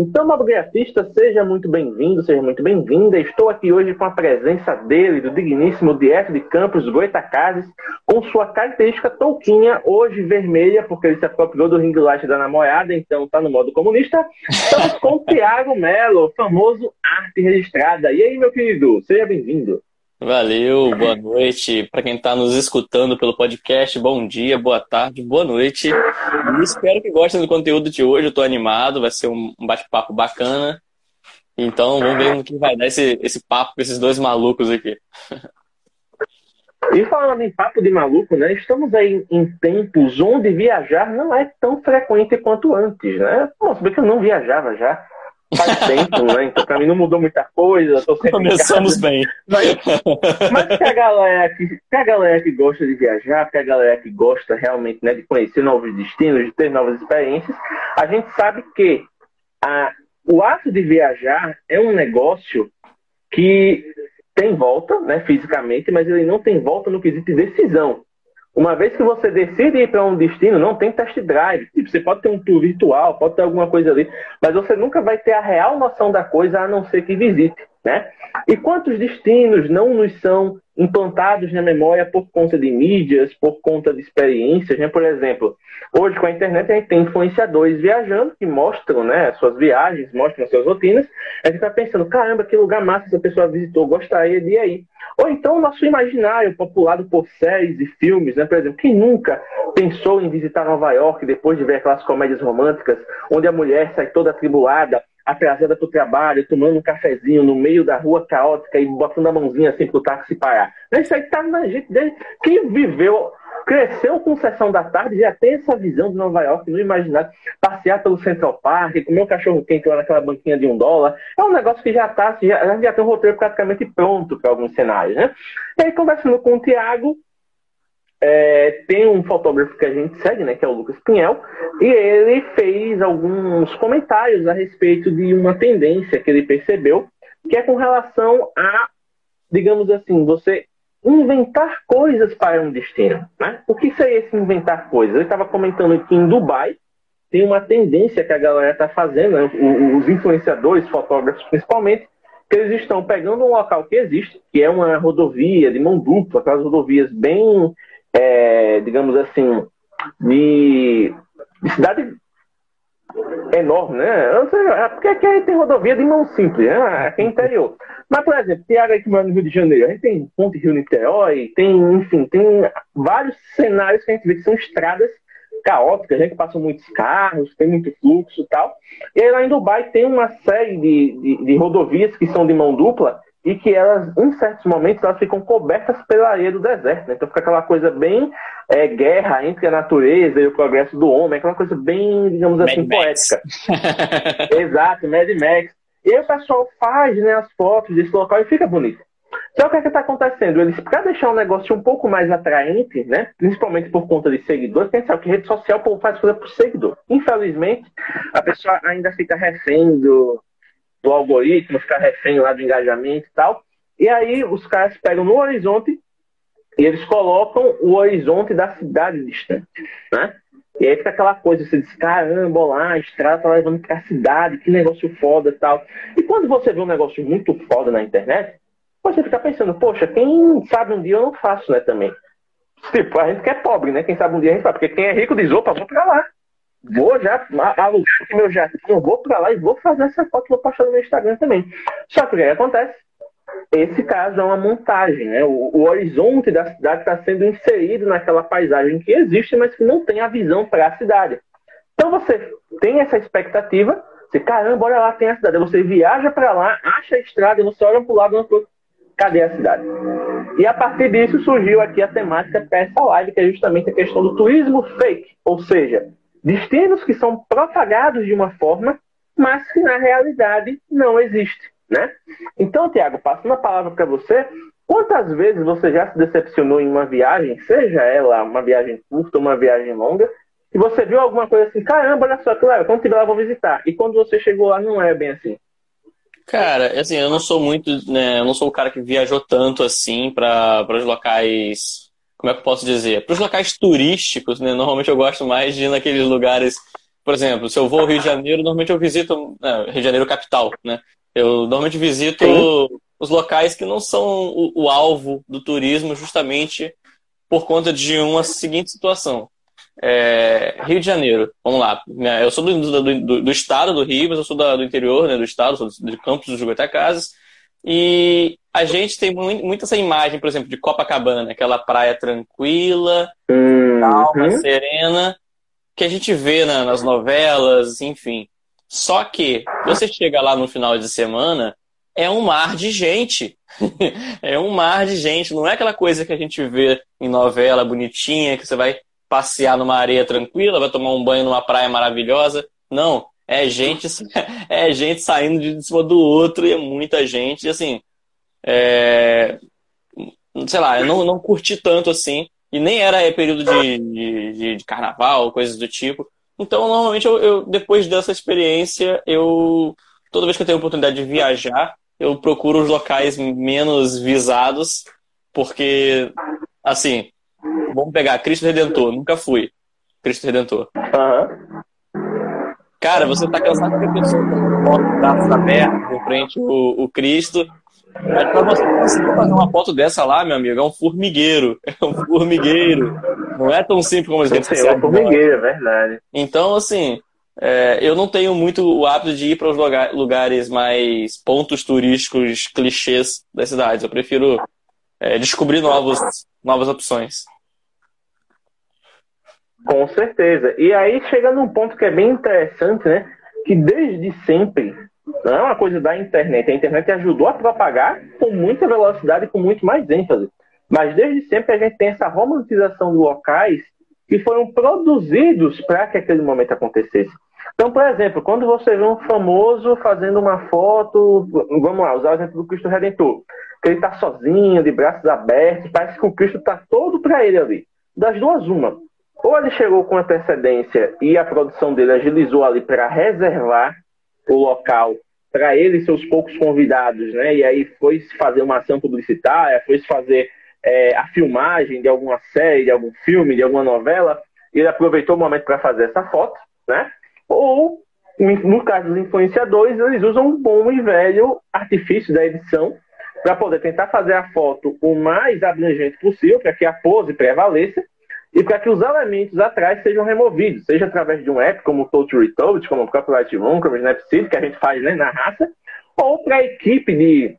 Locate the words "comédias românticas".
102.04-102.98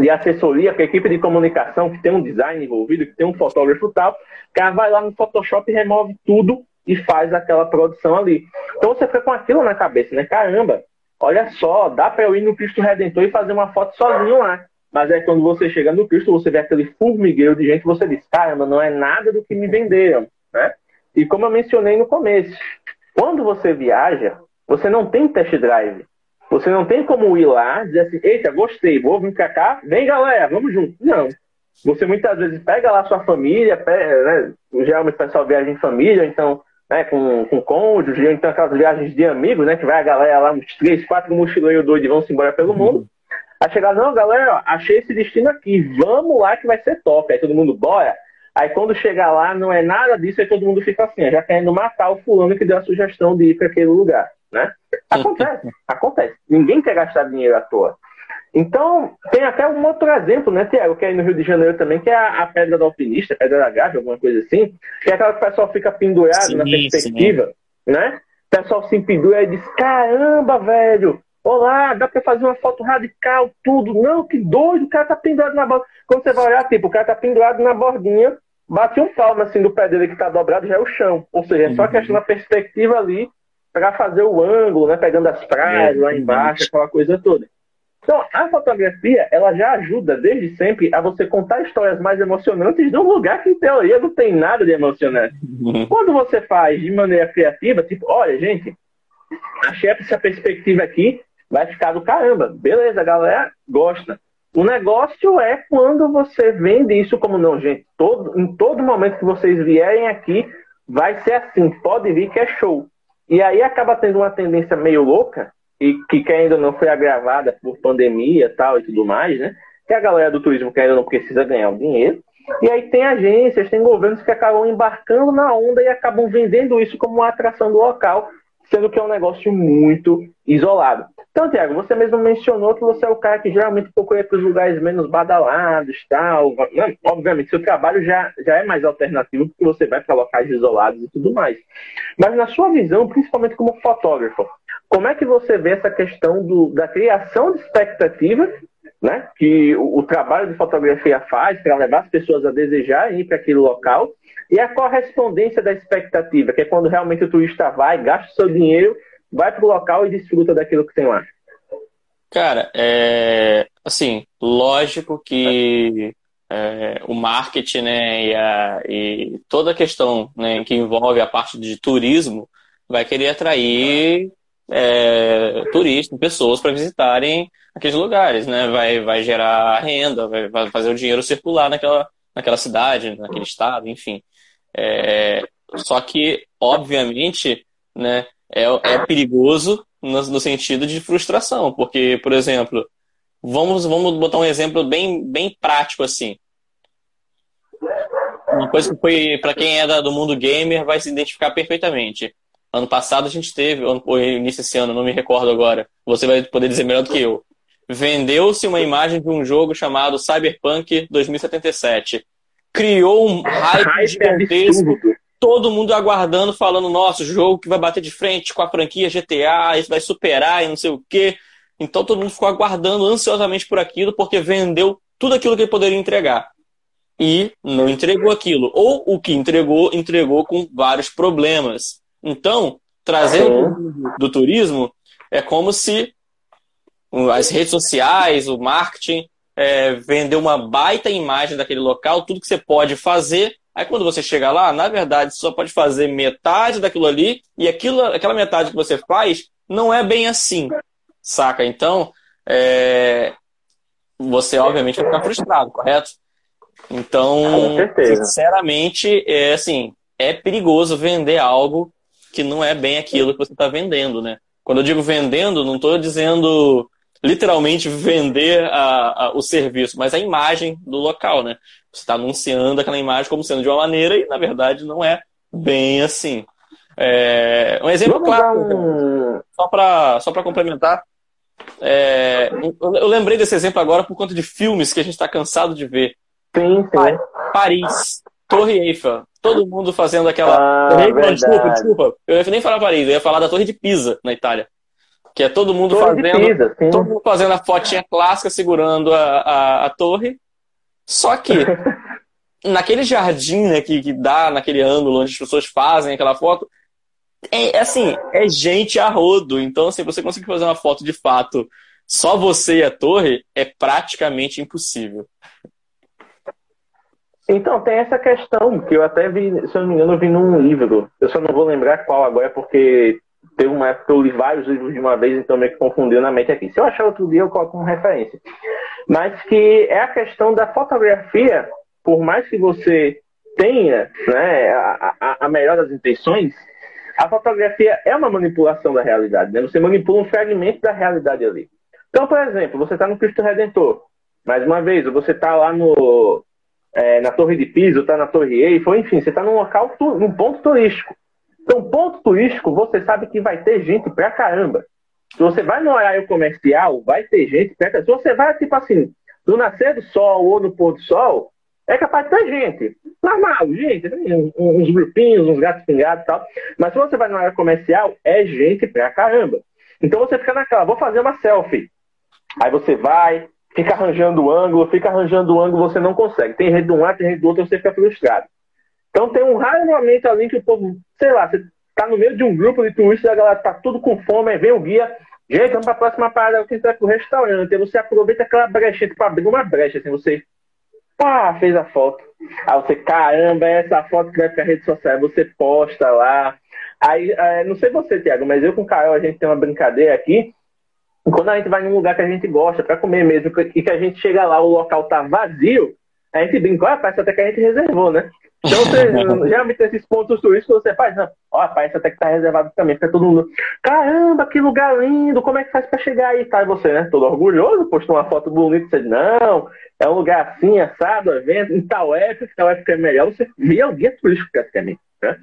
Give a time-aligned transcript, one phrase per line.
[0.00, 3.34] de assessoria, para a equipe de comunicação que tem um design envolvido, que tem um
[3.34, 7.66] fotógrafo e tal, o cara vai lá no Photoshop e remove tudo e faz aquela
[7.66, 8.44] produção ali.
[8.76, 10.24] Então você fica com aquilo na cabeça, né?
[10.24, 10.82] Caramba,
[11.18, 14.64] olha só, dá para eu ir no Cristo Redentor e fazer uma foto sozinho lá.
[14.92, 18.26] Mas é quando você chega no Cristo, você vê aquele formigueiro de gente, você diz,
[18.30, 20.72] caramba, não é nada do que me venderam, né?
[21.14, 22.56] E como eu mencionei no começo,
[23.14, 26.04] quando você viaja, você não tem test drive.
[26.50, 29.80] Você não tem como ir lá e dizer assim, eita, gostei, vou vir pra cá,
[29.84, 30.94] vem galera, vamos junto.
[31.00, 31.28] Não.
[31.84, 34.52] Você muitas vezes pega lá sua família, pega, né?
[34.84, 39.24] geralmente o pessoal viaja em família, então, né, com, com cônjuge, então aquelas viagens de
[39.24, 42.32] amigos, né, que vai a galera lá, uns três, quatro mochileiros doidos e vão se
[42.32, 43.06] embora pelo mundo.
[43.62, 47.32] Aí chegar, não, galera, achei esse destino aqui, vamos lá que vai ser top.
[47.32, 48.16] Aí todo mundo, bora.
[48.54, 51.72] Aí quando chegar lá, não é nada disso, aí todo mundo fica assim, já querendo
[51.72, 54.72] matar o fulano que deu a sugestão de ir para aquele lugar, né?
[55.08, 56.34] Acontece, acontece.
[56.48, 57.96] Ninguém quer gastar dinheiro à toa.
[58.52, 61.76] Então, tem até um outro exemplo, né, Tiago, que é aí no Rio de Janeiro
[61.76, 65.10] também, que é a, a Pedra do Alpinista, Pedra da Gávea, alguma coisa assim, que
[65.10, 67.92] é aquela que o pessoal fica pendurado sim, na perspectiva, sim.
[67.92, 68.20] né?
[68.52, 73.50] O pessoal se pendura e diz, caramba, velho, Olá, dá pra fazer uma foto radical,
[73.64, 73.94] tudo.
[73.94, 75.86] Não, que doido, o cara tá pendurado na borda.
[76.06, 78.36] Quando você vai olhar, tipo, o cara tá pendurado na bordinha,
[78.68, 81.26] bate um palmo assim do pé dele que tá dobrado, já é o chão.
[81.32, 81.90] Ou seja, é só uhum.
[81.90, 83.28] questão da perspectiva ali
[83.72, 84.96] para fazer o ângulo, né?
[84.96, 87.46] Pegando as praias lá embaixo, aquela coisa toda.
[88.02, 92.96] Então, a fotografia, ela já ajuda desde sempre a você contar histórias mais emocionantes de
[92.96, 95.34] um lugar que, em teoria, não tem nada de emocionante.
[95.60, 95.86] Uhum.
[95.86, 98.74] Quando você faz de maneira criativa, tipo, olha, gente,
[99.66, 102.52] achei essa perspectiva aqui, vai ficar do caramba.
[102.54, 104.18] Beleza, a galera gosta.
[104.54, 107.84] O negócio é quando você vende isso como não, gente.
[107.96, 110.46] Todo, em todo momento que vocês vierem aqui,
[110.88, 111.70] vai ser assim.
[111.82, 112.86] Pode vir que é show.
[113.28, 117.56] E aí acaba tendo uma tendência meio louca, e que, que ainda não foi agravada
[117.62, 119.54] por pandemia tal e tudo mais, né?
[119.86, 122.20] Que a galera do turismo que ainda não precisa ganhar o dinheiro.
[122.60, 126.98] E aí tem agências, tem governos que acabam embarcando na onda e acabam vendendo isso
[126.98, 128.28] como uma atração do local,
[128.70, 131.04] sendo que é um negócio muito isolado.
[131.30, 134.44] Então, Tiago, você mesmo mencionou que você é o cara que geralmente procura para os
[134.44, 136.54] lugares menos badalados, tal.
[137.04, 141.10] Obviamente, seu trabalho já, já é mais alternativo porque você vai para locais isolados e
[141.10, 141.56] tudo mais.
[142.18, 144.46] Mas na sua visão, principalmente como fotógrafo,
[144.88, 148.48] como é que você vê essa questão do, da criação de expectativa
[149.00, 153.24] né, que o, o trabalho de fotografia faz para levar as pessoas a desejarem ir
[153.24, 154.10] para aquele local
[154.50, 158.48] e a correspondência da expectativa, que é quando realmente o turista vai, gasta o seu
[158.48, 158.96] dinheiro
[159.32, 161.24] vai para o local e desfruta daquilo que tem lá?
[162.30, 166.14] Cara, é assim, lógico que
[166.48, 171.58] é, o marketing né, e, a, e, toda a questão né, que envolve a parte
[171.58, 172.48] de turismo
[172.88, 174.32] vai querer atrair
[174.68, 178.68] é, turistas, pessoas para visitarem aqueles lugares, né?
[178.68, 183.88] Vai, vai gerar renda, vai, vai, fazer o dinheiro circular naquela, naquela cidade, naquele estado,
[183.88, 184.22] enfim.
[184.76, 185.42] É,
[185.76, 192.86] só que, obviamente, né, é, é perigoso no, no, sentido de frustração, porque, por exemplo,
[193.42, 196.36] vamos, vamos botar um exemplo bem, bem prático assim.
[198.52, 202.34] Uma coisa que foi, para quem é da, do mundo gamer, vai se identificar perfeitamente.
[202.72, 206.42] Ano passado a gente teve, ou início desse ano, não me recordo agora, você vai
[206.42, 207.44] poder dizer melhor do que eu.
[207.88, 212.24] Vendeu-se uma imagem de um jogo chamado Cyberpunk 2077.
[212.72, 214.96] Criou um hype gigantesco
[215.40, 219.78] todo mundo aguardando, falando, nossa, jogo que vai bater de frente com a franquia GTA,
[219.78, 221.38] isso vai superar e não sei o quê.
[221.80, 225.98] Então todo mundo ficou aguardando ansiosamente por aquilo, porque vendeu tudo aquilo que ele poderia
[225.98, 226.50] entregar.
[227.18, 228.70] E não entregou aquilo.
[228.74, 232.00] Ou o que entregou, entregou com vários problemas.
[232.22, 234.92] Então, trazendo do, do turismo,
[235.30, 236.14] é como se
[237.32, 239.26] as redes sociais, o marketing,
[239.60, 244.22] é, vendeu uma baita imagem daquele local, tudo que você pode fazer Aí quando você
[244.22, 248.70] chega lá, na verdade, você só pode fazer metade daquilo ali, e aquilo, aquela metade
[248.70, 250.68] que você faz não é bem assim,
[251.22, 251.64] saca?
[251.64, 252.12] Então,
[252.44, 253.32] é...
[254.18, 256.10] você obviamente vai ficar frustrado, correto?
[256.90, 261.92] Então, sinceramente, é assim, é perigoso vender algo
[262.32, 264.38] que não é bem aquilo que você está vendendo, né?
[264.64, 266.90] Quando eu digo vendendo, não estou dizendo
[267.22, 271.56] literalmente vender a, a, o serviço, mas a imagem do local, né?
[271.92, 275.20] Você está anunciando aquela imagem como sendo de uma maneira e, na verdade, não é
[275.52, 276.44] bem assim.
[276.96, 279.40] É, um exemplo claro, um...
[279.54, 281.02] só para só complementar.
[281.80, 282.50] É,
[282.80, 285.86] eu lembrei desse exemplo agora por conta de filmes que a gente está cansado de
[285.86, 286.14] ver.
[286.54, 287.18] Sim, sim.
[287.52, 290.88] Paris, Torre Eiffel, todo mundo fazendo aquela.
[290.88, 292.14] Ah, desculpa, desculpa.
[292.26, 294.68] Eu ia nem falar Paris, eu ia falar da Torre de Pisa, na Itália.
[295.34, 296.46] Que é todo mundo torre fazendo.
[296.46, 300.38] Pisa, todo mundo fazendo a fotinha clássica segurando a, a, a torre
[301.10, 301.52] só que
[302.64, 306.70] naquele jardim né, que, que dá naquele ângulo onde as pessoas fazem aquela foto,
[307.50, 309.58] é, é assim, é gente a rodo.
[309.58, 311.68] Então, assim, você conseguir fazer uma foto de fato
[312.06, 315.26] só você e a torre é praticamente impossível.
[317.48, 320.28] Então, tem essa questão que eu até vi, se eu não me engano, eu vi
[320.28, 321.10] num livro.
[321.20, 323.18] Eu só não vou lembrar qual agora, porque
[323.60, 326.20] teve uma época que eu li vários livros de uma vez, então meio que confundiu
[326.20, 326.72] na mente aqui.
[326.72, 328.40] Se eu achar outro dia, eu coloco como referência
[329.10, 331.68] mas que é a questão da fotografia,
[332.04, 333.18] por mais que você
[333.56, 336.54] tenha né, a, a, a melhor das intenções,
[337.18, 339.52] a fotografia é uma manipulação da realidade.
[339.52, 339.62] Né?
[339.62, 341.68] Você manipula um fragmento da realidade ali.
[342.08, 344.02] Então, por exemplo, você está no Cristo Redentor,
[344.46, 346.44] mais uma vez, você está lá no,
[346.94, 350.30] é, na Torre de Pisa, está na Torre Eiffel, enfim, você está num local, num
[350.30, 351.16] ponto turístico.
[351.70, 354.84] Então, ponto turístico, você sabe que vai ter gente pra caramba.
[355.36, 357.76] Se você vai no horário comercial, vai ter gente.
[357.78, 359.12] Se você vai, tipo assim,
[359.46, 361.52] no nascer do sol ou no pôr do sol,
[361.86, 362.96] é capaz de ter gente.
[363.22, 366.44] Normal, gente, assim, uns grupinhos, uns gatos pingados e tal.
[366.76, 369.60] Mas se você vai no horário comercial, é gente pra caramba.
[370.02, 371.88] Então você fica naquela, vou fazer uma selfie.
[372.60, 373.46] Aí você vai,
[373.76, 376.54] fica arranjando o ângulo, fica arranjando o ângulo, você não consegue.
[376.54, 378.48] Tem rede de um lado, tem rede do outro, você fica frustrado.
[379.10, 381.62] Então tem um raro momento ali que o povo, sei lá, você
[381.94, 384.58] tá no meio de um grupo de turistas, a galera tá tudo com fome, aí
[384.58, 385.14] vem o guia,
[385.48, 389.22] gente, vamos pra próxima parada, que entrar pro restaurante, aí você aproveita aquela brecha, tipo,
[389.22, 390.42] abrir uma brecha, assim, você,
[391.18, 392.22] pá, fez a foto.
[392.66, 396.56] Aí você, caramba, é essa foto que vai pra rede social, você posta lá,
[397.00, 399.56] Aí, é, não sei você, Tiago, mas eu com o Caio, a gente tem uma
[399.56, 400.52] brincadeira aqui.
[401.24, 403.90] Quando a gente vai num lugar que a gente gosta para comer mesmo, e que
[403.90, 405.94] a gente chega lá, o local tá vazio,
[406.32, 408.30] a gente brinca, olha, parece até que a gente reservou, né?
[408.64, 409.10] Então, você,
[409.48, 413.10] geralmente esses pontos turísticos você faz, não, ó, parece até que tá reservado também, fica
[413.10, 413.48] todo mundo,
[413.82, 416.44] caramba, que lugar lindo, como é que faz para chegar aí?
[416.44, 420.14] Tá, e você, né, todo orgulhoso, postou uma foto bonita, você diz, não, é um
[420.14, 424.16] lugar assim, assado, evento, em tal época, tal época é melhor, você via o guia
[424.20, 425.00] turístico praticamente.
[425.22, 425.36] Né?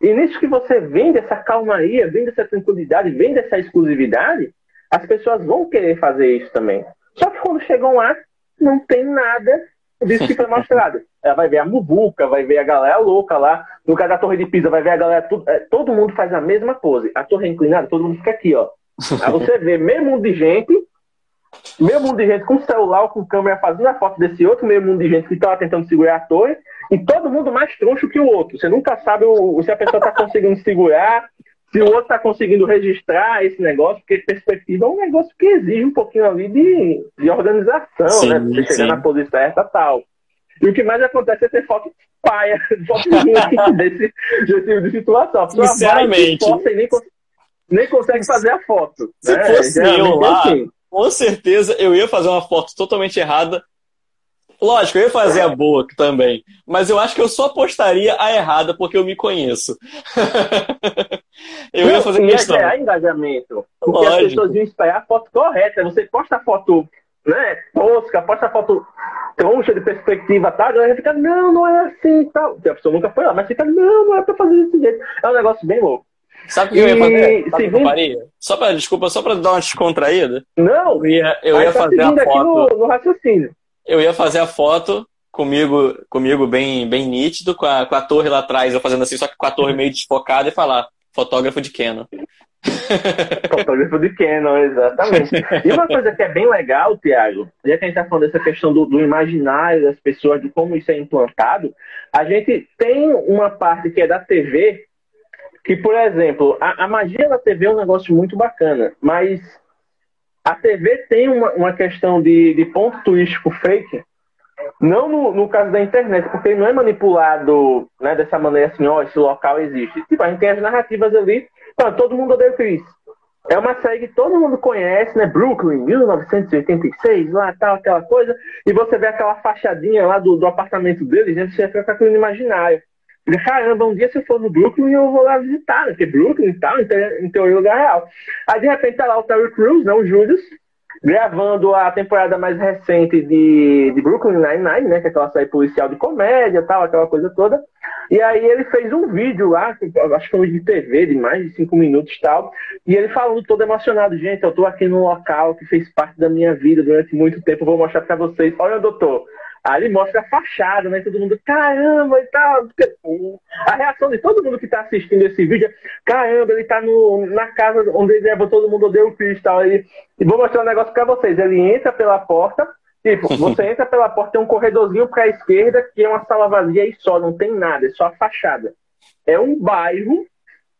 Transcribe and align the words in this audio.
E 0.00 0.12
nisso 0.12 0.38
que 0.38 0.46
você 0.46 0.80
vende 0.80 1.18
essa 1.18 1.36
calmaria, 1.36 2.10
vende 2.10 2.30
essa 2.30 2.44
tranquilidade, 2.44 3.10
vende 3.10 3.38
essa 3.38 3.58
exclusividade, 3.58 4.52
as 4.90 5.06
pessoas 5.06 5.44
vão 5.44 5.68
querer 5.68 5.98
fazer 5.98 6.36
isso 6.36 6.52
também. 6.52 6.84
Só 7.14 7.30
que 7.30 7.38
quando 7.38 7.62
chegam 7.62 7.96
lá, 7.96 8.16
não 8.60 8.78
tem 8.80 9.04
nada 9.04 9.60
disso 10.06 10.26
que 10.26 10.34
foi 10.34 10.46
mostrado. 10.46 11.00
Ela 11.22 11.34
vai 11.34 11.48
ver 11.48 11.58
a 11.58 11.64
muvuca, 11.64 12.26
vai 12.26 12.44
ver 12.44 12.58
a 12.58 12.64
galera 12.64 12.98
louca 12.98 13.38
lá. 13.38 13.64
No 13.86 13.94
caso 13.94 14.10
da 14.10 14.18
Torre 14.18 14.36
de 14.36 14.46
Pisa, 14.46 14.70
vai 14.70 14.82
ver 14.82 14.90
a 14.90 14.96
galera. 14.96 15.22
Tudo, 15.22 15.48
é, 15.48 15.60
todo 15.60 15.92
mundo 15.92 16.14
faz 16.14 16.32
a 16.32 16.40
mesma 16.40 16.74
pose. 16.74 17.10
A 17.14 17.24
torre 17.24 17.48
é 17.48 17.50
inclinada, 17.50 17.88
todo 17.88 18.04
mundo 18.04 18.18
fica 18.18 18.30
aqui, 18.30 18.54
ó. 18.54 18.68
Aí 19.22 19.32
você 19.32 19.58
vê 19.58 19.78
meio 19.78 20.04
mundo 20.04 20.22
de 20.22 20.34
gente, 20.34 20.72
meio 21.80 22.00
mundo 22.00 22.16
de 22.16 22.26
gente 22.26 22.44
com 22.44 22.60
celular 22.60 23.02
ou 23.02 23.08
com 23.08 23.26
câmera 23.26 23.58
fazendo 23.58 23.86
a 23.86 23.94
foto 23.94 24.18
desse 24.18 24.46
outro 24.46 24.66
meio 24.66 24.82
mundo 24.82 24.98
de 24.98 25.08
gente 25.08 25.28
que 25.28 25.34
estava 25.34 25.56
tentando 25.56 25.88
segurar 25.88 26.16
a 26.16 26.20
torre, 26.20 26.56
e 26.90 26.98
todo 26.98 27.30
mundo 27.30 27.50
mais 27.50 27.76
troncho 27.78 28.08
que 28.08 28.20
o 28.20 28.26
outro. 28.26 28.58
Você 28.58 28.68
nunca 28.68 28.96
sabe 28.98 29.24
o, 29.24 29.62
se 29.62 29.70
a 29.70 29.76
pessoa 29.76 29.98
está 29.98 30.12
conseguindo 30.12 30.56
segurar, 30.60 31.28
se 31.72 31.80
o 31.80 31.86
outro 31.86 32.02
está 32.02 32.18
conseguindo 32.18 32.66
registrar 32.66 33.44
esse 33.44 33.60
negócio, 33.62 34.02
porque 34.02 34.18
perspectiva 34.18 34.84
é 34.84 34.88
um 34.88 34.96
negócio 34.96 35.34
que 35.38 35.46
exige 35.46 35.84
um 35.84 35.92
pouquinho 35.92 36.26
ali 36.26 36.46
de, 36.48 37.06
de 37.18 37.30
organização, 37.30 38.08
sim, 38.08 38.28
né? 38.28 38.38
Você 38.38 38.74
chegar 38.74 38.88
na 38.88 39.00
posição 39.00 39.30
certa 39.30 39.64
tal. 39.64 40.02
E 40.60 40.68
o 40.68 40.74
que 40.74 40.82
mais 40.82 41.02
acontece 41.02 41.46
é 41.46 41.48
ter 41.48 41.66
foto 41.66 41.90
paia, 42.20 42.58
foto 42.86 43.08
ruim 43.10 43.32
desse, 43.76 44.12
desse 44.46 44.66
tipo 44.66 44.80
de 44.82 44.90
situação. 44.90 45.48
Sinceramente. 45.48 46.44
Vai, 46.48 46.72
e 46.72 46.76
nem, 46.76 46.88
nem 47.70 47.88
consegue 47.88 48.26
fazer 48.26 48.50
a 48.50 48.58
foto. 48.60 49.10
Se 49.22 49.34
né? 49.34 49.44
fosse 49.44 49.82
eu 49.82 50.16
lá, 50.16 50.40
assim. 50.40 50.68
com 50.90 51.10
certeza 51.10 51.74
eu 51.78 51.94
ia 51.94 52.06
fazer 52.06 52.28
uma 52.28 52.42
foto 52.42 52.74
totalmente 52.76 53.18
errada 53.18 53.64
Lógico, 54.62 54.98
eu 54.98 55.02
ia 55.02 55.10
fazer 55.10 55.40
a 55.40 55.48
boa 55.48 55.84
também. 55.96 56.44
Mas 56.64 56.88
eu 56.88 56.96
acho 56.96 57.16
que 57.16 57.20
eu 57.20 57.28
só 57.28 57.48
postaria 57.48 58.14
a 58.16 58.32
errada 58.32 58.72
porque 58.72 58.96
eu 58.96 59.04
me 59.04 59.16
conheço. 59.16 59.76
eu 61.74 61.88
ia 61.88 62.00
fazer 62.00 62.24
questão. 62.24 62.56
É 62.56 62.78
engajamento. 62.78 63.66
Porque 63.80 64.06
Lógico. 64.06 64.14
as 64.14 64.28
pessoas 64.28 64.54
iam 64.54 64.62
esperar 64.62 64.98
a 64.98 65.02
foto 65.02 65.28
correta. 65.32 65.82
Você 65.82 66.04
posta 66.04 66.36
a 66.36 66.40
foto 66.40 66.88
né, 67.26 67.56
tosca, 67.74 68.22
posta 68.22 68.46
a 68.46 68.50
foto 68.50 68.86
troncha 69.36 69.74
de 69.74 69.80
perspectiva, 69.80 70.52
tá? 70.52 70.68
A 70.68 70.72
galera 70.72 70.94
fica, 70.94 71.12
não, 71.12 71.52
não 71.52 71.66
é 71.66 71.86
assim 71.86 72.30
tal. 72.32 72.56
A 72.64 72.74
pessoa 72.74 72.94
nunca 72.94 73.10
foi 73.10 73.24
lá, 73.24 73.34
mas 73.34 73.48
fica, 73.48 73.64
não, 73.64 74.06
não 74.06 74.16
é 74.16 74.22
pra 74.22 74.36
fazer 74.36 74.64
desse 74.64 74.78
jeito. 74.78 75.04
É 75.24 75.28
um 75.28 75.34
negócio 75.34 75.66
bem 75.66 75.80
louco. 75.80 76.06
Sabe 76.46 76.70
o 76.70 76.72
que 76.74 76.78
eu 76.78 76.88
ia 76.88 76.96
fazer? 76.96 77.50
Sabe 77.50 77.82
faria? 77.82 78.26
Só 78.38 78.56
pra, 78.56 78.72
desculpa, 78.72 79.10
só 79.10 79.22
pra 79.22 79.34
dar 79.34 79.50
uma 79.52 79.60
descontraída? 79.60 80.44
Não, 80.56 81.04
eu 81.04 81.06
ia, 81.06 81.38
eu 81.42 81.60
ia 81.60 81.72
tá 81.72 81.80
fazer 81.80 82.00
a 82.00 82.24
foto. 82.24 82.44
No, 82.44 82.68
no 82.78 82.86
raciocínio 82.86 83.52
eu 83.86 84.00
ia 84.00 84.12
fazer 84.12 84.38
a 84.38 84.46
foto 84.46 85.06
comigo, 85.30 85.98
comigo 86.08 86.46
bem, 86.46 86.88
bem 86.88 87.08
nítido, 87.08 87.54
com 87.54 87.66
a, 87.66 87.86
com 87.86 87.94
a 87.94 88.02
torre 88.02 88.28
lá 88.28 88.40
atrás, 88.40 88.74
eu 88.74 88.80
fazendo 88.80 89.02
assim, 89.02 89.16
só 89.16 89.26
que 89.26 89.36
com 89.36 89.46
a 89.46 89.50
torre 89.50 89.72
meio 89.72 89.90
desfocada 89.90 90.48
e 90.48 90.52
falar, 90.52 90.86
fotógrafo 91.14 91.60
de 91.60 91.70
Canon. 91.70 92.04
Fotógrafo 93.50 93.98
de 93.98 94.14
Canon, 94.14 94.56
exatamente. 94.58 95.30
E 95.64 95.72
uma 95.72 95.86
coisa 95.86 96.12
que 96.12 96.22
é 96.22 96.28
bem 96.28 96.48
legal, 96.48 96.96
Tiago, 96.96 97.48
já 97.64 97.76
que 97.76 97.84
a 97.84 97.88
gente 97.88 97.98
está 97.98 98.04
falando 98.04 98.30
dessa 98.30 98.44
questão 98.44 98.72
do, 98.72 98.86
do, 98.86 99.00
imaginário 99.00 99.82
das 99.82 99.98
pessoas, 99.98 100.40
de 100.40 100.48
como 100.48 100.76
isso 100.76 100.90
é 100.92 100.96
implantado, 100.96 101.74
a 102.12 102.24
gente 102.24 102.68
tem 102.78 103.12
uma 103.12 103.50
parte 103.50 103.90
que 103.90 104.00
é 104.00 104.06
da 104.06 104.20
TV, 104.20 104.84
que, 105.64 105.76
por 105.76 105.94
exemplo, 105.96 106.56
a, 106.60 106.84
a 106.84 106.88
magia 106.88 107.28
da 107.28 107.38
TV 107.38 107.66
é 107.66 107.70
um 107.70 107.76
negócio 107.76 108.14
muito 108.14 108.36
bacana, 108.36 108.92
mas 109.00 109.40
a 110.44 110.54
TV 110.54 110.98
tem 111.08 111.28
uma, 111.28 111.52
uma 111.52 111.72
questão 111.72 112.20
de, 112.20 112.54
de 112.54 112.64
ponto 112.66 113.02
turístico 113.04 113.50
fake, 113.50 114.02
não 114.80 115.08
no, 115.08 115.32
no, 115.32 115.48
caso 115.48 115.70
da 115.70 115.80
internet, 115.80 116.28
porque 116.28 116.54
não 116.54 116.66
é 116.66 116.72
manipulado 116.72 117.88
né, 118.00 118.14
dessa 118.14 118.38
maneira 118.38 118.68
assim, 118.68 118.86
ó, 118.86 118.96
oh, 118.98 119.02
esse 119.02 119.18
local 119.18 119.60
existe. 119.60 120.02
Tipo, 120.08 120.22
a 120.22 120.30
gente 120.30 120.40
tem 120.40 120.50
as 120.50 120.60
narrativas 120.60 121.14
ali, 121.14 121.46
então, 121.72 121.92
todo 121.94 122.16
mundo 122.16 122.34
odeia 122.34 122.52
o 122.52 122.56
Chris. 122.56 122.82
É 123.48 123.58
uma 123.58 123.74
série 123.80 124.06
que 124.06 124.14
todo 124.14 124.38
mundo 124.38 124.56
conhece, 124.56 125.18
né? 125.18 125.26
Brooklyn, 125.26 125.78
1986, 125.78 127.32
lá 127.32 127.52
tal, 127.58 127.76
aquela 127.76 128.02
coisa, 128.02 128.36
e 128.64 128.72
você 128.72 128.96
vê 128.96 129.08
aquela 129.08 129.34
fachadinha 129.36 130.06
lá 130.06 130.18
do, 130.18 130.36
do 130.36 130.46
apartamento 130.46 131.04
deles, 131.04 131.34
né? 131.34 131.48
Você 131.48 131.66
fica 131.66 131.82
com 131.82 131.90
aquilo 131.90 132.14
imaginário. 132.14 132.80
Caramba, 133.44 133.86
um 133.86 133.94
dia 133.94 134.10
se 134.10 134.18
eu 134.18 134.24
for 134.24 134.40
no 134.40 134.50
Brooklyn, 134.50 134.92
eu 134.92 135.10
vou 135.10 135.22
lá 135.22 135.38
visitar, 135.38 135.86
né? 135.86 135.92
Porque 135.92 136.06
Brooklyn 136.06 136.48
e 136.48 136.58
tal, 136.58 136.80
em 136.80 137.30
teoria, 137.30 137.52
é 137.52 137.56
lugar 137.56 137.76
real. 137.76 138.08
Aí, 138.48 138.60
de 138.60 138.66
repente, 138.66 138.96
tá 138.96 139.06
lá 139.06 139.18
o 139.18 139.22
Terry 139.22 139.50
Crews, 139.52 139.84
né? 139.84 139.92
O 139.92 140.04
Julius, 140.04 140.40
gravando 141.04 141.72
a 141.74 141.90
temporada 141.92 142.36
mais 142.36 142.58
recente 142.58 143.22
de, 143.22 143.92
de 143.94 144.02
Brooklyn 144.02 144.38
Nine-Nine, 144.38 144.88
né? 144.88 145.00
Que 145.00 145.06
é 145.06 145.10
aquela 145.10 145.30
série 145.30 145.46
policial 145.46 145.88
de 145.88 145.96
comédia 145.96 146.62
tal, 146.62 146.82
aquela 146.82 147.06
coisa 147.06 147.30
toda. 147.30 147.62
E 148.10 148.20
aí 148.20 148.44
ele 148.44 148.64
fez 148.64 148.92
um 148.92 149.08
vídeo 149.08 149.50
lá, 149.50 149.76
acho 150.16 150.24
que 150.24 150.30
foi 150.30 150.40
um 150.40 150.42
vídeo 150.42 150.58
de 150.58 150.64
TV, 150.64 151.06
de 151.06 151.14
mais 151.14 151.44
de 151.44 151.54
cinco 151.54 151.76
minutos 151.76 152.12
e 152.12 152.20
tal. 152.20 152.52
E 152.86 152.94
ele 152.94 153.08
falando 153.08 153.42
todo 153.44 153.62
emocionado, 153.62 154.18
gente, 154.18 154.42
eu 154.42 154.52
tô 154.52 154.66
aqui 154.66 154.86
num 154.88 155.02
local 155.02 155.54
que 155.54 155.64
fez 155.66 155.88
parte 155.94 156.18
da 156.18 156.28
minha 156.28 156.54
vida 156.54 156.82
durante 156.82 157.14
muito 157.14 157.40
tempo, 157.40 157.64
vou 157.64 157.78
mostrar 157.78 158.02
para 158.02 158.16
vocês. 158.16 158.52
Olha, 158.58 158.78
doutor, 158.78 159.24
Ele 159.76 159.88
mostra 159.90 160.20
a 160.20 160.24
fachada, 160.24 160.88
né? 160.88 161.00
Todo 161.00 161.20
mundo, 161.20 161.38
caramba 161.44 162.18
e 162.20 162.26
tal. 162.26 162.68
A 163.66 163.76
reação 163.76 164.10
de 164.10 164.18
todo 164.18 164.42
mundo 164.42 164.58
que 164.58 164.64
está 164.64 164.80
assistindo 164.80 165.22
esse 165.22 165.46
vídeo 165.46 165.68
é, 165.68 165.74
caramba, 166.04 166.52
ele 166.52 166.62
está 166.62 166.80
na 166.80 167.46
casa 167.48 167.88
onde 167.94 168.14
ele 168.14 168.24
leva 168.24 168.48
todo 168.48 168.68
mundo 168.68 168.86
odeia 168.86 169.06
o 169.06 169.16
cristal. 169.16 169.64
E, 169.64 169.86
e 170.18 170.24
vou 170.24 170.36
mostrar 170.36 170.62
um 170.62 170.66
negócio 170.66 170.92
para 170.92 171.04
vocês. 171.04 171.38
Ele 171.38 171.60
entra 171.60 171.92
pela 171.92 172.18
porta, 172.18 172.68
tipo, 173.04 173.28
você 173.38 173.64
entra 173.64 173.86
pela 173.86 174.08
porta, 174.08 174.32
tem 174.32 174.40
um 174.40 174.46
corredorzinho 174.46 175.06
para 175.06 175.24
a 175.24 175.28
esquerda, 175.28 175.82
que 175.94 176.02
é 176.02 176.08
uma 176.08 176.24
sala 176.24 176.48
vazia 176.48 176.84
e 176.84 176.96
só, 176.98 177.20
não 177.20 177.36
tem 177.36 177.52
nada, 177.52 177.86
é 177.86 177.90
só 177.90 178.06
a 178.06 178.16
fachada. 178.16 178.74
É 179.24 179.38
um 179.38 179.56
bairro 179.58 180.26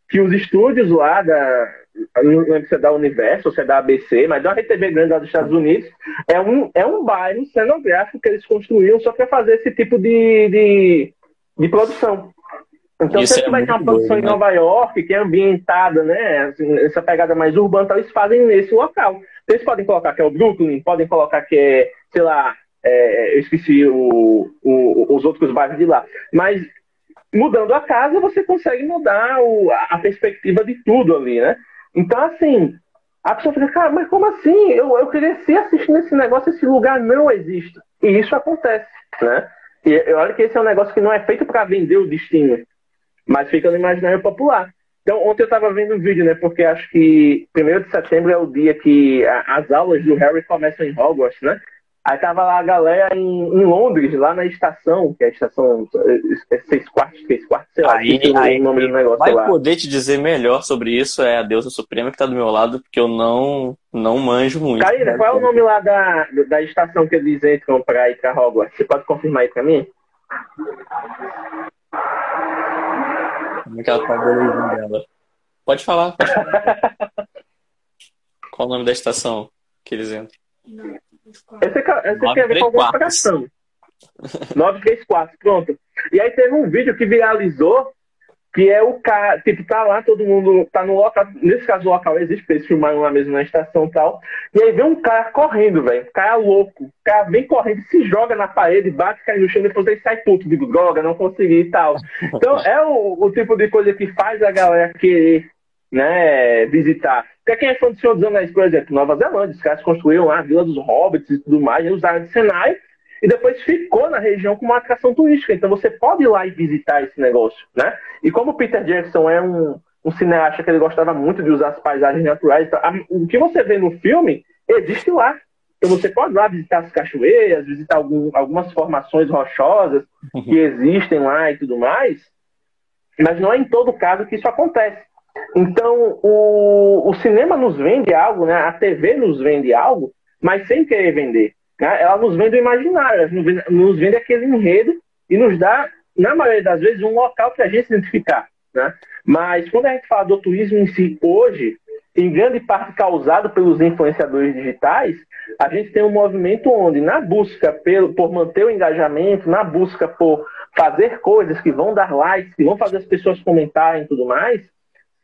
que 0.09 0.21
os 0.21 0.33
estúdios 0.33 0.91
lá 0.91 1.23
da, 1.23 1.73
não 2.23 2.41
lembro 2.41 2.69
se 2.69 2.75
é 2.75 2.79
da 2.79 2.93
Universo 2.93 3.49
ou 3.49 3.55
se 3.55 3.61
é 3.61 3.65
da 3.65 3.79
ABC, 3.79 4.27
mas 4.27 4.45
uma 4.45 4.53
RTV 4.53 4.91
grande 4.91 5.13
lá 5.13 5.19
dos 5.19 5.29
Estados 5.29 5.53
Unidos, 5.53 5.91
é 6.29 6.41
um, 6.41 6.71
é 6.75 6.85
um 6.87 7.05
bairro 7.05 7.45
cenográfico 7.47 8.21
que 8.21 8.29
eles 8.29 8.47
construíram 8.47 9.01
só 9.01 9.13
para 9.13 9.27
fazer 9.27 9.55
esse 9.55 9.71
tipo 9.71 9.99
de, 9.99 10.49
de, 10.49 11.15
de 11.59 11.69
produção. 11.69 12.33
Então, 13.01 13.21
Isso 13.21 13.35
se 13.35 13.45
é 13.45 13.51
vai 13.51 13.65
ter 13.65 13.73
uma 13.73 13.83
produção 13.83 14.09
doido, 14.09 14.21
em 14.21 14.27
né? 14.27 14.31
Nova 14.31 14.51
York, 14.51 15.03
que 15.03 15.13
é 15.13 15.19
ambientada, 15.19 16.05
né? 16.05 16.39
Assim, 16.45 16.73
essa 16.79 17.03
pegada 17.03 17.35
mais 17.35 17.57
urbana, 17.57 17.85
então 17.85 17.99
eles 17.99 18.13
fazem 18.13 18.47
nesse 18.47 18.73
local. 18.73 19.21
Então, 19.43 19.57
eles 19.57 19.65
podem 19.65 19.85
colocar 19.85 20.15
que 20.15 20.23
é 20.23 20.25
o 20.25 20.31
Brooklyn, 20.31 20.83
podem 20.83 21.09
colocar 21.09 21.43
que 21.43 21.57
é, 21.57 21.91
sei 22.13 22.23
lá, 22.23 22.55
é, 22.85 23.35
eu 23.35 23.41
esqueci 23.41 23.85
o, 23.87 24.51
o, 24.63 25.17
os 25.17 25.25
outros 25.25 25.53
bairros 25.53 25.79
de 25.79 25.85
lá. 25.85 26.05
Mas 26.33 26.63
mudando 27.35 27.73
a 27.73 27.81
casa, 27.81 28.21
você 28.21 28.45
consegue 28.45 28.85
mudar 28.85 29.41
o, 29.43 29.71
a 29.71 29.99
perspectiva 29.99 30.65
de 30.65 30.75
tudo 30.85 31.17
ali, 31.17 31.41
né? 31.41 31.57
Então, 31.95 32.19
assim, 32.25 32.75
a 33.23 33.35
pessoa 33.35 33.55
fica, 33.55 33.69
cara, 33.69 33.91
mas 33.91 34.09
como 34.09 34.27
assim? 34.27 34.73
Eu, 34.73 34.99
eu 34.99 35.07
cresci 35.09 35.57
assistindo 35.57 35.99
esse 35.99 36.15
negócio, 36.15 36.51
esse 36.51 36.67
lugar 36.67 37.01
não 37.01 37.31
existe. 37.31 37.79
E 38.03 38.19
isso 38.19 38.35
acontece, 38.35 38.89
né? 39.21 39.49
E 39.85 39.93
eu 39.93 40.19
olho 40.19 40.35
que 40.35 40.43
esse 40.43 40.57
é 40.57 40.61
um 40.61 40.65
negócio 40.65 40.95
que 40.95 41.01
não 41.01 41.13
é 41.13 41.21
feito 41.21 41.45
para 41.45 41.65
vender 41.65 41.97
o 41.97 42.07
destino, 42.07 42.59
mas 43.27 43.51
fica 43.51 43.71
no 43.71 43.77
imaginário 43.77 44.21
popular. 44.21 44.73
Então, 45.03 45.25
ontem 45.27 45.43
eu 45.43 45.47
estava 45.47 45.73
vendo 45.73 45.95
um 45.95 45.99
vídeo, 45.99 46.25
né? 46.25 46.35
Porque 46.35 46.63
acho 46.63 46.89
que 46.91 47.49
1 47.57 47.81
de 47.81 47.91
setembro 47.91 48.31
é 48.31 48.37
o 48.37 48.47
dia 48.47 48.75
que 48.75 49.25
as 49.27 49.71
aulas 49.71 50.05
do 50.05 50.15
Harry 50.15 50.43
começam 50.45 50.87
em 50.87 50.99
Hogwarts, 50.99 51.41
né? 51.43 51.61
Aí 52.05 52.19
tava 52.19 52.43
lá 52.43 52.59
a 52.59 52.63
galera 52.65 53.17
em, 53.17 53.21
em, 53.21 53.65
Londres, 53.65 54.13
lá 54.19 54.35
na 54.35 54.45
estação, 54.45 55.15
que 55.15 55.23
é 55.23 55.29
a 55.29 55.31
estação 55.31 55.89
é, 55.95 56.57
é 56.57 56.59
seis 56.63 56.89
quartos, 56.89 57.25
seis 57.29 57.47
quartos, 57.47 57.73
sei 57.73 57.85
lá, 57.85 57.97
aí, 57.97 58.19
que 58.19 58.37
aí, 58.37 58.61
o 58.61 58.65
nome 58.65 58.81
do 58.81 58.93
negócio 58.93 59.19
vai 59.19 59.33
lá. 59.33 59.47
poder 59.47 59.77
te 59.77 59.89
dizer 59.89 60.19
melhor 60.19 60.65
sobre 60.65 60.91
isso 60.91 61.23
é 61.23 61.39
a 61.39 61.45
deusa 61.45 61.71
suprema 61.71 62.11
que 62.11 62.17
tá 62.17 62.27
do 62.27 62.35
meu 62.35 62.49
lado, 62.49 62.81
porque 62.81 62.99
eu 62.99 63.07
não, 63.07 63.79
não 63.93 64.19
manjo 64.19 64.59
muito. 64.61 64.85
Karina, 64.85 65.17
qual 65.17 65.37
é 65.37 65.39
o 65.39 65.41
nome 65.41 65.63
lá 65.63 65.79
da, 65.79 66.27
da 66.49 66.61
estação 66.61 67.07
que 67.07 67.15
eles 67.15 67.43
entram 67.45 67.81
pra 67.81 68.11
ir 68.11 68.21
pra 68.21 68.35
Hogwarts? 68.35 68.77
Você 68.77 68.85
pode 68.85 69.05
confirmar 69.05 69.45
aí 69.45 69.49
pra 69.49 69.63
mim? 69.63 69.87
Como 73.63 73.81
é 73.81 73.85
que 73.85 73.91
ela 73.91 74.05
tá 74.05 74.17
dela? 74.17 75.05
Pode 75.65 75.85
falar, 75.85 76.17
pode 76.17 76.35
falar. 76.35 77.13
qual 78.51 78.67
o 78.67 78.73
nome 78.73 78.85
da 78.85 78.91
estação 78.91 79.49
que 79.85 79.95
eles 79.95 80.11
entram? 80.11 80.37
Não. 80.67 81.12
Esse, 81.27 81.79
esse 81.79 82.35
tem 82.35 82.43
a 82.43 82.47
ver 82.47 82.59
com 82.59 82.67
alguma 82.67 82.91
fração. 82.91 83.47
934, 84.57 85.37
pronto. 85.39 85.79
E 86.13 86.21
aí 86.21 86.31
teve 86.31 86.55
um 86.55 86.69
vídeo 86.69 86.97
que 86.97 87.07
viralizou 87.07 87.93
que 88.55 88.69
é 88.69 88.83
o 88.83 88.95
cara, 89.01 89.41
tipo, 89.41 89.65
tá 89.65 89.83
lá, 89.83 90.03
todo 90.03 90.27
mundo 90.27 90.69
tá 90.71 90.85
no 90.85 90.95
local, 90.97 91.27
nesse 91.41 91.67
caso 91.67 91.89
o 91.89 91.93
local 91.93 92.19
existe, 92.19 92.43
porque 92.43 92.53
eles 92.53 92.67
filmaram 92.67 93.01
lá 93.01 93.11
mesmo 93.11 93.33
na 93.33 93.43
estação 93.43 93.87
e 93.87 93.91
tal, 93.91 94.21
e 94.55 94.63
aí 94.63 94.73
vem 94.73 94.85
um 94.85 95.01
cara 95.01 95.25
correndo, 95.31 95.83
velho, 95.83 96.03
um 96.03 96.13
cara 96.13 96.37
louco, 96.37 96.85
o 96.85 96.93
cara 97.03 97.25
vem 97.31 97.47
correndo, 97.47 97.81
se 97.85 98.05
joga 98.05 98.37
na 98.37 98.47
parede, 98.47 98.91
bate, 98.91 99.25
cai 99.25 99.39
no 99.39 99.49
chão, 99.49 99.63
depois 99.63 99.87
ele 99.87 100.01
sai 100.01 100.19
puto, 100.19 100.49
digo, 100.49 100.67
droga, 100.67 101.03
não 101.03 101.15
consegui 101.15 101.61
e 101.61 101.71
tal. 101.71 101.97
Então 102.35 102.59
é 102.59 102.85
o, 102.85 103.17
o 103.21 103.31
tipo 103.31 103.57
de 103.57 103.69
coisa 103.69 103.93
que 103.93 104.07
faz 104.15 104.43
a 104.43 104.51
galera 104.51 104.93
querer, 104.95 105.49
né, 105.93 106.65
visitar. 106.67 107.27
Porque 107.45 107.61
quem 107.61 107.69
é 107.69 107.75
fã 107.75 107.91
do 107.91 108.01
Senhor 108.01 108.15
dos 108.15 108.25
Anéis, 108.25 108.51
por 108.51 108.65
exemplo, 108.65 108.95
Nova 108.95 109.15
Zelândia, 109.15 109.55
os 109.55 109.61
caras 109.61 109.83
construíram 109.83 110.25
lá 110.25 110.39
a 110.39 110.43
Vila 110.43 110.65
dos 110.65 110.79
Hobbits 110.79 111.31
e 111.31 111.39
tudo 111.39 111.61
mais, 111.61 111.85
e 111.85 111.91
usaram 111.91 112.25
de 112.25 112.33
cenário, 112.33 112.77
e 113.23 113.29
depois 113.29 113.61
ficou 113.63 114.09
na 114.09 114.19
região 114.19 114.57
como 114.57 114.73
uma 114.73 114.79
atração 114.79 115.15
turística. 115.15 115.53
Então 115.53 115.69
você 115.69 115.91
pode 115.91 116.23
ir 116.23 116.29
lá 116.29 116.47
e 116.47 116.51
visitar 116.51 117.03
esse 117.03 117.21
negócio, 117.21 117.67
né? 117.77 117.97
E 118.23 118.31
como 118.31 118.57
Peter 118.57 118.83
Jackson 118.83 119.29
é 119.29 119.41
um, 119.41 119.79
um 120.05 120.11
cineasta 120.13 120.63
que 120.63 120.71
ele 120.71 120.79
gostava 120.79 121.13
muito 121.13 121.43
de 121.43 121.51
usar 121.51 121.69
as 121.69 121.81
paisagens 121.81 122.25
naturais, 122.25 122.67
então, 122.67 122.81
a, 122.83 122.93
o 123.11 123.27
que 123.27 123.39
você 123.39 123.63
vê 123.63 123.77
no 123.77 123.93
filme 123.99 124.45
existe 124.69 125.11
lá. 125.11 125.37
Então 125.77 125.91
você 125.91 126.09
pode 126.09 126.33
ir 126.33 126.37
lá 126.37 126.49
visitar 126.49 126.79
as 126.79 126.93
cachoeiras, 126.93 127.67
visitar 127.67 127.97
algum, 127.97 128.31
algumas 128.35 128.73
formações 128.73 129.29
rochosas 129.29 130.05
que 130.45 130.57
existem 130.57 131.19
lá 131.19 131.51
e 131.51 131.59
tudo 131.59 131.77
mais, 131.77 132.23
mas 133.19 133.41
não 133.41 133.53
é 133.53 133.59
em 133.59 133.65
todo 133.65 133.93
caso 133.93 134.25
que 134.27 134.37
isso 134.37 134.49
acontece. 134.49 135.12
Então 135.57 136.19
o, 136.23 137.09
o 137.09 137.15
cinema 137.15 137.57
nos 137.57 137.77
vende 137.77 138.13
algo, 138.15 138.47
né? 138.47 138.55
a 138.55 138.73
TV 138.73 139.15
nos 139.15 139.41
vende 139.41 139.73
algo, 139.73 140.13
mas 140.41 140.67
sem 140.67 140.85
querer 140.85 141.13
vender. 141.13 141.55
Né? 141.81 142.03
Ela 142.03 142.17
nos 142.17 142.37
vende 142.37 142.57
o 142.57 142.61
imaginário, 142.61 143.23
ela 143.23 143.65
nos 143.71 143.99
vende 143.99 144.17
aquele 144.17 144.47
enredo 144.47 144.95
e 145.29 145.37
nos 145.37 145.59
dá, 145.59 145.89
na 146.17 146.35
maioria 146.35 146.63
das 146.63 146.81
vezes, 146.81 147.03
um 147.03 147.15
local 147.15 147.51
para 147.53 147.67
a 147.67 147.69
gente 147.69 147.87
se 147.87 147.95
identificar. 147.95 148.49
Né? 148.75 148.95
Mas 149.25 149.69
quando 149.71 149.87
a 149.87 149.93
gente 149.93 150.07
fala 150.07 150.25
do 150.25 150.39
turismo 150.39 150.79
em 150.79 150.87
si 150.87 151.19
hoje, 151.23 151.77
em 152.17 152.31
grande 152.31 152.61
parte 152.61 152.93
causado 152.95 153.51
pelos 153.51 153.81
influenciadores 153.81 154.55
digitais, 154.55 155.17
a 155.59 155.69
gente 155.69 155.91
tem 155.91 156.03
um 156.03 156.11
movimento 156.11 156.71
onde, 156.71 157.01
na 157.01 157.21
busca 157.21 157.73
pelo, 157.73 158.13
por 158.13 158.31
manter 158.31 158.65
o 158.65 158.71
engajamento, 158.71 159.49
na 159.49 159.65
busca 159.65 160.07
por 160.07 160.47
fazer 160.77 161.21
coisas 161.21 161.61
que 161.61 161.73
vão 161.73 161.95
dar 161.95 162.15
likes, 162.15 162.55
que 162.55 162.65
vão 162.65 162.77
fazer 162.77 162.99
as 162.99 163.05
pessoas 163.05 163.41
comentarem 163.43 164.03
e 164.03 164.09
tudo 164.09 164.27
mais, 164.27 164.63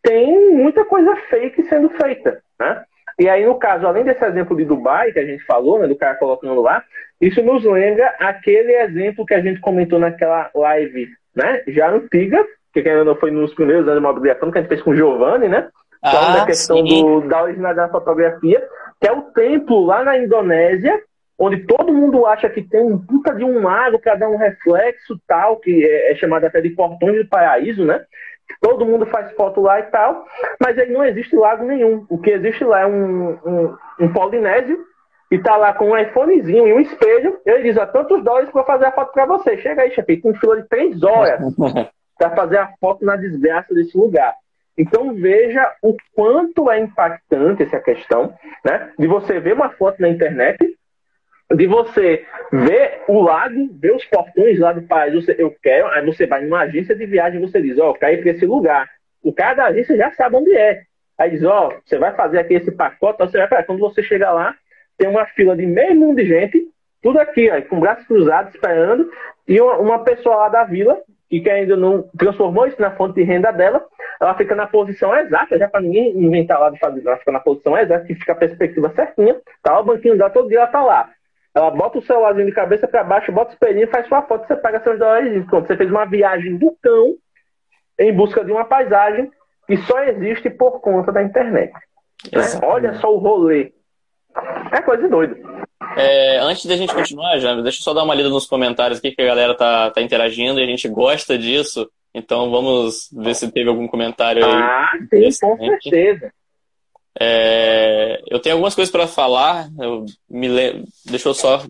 tem 0.03 0.55
muita 0.55 0.85
coisa 0.85 1.15
fake 1.29 1.65
sendo 1.65 1.91
feita. 1.91 2.41
Né? 2.59 2.85
E 3.19 3.29
aí, 3.29 3.45
no 3.45 3.59
caso, 3.59 3.87
além 3.87 4.05
desse 4.05 4.25
exemplo 4.25 4.57
de 4.57 4.65
Dubai 4.65 5.13
que 5.13 5.19
a 5.19 5.27
gente 5.27 5.45
falou, 5.45 5.79
né, 5.79 5.89
do 5.89 5.97
cara 5.97 6.15
colocando 6.15 6.61
lá, 6.61 6.85
isso 7.21 7.43
nos 7.43 7.65
lembra 7.65 8.15
aquele 8.21 8.73
exemplo 8.73 9.27
que 9.27 9.35
a 9.35 9.41
gente 9.41 9.61
comentou 9.61 9.99
naquela 9.99 10.51
live, 10.55 11.09
né, 11.35 11.63
já 11.67 11.91
antiga, 11.91 12.45
que 12.73 12.89
ainda 12.89 13.05
não 13.05 13.17
foi 13.17 13.31
nos 13.31 13.53
primeiros 13.55 13.89
anos 13.89 14.01
de 14.01 14.07
mobiliação, 14.07 14.51
que 14.51 14.59
a 14.59 14.61
gente 14.61 14.69
fez 14.69 14.83
com 14.83 14.91
o 14.91 14.97
Giovanni, 14.97 15.49
né? 15.49 15.69
Falando 16.01 16.37
ah, 16.37 16.41
da 16.41 16.47
questão 16.47 16.85
do, 16.85 17.23
da 17.23 17.43
originalidade 17.43 17.91
da 17.91 17.99
fotografia, 17.99 18.63
que 19.01 19.09
é 19.09 19.13
o 19.13 19.23
templo 19.23 19.85
lá 19.85 20.05
na 20.05 20.17
Indonésia, 20.17 21.03
onde 21.39 21.59
todo 21.67 21.93
mundo 21.93 22.27
acha 22.27 22.49
que 22.49 22.63
tem 22.63 22.81
um 22.81 22.99
puta 22.99 23.35
de 23.35 23.45
um 23.45 23.63
lago 23.63 23.99
para 23.99 24.15
dar 24.15 24.29
um 24.29 24.37
reflexo 24.37 25.21
tal, 25.27 25.57
que 25.57 25.85
é, 25.85 26.13
é 26.13 26.15
chamado 26.15 26.45
até 26.45 26.61
de 26.61 26.71
portões 26.71 27.17
do 27.17 27.29
paraíso, 27.29 27.85
né? 27.85 28.05
Todo 28.61 28.87
mundo 28.87 29.07
faz 29.07 29.33
foto 29.33 29.61
lá 29.61 29.81
e 29.81 29.85
tal, 29.85 30.25
mas 30.61 30.79
aí 30.79 30.91
não 30.91 31.05
existe 31.05 31.37
lago 31.37 31.65
nenhum. 31.65 32.07
O 32.09 32.19
que 32.19 32.31
existe 32.31 32.65
lá 32.65 32.81
é 32.81 32.87
um, 32.87 33.31
um, 33.45 33.77
um 34.01 34.13
polinésio 34.13 34.79
e 35.31 35.39
tá 35.39 35.57
lá 35.57 35.73
com 35.75 35.91
um 35.91 35.99
iPhonezinho 35.99 36.67
e 36.67 36.73
um 36.73 36.81
espelho. 36.81 37.39
Ele 37.45 37.65
diz: 37.65 37.77
ó, 37.77 37.87
tantos 37.87 38.23
dólares 38.25 38.51
para 38.51 38.65
fazer 38.65 38.87
a 38.87 38.93
foto 38.93 39.13
para 39.13 39.27
você. 39.27 39.59
Chega 39.59 39.83
aí, 39.83 39.91
chefe, 39.93 40.21
com 40.21 40.35
fila 40.35 40.61
de 40.61 40.69
três 40.69 41.03
horas 41.03 41.41
para 42.17 42.31
fazer 42.31 42.59
a 42.59 42.73
foto 42.81 43.05
na 43.05 43.17
desgraça 43.17 43.75
desse 43.75 43.97
lugar. 43.97 44.35
Então 44.77 45.13
veja 45.13 45.75
o 45.83 45.97
quanto 46.15 46.71
é 46.71 46.79
impactante 46.79 47.65
essa 47.65 47.81
questão, 47.81 48.33
né? 48.65 48.93
De 48.99 49.07
você 49.07 49.41
ver 49.41 49.55
uma 49.55 49.71
foto 49.71 50.01
na 50.01 50.09
internet 50.09 50.78
de 51.55 51.67
você 51.67 52.27
ver 52.53 53.03
o 53.09 53.23
lago, 53.23 53.69
ver 53.73 53.95
os 53.95 54.05
portões 54.05 54.59
lá 54.59 54.73
do 54.73 54.83
país, 54.83 55.15
você, 55.15 55.35
eu 55.39 55.55
quero, 55.63 55.89
aí 55.89 56.05
você 56.05 56.27
vai 56.27 56.43
numa 56.43 56.61
agência 56.61 56.95
de 56.95 57.07
viagem 57.07 57.41
e 57.41 57.47
você 57.47 57.61
diz, 57.61 57.79
ó, 57.79 57.91
oh, 57.91 57.95
quero 57.95 58.15
ir 58.15 58.23
para 58.23 58.31
esse 58.33 58.45
lugar. 58.45 58.89
O 59.23 59.33
cara 59.33 59.55
da 59.55 59.65
agência 59.67 59.97
já 59.97 60.11
sabe 60.13 60.37
onde 60.37 60.55
é. 60.55 60.83
Aí 61.17 61.31
diz, 61.31 61.43
ó, 61.43 61.69
oh, 61.69 61.81
você 61.85 61.99
vai 61.99 62.15
fazer 62.15 62.39
aqui 62.39 62.55
esse 62.55 62.71
pacote, 62.71 63.19
você 63.19 63.47
vai 63.47 63.65
quando 63.65 63.81
você 63.81 64.03
chegar 64.03 64.33
lá, 64.33 64.55
tem 64.97 65.09
uma 65.09 65.27
fila 65.27 65.57
de 65.57 65.67
meio 65.67 65.95
mundo 65.95 66.17
de 66.17 66.27
gente, 66.27 66.69
tudo 67.03 67.19
aqui, 67.19 67.51
ó, 67.51 67.61
com 67.63 67.81
braços 67.81 68.07
cruzados, 68.07 68.55
esperando, 68.55 69.11
e 69.47 69.59
uma, 69.61 69.79
uma 69.79 69.99
pessoa 70.05 70.37
lá 70.37 70.49
da 70.51 70.65
vila, 70.65 71.01
que 71.31 71.49
ainda 71.49 71.77
não 71.77 72.05
transformou 72.19 72.67
isso 72.67 72.81
na 72.81 72.91
fonte 72.91 73.15
de 73.15 73.23
renda 73.23 73.51
dela, 73.51 73.85
ela 74.21 74.35
fica 74.35 74.55
na 74.55 74.67
posição 74.67 75.17
exata, 75.17 75.59
já 75.59 75.69
para 75.69 75.81
ninguém 75.81 76.11
inventar 76.11 76.61
lá 76.61 76.71
de 76.71 76.79
fazer, 76.79 77.07
ela 77.07 77.17
fica 77.17 77.33
na 77.33 77.41
posição 77.41 77.77
exata, 77.79 78.05
que 78.05 78.15
fica 78.15 78.33
a 78.33 78.37
perspectiva 78.37 78.93
certinha, 78.95 79.41
tá? 79.63 79.79
O 79.81 79.85
banquinho 79.85 80.17
dela 80.17 80.31
todo 80.31 80.49
dia 80.49 80.59
ela 80.59 80.67
tá 80.67 80.83
lá. 80.83 81.11
Ela 81.59 81.73
bota 81.73 81.99
o 81.99 82.03
celularzinho 82.03 82.47
de 82.47 82.53
cabeça 82.53 82.87
para 82.87 83.03
baixo, 83.03 83.33
bota 83.33 83.51
o 83.51 83.55
espelhinho, 83.55 83.91
faz 83.91 84.07
sua 84.07 84.23
foto, 84.23 84.47
você 84.47 84.55
paga 84.55 84.81
seus 84.81 84.97
dólares. 84.97 85.45
Pronto, 85.47 85.67
você 85.67 85.77
fez 85.77 85.91
uma 85.91 86.05
viagem 86.05 86.57
do 86.57 86.71
cão 86.81 87.17
em 87.99 88.13
busca 88.13 88.45
de 88.45 88.53
uma 88.53 88.65
paisagem 88.65 89.29
que 89.67 89.77
só 89.79 90.05
existe 90.05 90.49
por 90.51 90.81
conta 90.81 91.11
da 91.11 91.21
internet. 91.21 91.73
Né? 92.33 92.43
Olha 92.63 92.95
só 93.01 93.13
o 93.13 93.19
rolê. 93.19 93.73
É 94.71 94.81
coisa 94.83 95.09
doida. 95.09 95.37
É, 95.97 96.39
antes 96.39 96.65
da 96.67 96.77
gente 96.77 96.95
continuar, 96.95 97.39
já, 97.39 97.61
deixa 97.61 97.79
eu 97.79 97.83
só 97.83 97.93
dar 97.93 98.05
uma 98.05 98.15
lida 98.15 98.29
nos 98.29 98.47
comentários 98.47 99.01
aqui 99.01 99.11
que 99.11 99.23
a 99.23 99.27
galera 99.27 99.53
tá, 99.57 99.91
tá 99.91 100.01
interagindo 100.01 100.61
e 100.61 100.63
a 100.63 100.67
gente 100.67 100.89
gosta 100.89 101.37
disso. 101.37 101.91
Então 102.15 102.53
vamos 102.53 103.11
ver 103.13 103.35
se 103.35 103.51
teve 103.51 103.69
algum 103.69 103.89
comentário 103.89 104.45
aí. 104.45 104.53
Ah, 104.53 104.91
sim, 105.11 105.29
com 105.41 105.57
certeza. 105.57 106.33
É, 107.21 108.23
eu 108.29 108.39
tenho 108.39 108.55
algumas 108.55 108.75
coisas 108.75 108.93
para 108.93 109.07
falar, 109.07 109.69
eu 109.79 110.07
me 110.31 110.49
deixa 111.05 111.29
eu 111.29 111.35
só 111.35 111.63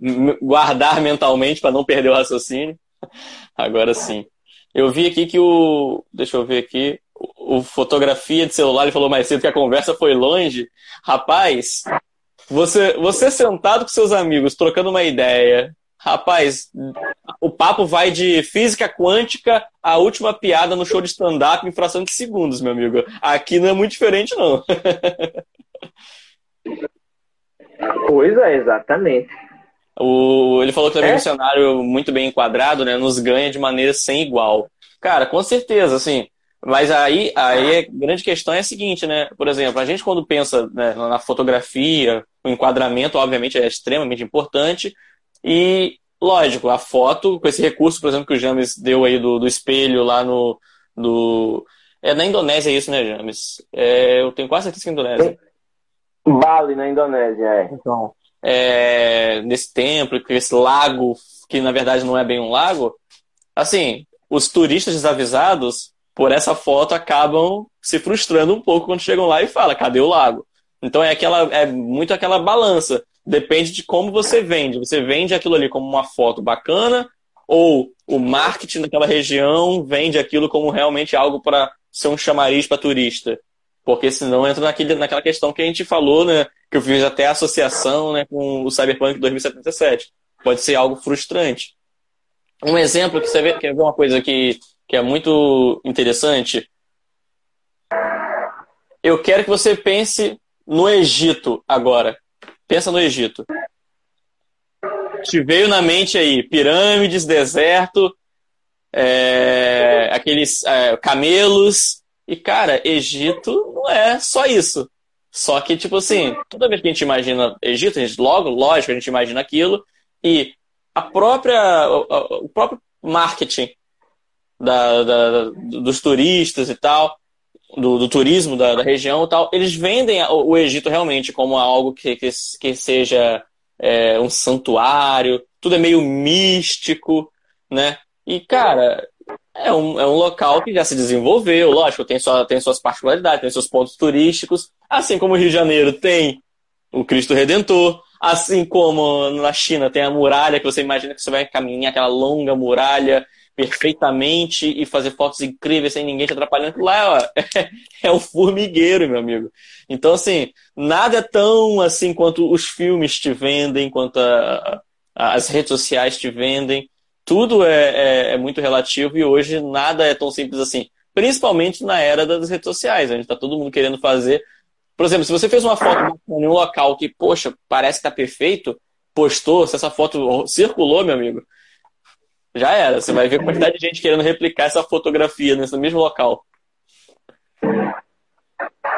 guardar 0.43 1.01
mentalmente 1.03 1.61
para 1.61 1.71
não 1.71 1.85
perder 1.85 2.11
o 2.11 2.15
raciocínio. 2.15 2.79
Agora 3.57 3.95
sim. 3.95 4.27
Eu 4.75 4.91
vi 4.91 5.07
aqui 5.07 5.27
que 5.27 5.39
o. 5.39 6.05
Deixa 6.13 6.37
eu 6.37 6.45
ver 6.45 6.59
aqui. 6.59 7.01
O, 7.15 7.59
o 7.59 7.63
fotografia 7.63 8.47
de 8.47 8.55
celular 8.55 8.83
ele 8.83 8.93
falou 8.93 9.09
mais 9.09 9.27
cedo 9.27 9.41
que 9.41 9.47
a 9.47 9.53
conversa 9.53 9.95
foi 9.95 10.15
longe. 10.15 10.69
Rapaz, 11.03 11.83
você, 12.49 12.93
você 12.95 13.31
sentado 13.31 13.83
com 13.83 13.89
seus 13.89 14.13
amigos, 14.13 14.55
trocando 14.55 14.91
uma 14.91 15.03
ideia, 15.03 15.75
Rapaz, 16.01 16.69
o 17.41 17.51
papo 17.51 17.87
vai 17.87 18.11
de 18.11 18.43
física 18.43 18.89
quântica 18.89 19.65
à 19.83 19.97
última 19.97 20.35
piada 20.35 20.75
no 20.75 20.85
show 20.85 21.01
de 21.01 21.09
stand-up 21.09 21.67
em 21.67 21.73
fração 21.73 22.03
de 22.03 22.13
segundos, 22.13 22.61
meu 22.61 22.73
amigo. 22.73 23.05
Aqui 23.23 23.61
não 23.61 23.69
é 23.69 23.73
muito 23.73 23.93
diferente, 23.93 24.35
não. 24.37 24.63
pois 28.09 28.37
é, 28.37 28.57
exatamente. 28.57 29.29
O, 30.01 30.61
ele 30.63 30.73
falou 30.73 30.91
que 30.91 30.97
também 30.97 31.13
é? 31.13 31.17
um 31.17 31.21
cenário 31.21 31.83
muito 31.83 32.13
bem 32.13 32.29
enquadrado, 32.29 32.85
né? 32.85 32.97
Nos 32.97 33.19
ganha 33.19 33.51
de 33.51 33.59
maneira 33.59 33.93
sem 33.93 34.23
igual. 34.23 34.69
Cara, 35.01 35.27
com 35.27 35.43
certeza, 35.43 35.97
assim. 35.97 36.29
Mas 36.65 36.91
aí, 36.91 37.33
aí 37.37 37.79
a 37.79 37.87
grande 37.89 38.25
questão 38.25 38.53
é 38.53 38.61
a 38.61 38.65
seguinte, 38.65 39.07
né? 39.07 39.29
Por 39.37 39.47
exemplo, 39.47 39.81
a 39.81 39.85
gente 39.85 40.03
quando 40.03 40.27
pensa 40.27 40.69
né, 40.73 40.95
na 40.95 41.19
fotografia, 41.19 42.25
o 42.45 42.49
enquadramento, 42.49 43.17
obviamente, 43.17 43.59
é 43.59 43.67
extremamente 43.67 44.23
importante, 44.23 44.93
e, 45.45 45.99
lógico, 46.21 46.69
a 46.69 46.79
foto, 46.79 47.41
com 47.41 47.49
esse 47.49 47.63
recurso, 47.63 48.01
por 48.01 48.09
exemplo, 48.09 48.27
que 48.27 48.35
o 48.35 48.39
James 48.39 48.77
deu 48.77 49.05
aí 49.05 49.19
do, 49.19 49.39
do 49.39 49.47
espelho 49.47 50.03
lá 50.05 50.25
no. 50.25 50.59
Do... 50.97 51.65
É 52.03 52.15
na 52.15 52.25
Indonésia 52.25 52.71
isso, 52.71 52.91
né, 52.91 53.05
James? 53.05 53.63
É, 53.73 54.23
eu 54.23 54.33
tenho 54.33 54.49
quase 54.49 54.65
certeza 54.65 54.85
que 54.85 54.89
é 54.89 54.93
Indonésia. 54.93 55.39
Bali, 56.27 56.75
na 56.75 56.89
Indonésia, 56.89 57.45
é. 57.45 57.71
Então, 57.73 58.13
é, 58.43 59.43
nesse 59.43 59.73
templo, 59.73 60.23
com 60.23 60.33
esse 60.33 60.55
lago, 60.55 61.17
que 61.49 61.61
na 61.61 61.73
verdade 61.73 62.05
não 62.05 62.17
é 62.17 62.25
bem 62.25 62.39
um 62.39 62.51
lago, 62.51 62.95
assim, 63.55 64.07
os 64.31 64.49
turistas 64.49 64.95
desavisados, 64.95 65.93
por 66.15 66.33
essa 66.33 66.55
foto, 66.55 66.95
acabam 66.95 67.67
se 67.81 67.99
frustrando 67.99 68.55
um 68.55 68.61
pouco 68.61 68.87
quando 68.87 69.01
chegam 69.01 69.27
lá 69.27 69.43
e 69.43 69.47
falam, 69.47 69.77
cadê 69.77 70.01
o 70.01 70.09
lago? 70.09 70.47
Então 70.83 71.03
é 71.03 71.11
aquela 71.11 71.43
é 71.53 71.67
muito 71.67 72.13
aquela 72.13 72.39
balança 72.39 73.03
depende 73.29 73.73
de 73.73 73.83
como 73.83 74.11
você 74.11 74.41
vende. 74.41 74.79
Você 74.79 75.03
vende 75.03 75.35
aquilo 75.35 75.55
ali 75.55 75.69
como 75.69 75.87
uma 75.87 76.05
foto 76.05 76.41
bacana 76.41 77.09
ou 77.47 77.93
o 78.07 78.19
marketing 78.19 78.83
daquela 78.83 79.07
região 79.07 79.85
vende 79.85 80.19
aquilo 80.19 80.49
como 80.49 80.71
realmente 80.71 81.15
algo 81.15 81.41
para 81.41 81.71
ser 81.93 82.09
um 82.09 82.17
chamariz 82.17 82.67
para 82.67 82.79
turista. 82.79 83.39
Porque 83.85 84.11
senão 84.11 84.47
entra 84.47 84.65
naquele, 84.65 84.95
naquela 84.95 85.21
questão 85.21 85.53
que 85.53 85.61
a 85.61 85.65
gente 85.65 85.85
falou, 85.85 86.25
né? 86.25 86.47
Que 86.71 86.79
eu 86.79 86.83
fiz 86.83 87.03
até 87.05 87.27
a 87.27 87.33
associação 87.33 88.15
né, 88.15 88.25
com 88.25 88.65
o 88.65 88.71
Cyberpunk 88.71 89.19
2077. 89.19 90.11
Pode 90.43 90.61
ser 90.63 90.75
algo 90.75 90.97
frustrante. 90.97 91.75
Um 92.65 92.79
exemplo 92.79 93.21
que 93.21 93.27
você 93.27 93.43
vê, 93.43 93.53
quer 93.59 93.75
ver 93.75 93.83
uma 93.83 93.93
coisa 93.93 94.23
que, 94.23 94.59
que 94.87 94.97
é 94.97 95.03
muito 95.03 95.81
interessante? 95.85 96.69
Eu 99.03 99.23
quero 99.23 99.45
que 99.45 99.51
você 99.51 99.77
pense 99.77 100.39
no 100.67 100.89
Egito 100.89 101.63
agora. 101.67 102.19
Pensa 102.69 102.93
no 102.93 103.01
Egito. 103.01 103.47
Te 105.25 105.43
veio 105.43 105.67
na 105.67 105.83
mente 105.83 106.19
aí 106.19 106.43
pirâmides, 106.43 107.25
deserto. 107.25 108.15
é, 108.93 110.11
aqueles 110.13 110.63
é, 110.65 110.97
camelos. 110.99 112.03
E, 112.27 112.37
cara, 112.37 112.81
Egito 112.87 113.73
não 113.75 113.91
é 113.91 114.21
só 114.21 114.45
isso. 114.45 114.89
Só 115.31 115.61
que, 115.61 115.77
tipo 115.77 115.97
assim, 115.97 116.35
toda 116.49 116.69
vez 116.69 116.81
que 116.81 116.89
a 116.89 116.93
gente 116.93 117.03
imagina 117.03 117.57
Egito, 117.63 117.99
a 117.99 118.07
gente, 118.07 118.21
logo, 118.21 118.49
lógico, 118.51 118.93
a 118.93 118.95
gente 118.95 119.07
imagina 119.07 119.41
aquilo. 119.41 119.83
E 120.23 120.53
a 120.95 121.03
própria, 121.03 121.89
o, 121.89 122.45
o 122.45 122.49
próprio 122.49 122.81
marketing 123.03 123.71
da, 124.61 125.03
da, 125.05 125.51
dos 125.51 126.01
turistas 126.01 126.69
e 126.69 126.75
tal, 126.75 127.17
do, 127.77 127.99
do 127.99 128.09
turismo 128.09 128.57
da, 128.57 128.75
da, 128.75 128.83
região 128.83 129.25
e 129.25 129.29
tal, 129.29 129.51
eles 129.53 129.75
vendem 129.75 130.23
o, 130.25 130.57
Egito 130.57 130.89
realmente 130.89 131.33
como 131.33 131.57
algo 131.57 131.93
que, 131.93 132.17
que, 132.17 132.31
que 132.61 132.75
seja 132.75 133.43
é, 133.79 134.19
um 134.19 134.31
santuário, 134.31 135.43
tudo 135.61 135.75
é 135.75 135.79
meio 135.79 136.01
místico, 136.01 137.31
né? 137.71 137.99
E, 138.27 138.41
cara, 138.41 139.07
é 139.55 139.73
um, 139.73 140.01
é 140.01 140.07
um 140.07 140.15
local 140.15 140.63
que 140.63 140.73
já 140.73 140.85
se 140.85 140.95
desenvolveu, 140.95 141.71
lógico, 141.71 142.05
tem, 142.05 142.19
sua, 142.19 142.47
tem 142.47 142.61
suas 142.61 142.81
particularidades, 142.81 143.41
tem 143.41 143.51
seus 143.51 143.67
pontos 143.67 143.97
turísticos, 143.97 144.71
assim 144.89 145.19
como 145.19 145.35
o 145.35 145.37
Rio 145.37 145.49
de 145.49 145.55
Janeiro 145.55 145.93
tem 145.93 146.43
o 146.93 147.05
Cristo 147.05 147.35
Redentor, 147.35 148.01
assim 148.21 148.65
como 148.65 149.31
na 149.31 149.53
China 149.53 149.91
tem 149.91 150.03
a 150.03 150.11
muralha, 150.11 150.59
que 150.59 150.65
você 150.65 150.81
imagina 150.81 151.15
que 151.15 151.23
você 151.23 151.31
vai 151.31 151.47
caminhar 151.47 151.91
aquela 151.91 152.07
longa 152.07 152.55
muralha 152.57 153.27
perfeitamente 153.59 154.73
e 154.81 154.87
fazer 154.87 155.11
fotos 155.11 155.41
incríveis 155.41 155.93
sem 155.93 156.05
ninguém 156.05 156.29
te 156.29 156.33
atrapalhando. 156.33 156.81
Lá 156.81 157.15
ó, 157.15 157.19
é, 157.59 157.69
é 158.05 158.13
um 158.13 158.21
formigueiro, 158.21 159.09
meu 159.09 159.19
amigo. 159.19 159.51
Então, 159.89 160.13
assim, 160.13 160.53
nada 160.77 161.19
é 161.19 161.23
tão 161.23 161.81
assim 161.81 162.15
quanto 162.15 162.49
os 162.49 162.69
filmes 162.69 163.19
te 163.19 163.33
vendem, 163.33 163.91
quanto 163.91 164.21
a, 164.21 164.81
a, 165.13 165.35
as 165.35 165.49
redes 165.49 165.71
sociais 165.71 166.17
te 166.17 166.31
vendem 166.31 166.89
tudo 167.25 167.65
é, 167.65 168.31
é, 168.31 168.35
é, 168.35 168.39
muito 168.39 168.61
relativo 168.61 169.19
e 169.19 169.25
hoje 169.25 169.61
nada 169.61 170.07
é 170.07 170.15
tão 170.15 170.31
simples 170.31 170.61
assim. 170.61 170.89
Principalmente 171.13 171.83
na 171.85 172.01
era 172.01 172.25
das 172.25 172.49
redes 172.49 172.65
sociais, 172.65 173.11
onde 173.11 173.23
está 173.23 173.35
todo 173.35 173.59
mundo 173.59 173.73
querendo 173.73 173.99
fazer. 173.99 174.41
Por 174.97 175.05
exemplo, 175.05 175.25
se 175.25 175.33
você 175.33 175.49
fez 175.49 175.65
uma 175.65 175.77
foto 175.77 176.19
em 176.29 176.47
um 176.47 176.53
local 176.53 176.97
que, 176.97 177.09
poxa, 177.09 177.53
parece 177.69 178.01
que 178.01 178.07
está 178.07 178.11
perfeito, 178.11 178.81
postou, 179.13 179.67
se 179.67 179.75
essa 179.75 179.91
foto 179.91 180.47
circulou, 180.47 181.05
meu 181.05 181.15
amigo, 181.15 181.43
já 182.59 182.73
era. 182.73 183.01
Você 183.01 183.13
vai 183.13 183.29
ver 183.29 183.41
a 183.41 183.45
quantidade 183.45 183.79
de 183.79 183.87
gente 183.87 184.03
querendo 184.03 184.23
replicar 184.23 184.65
essa 184.65 184.83
fotografia 184.83 185.57
nesse 185.57 185.77
mesmo 185.79 185.99
local. 185.99 186.45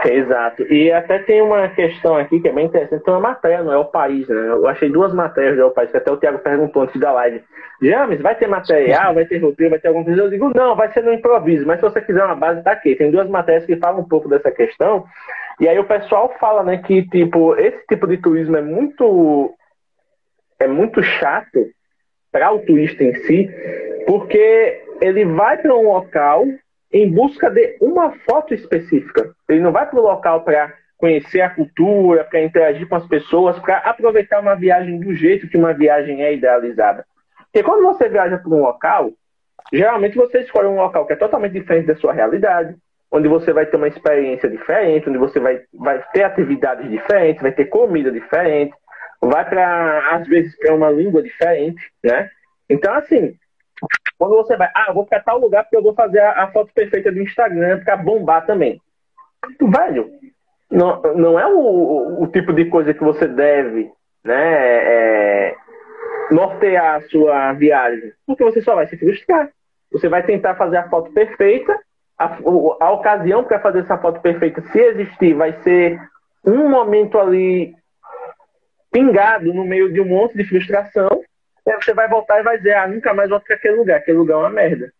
Exato. 0.04 0.62
E 0.72 0.90
até 0.90 1.18
tem 1.18 1.42
uma 1.42 1.68
questão 1.68 2.16
aqui 2.16 2.40
que 2.40 2.48
é 2.48 2.52
bem 2.52 2.66
interessante. 2.66 3.04
Tem 3.04 3.12
uma 3.12 3.20
matéria 3.20 3.62
no 3.62 3.72
É 3.72 3.76
o 3.76 3.84
País, 3.84 4.26
né? 4.28 4.48
Eu 4.48 4.66
achei 4.66 4.88
duas 4.88 5.12
matérias 5.12 5.56
do 5.56 5.62
É 5.62 5.64
o 5.64 5.70
País, 5.70 5.90
que 5.90 5.96
até 5.96 6.10
o 6.10 6.16
Thiago 6.16 6.38
perguntou 6.38 6.82
antes 6.82 6.98
da 6.98 7.12
live. 7.12 7.42
James, 7.82 8.20
vai 8.20 8.34
ter 8.34 8.46
material, 8.46 9.14
vai 9.14 9.24
ter 9.26 9.38
roteiro, 9.38 9.70
vai 9.70 9.78
ter 9.78 9.88
alguma 9.88 10.04
coisa? 10.04 10.22
Eu 10.22 10.30
digo, 10.30 10.50
não, 10.54 10.74
vai 10.74 10.92
ser 10.92 11.02
no 11.02 11.12
improviso. 11.12 11.66
Mas 11.66 11.80
se 11.80 11.82
você 11.82 12.00
quiser 12.00 12.24
uma 12.24 12.36
base, 12.36 12.62
tá 12.62 12.72
aqui. 12.72 12.94
Tem 12.94 13.10
duas 13.10 13.28
matérias 13.28 13.66
que 13.66 13.76
falam 13.76 14.00
um 14.00 14.08
pouco 14.08 14.28
dessa 14.28 14.50
questão. 14.50 15.04
E 15.58 15.68
aí 15.68 15.78
o 15.78 15.84
pessoal 15.84 16.34
fala, 16.40 16.62
né, 16.62 16.78
que, 16.78 17.02
tipo, 17.08 17.54
esse 17.56 17.84
tipo 17.86 18.06
de 18.06 18.16
turismo 18.16 18.56
é 18.56 18.62
muito... 18.62 19.54
É 20.58 20.66
muito 20.66 21.02
chato 21.02 21.58
para 22.30 22.52
o 22.52 22.60
turista 22.60 23.02
em 23.02 23.14
si, 23.14 23.50
porque 24.06 24.82
ele 25.00 25.24
vai 25.24 25.56
para 25.58 25.74
um 25.74 25.92
local 25.92 26.44
em 26.92 27.10
busca 27.10 27.50
de 27.50 27.76
uma 27.80 28.12
foto 28.28 28.54
específica. 28.54 29.32
Ele 29.48 29.60
não 29.60 29.72
vai 29.72 29.88
para 29.88 29.98
o 29.98 30.02
local 30.02 30.42
para 30.42 30.74
conhecer 30.98 31.40
a 31.40 31.50
cultura, 31.50 32.24
para 32.24 32.42
interagir 32.42 32.86
com 32.86 32.94
as 32.94 33.06
pessoas, 33.06 33.58
para 33.58 33.78
aproveitar 33.78 34.40
uma 34.40 34.54
viagem 34.54 35.00
do 35.00 35.14
jeito 35.14 35.48
que 35.48 35.56
uma 35.56 35.72
viagem 35.72 36.22
é 36.22 36.34
idealizada. 36.34 37.06
Porque 37.44 37.62
quando 37.62 37.82
você 37.84 38.08
viaja 38.08 38.38
para 38.38 38.50
um 38.50 38.60
local, 38.60 39.10
geralmente 39.72 40.16
você 40.16 40.40
escolhe 40.40 40.68
um 40.68 40.76
local 40.76 41.06
que 41.06 41.14
é 41.14 41.16
totalmente 41.16 41.52
diferente 41.52 41.86
da 41.86 41.96
sua 41.96 42.12
realidade, 42.12 42.76
onde 43.10 43.28
você 43.28 43.52
vai 43.52 43.66
ter 43.66 43.76
uma 43.76 43.88
experiência 43.88 44.48
diferente, 44.48 45.08
onde 45.08 45.18
você 45.18 45.40
vai, 45.40 45.62
vai 45.72 46.04
ter 46.12 46.22
atividades 46.22 46.88
diferentes, 46.88 47.42
vai 47.42 47.52
ter 47.52 47.64
comida 47.64 48.12
diferente, 48.12 48.72
vai 49.20 49.48
para, 49.48 50.16
às 50.16 50.26
vezes, 50.26 50.56
para 50.58 50.74
uma 50.74 50.90
língua 50.90 51.22
diferente, 51.22 51.82
né? 52.02 52.30
Então, 52.68 52.94
assim, 52.94 53.34
quando 54.18 54.36
você 54.36 54.56
vai, 54.56 54.70
ah, 54.74 54.92
vou 54.92 55.06
para 55.06 55.20
tal 55.20 55.38
lugar 55.38 55.64
porque 55.64 55.76
eu 55.76 55.82
vou 55.82 55.94
fazer 55.94 56.20
a, 56.20 56.44
a 56.44 56.52
foto 56.52 56.72
perfeita 56.74 57.10
do 57.10 57.20
Instagram 57.20 57.82
para 57.84 57.96
bombar 57.96 58.46
também. 58.46 58.80
Velho, 59.60 60.10
não, 60.70 61.00
não 61.14 61.38
é 61.38 61.46
o, 61.46 62.22
o, 62.22 62.26
tipo 62.28 62.52
de 62.52 62.66
coisa 62.66 62.94
que 62.94 63.02
você 63.02 63.26
deve 63.26 63.90
né, 64.22 64.34
é, 64.34 65.56
nortear 66.30 66.96
a 66.96 67.00
sua 67.08 67.52
viagem, 67.54 68.12
porque 68.26 68.44
você 68.44 68.60
só 68.62 68.74
vai 68.74 68.86
se 68.86 68.96
frustrar. 68.96 69.50
Você 69.90 70.08
vai 70.08 70.22
tentar 70.22 70.54
fazer 70.54 70.76
a 70.76 70.88
foto 70.88 71.10
perfeita, 71.12 71.76
a, 72.16 72.36
a 72.80 72.92
ocasião 72.92 73.42
para 73.42 73.58
fazer 73.58 73.80
essa 73.80 73.98
foto 73.98 74.20
perfeita, 74.20 74.62
se 74.70 74.78
existir, 74.78 75.34
vai 75.34 75.52
ser 75.62 76.00
um 76.44 76.68
momento 76.68 77.18
ali 77.18 77.74
pingado 78.90 79.52
no 79.52 79.64
meio 79.64 79.92
de 79.92 80.00
um 80.00 80.06
monte 80.06 80.36
de 80.36 80.44
frustração, 80.44 81.22
você 81.64 81.94
vai 81.94 82.08
voltar 82.08 82.40
e 82.40 82.42
vai 82.42 82.56
dizer, 82.56 82.74
ah, 82.74 82.88
nunca 82.88 83.14
mais 83.14 83.30
volto 83.30 83.44
para 83.44 83.56
aquele 83.56 83.76
lugar, 83.76 83.98
aquele 83.98 84.18
lugar 84.18 84.34
é 84.34 84.38
uma 84.38 84.50
merda. 84.50 84.92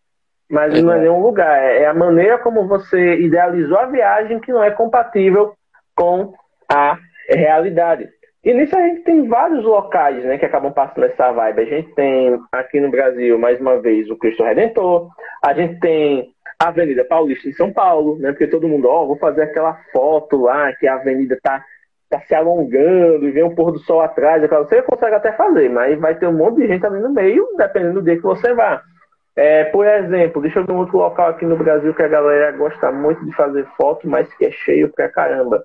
Mas 0.49 0.73
é. 0.73 0.81
não 0.81 0.93
é 0.93 0.99
nenhum 0.99 1.21
lugar, 1.21 1.57
é, 1.61 1.83
é 1.83 1.85
a 1.85 1.93
maneira 1.93 2.37
como 2.37 2.67
você 2.67 3.15
idealizou 3.15 3.77
a 3.77 3.85
viagem 3.85 4.39
que 4.39 4.51
não 4.51 4.63
é 4.63 4.71
compatível 4.71 5.53
com 5.95 6.33
a 6.69 6.97
realidade. 7.29 8.09
E 8.43 8.53
nisso 8.53 8.75
a 8.75 8.81
gente 8.81 9.01
tem 9.01 9.27
vários 9.27 9.63
locais 9.63 10.23
né, 10.23 10.37
que 10.37 10.45
acabam 10.45 10.73
passando 10.73 11.05
essa 11.05 11.31
vibe. 11.31 11.61
A 11.61 11.65
gente 11.65 11.93
tem 11.93 12.39
aqui 12.51 12.79
no 12.79 12.89
Brasil, 12.89 13.37
mais 13.37 13.59
uma 13.61 13.79
vez, 13.79 14.09
o 14.09 14.17
Cristo 14.17 14.43
Redentor. 14.43 15.09
A 15.43 15.53
gente 15.53 15.79
tem 15.79 16.33
a 16.59 16.69
Avenida 16.69 17.05
Paulista 17.05 17.47
em 17.47 17.53
São 17.53 17.71
Paulo, 17.71 18.17
né? 18.17 18.31
Porque 18.31 18.47
todo 18.47 18.67
mundo, 18.67 18.87
ó, 18.87 19.03
oh, 19.03 19.07
vou 19.07 19.17
fazer 19.17 19.43
aquela 19.43 19.75
foto 19.93 20.41
lá 20.41 20.73
que 20.73 20.87
a 20.87 20.95
avenida 20.95 21.37
tá 21.41 21.63
tá 22.11 22.19
se 22.27 22.35
alongando 22.35 23.25
e 23.25 23.31
vem 23.31 23.43
um 23.43 23.55
pôr 23.55 23.71
do 23.71 23.79
sol 23.79 24.01
atrás, 24.01 24.41
você 24.41 24.81
consegue 24.81 25.15
até 25.15 25.31
fazer, 25.31 25.69
mas 25.69 25.97
vai 25.97 26.13
ter 26.13 26.27
um 26.27 26.33
monte 26.33 26.57
de 26.57 26.67
gente 26.67 26.85
ali 26.85 26.99
no 26.99 27.09
meio, 27.09 27.47
dependendo 27.57 27.95
do 27.95 28.01
dia 28.03 28.17
que 28.17 28.21
você 28.21 28.53
vá. 28.53 28.83
É, 29.33 29.63
por 29.65 29.87
exemplo, 29.87 30.41
deixa 30.41 30.59
eu 30.59 30.65
ver 30.65 30.73
um 30.73 30.79
outro 30.79 30.97
local 30.97 31.29
aqui 31.29 31.45
no 31.45 31.55
Brasil 31.55 31.93
que 31.93 32.03
a 32.03 32.07
galera 32.09 32.51
gosta 32.51 32.91
muito 32.91 33.25
de 33.25 33.33
fazer 33.33 33.65
foto, 33.77 34.09
mas 34.09 34.31
que 34.33 34.45
é 34.45 34.51
cheio 34.51 34.89
pra 34.89 35.07
caramba. 35.07 35.63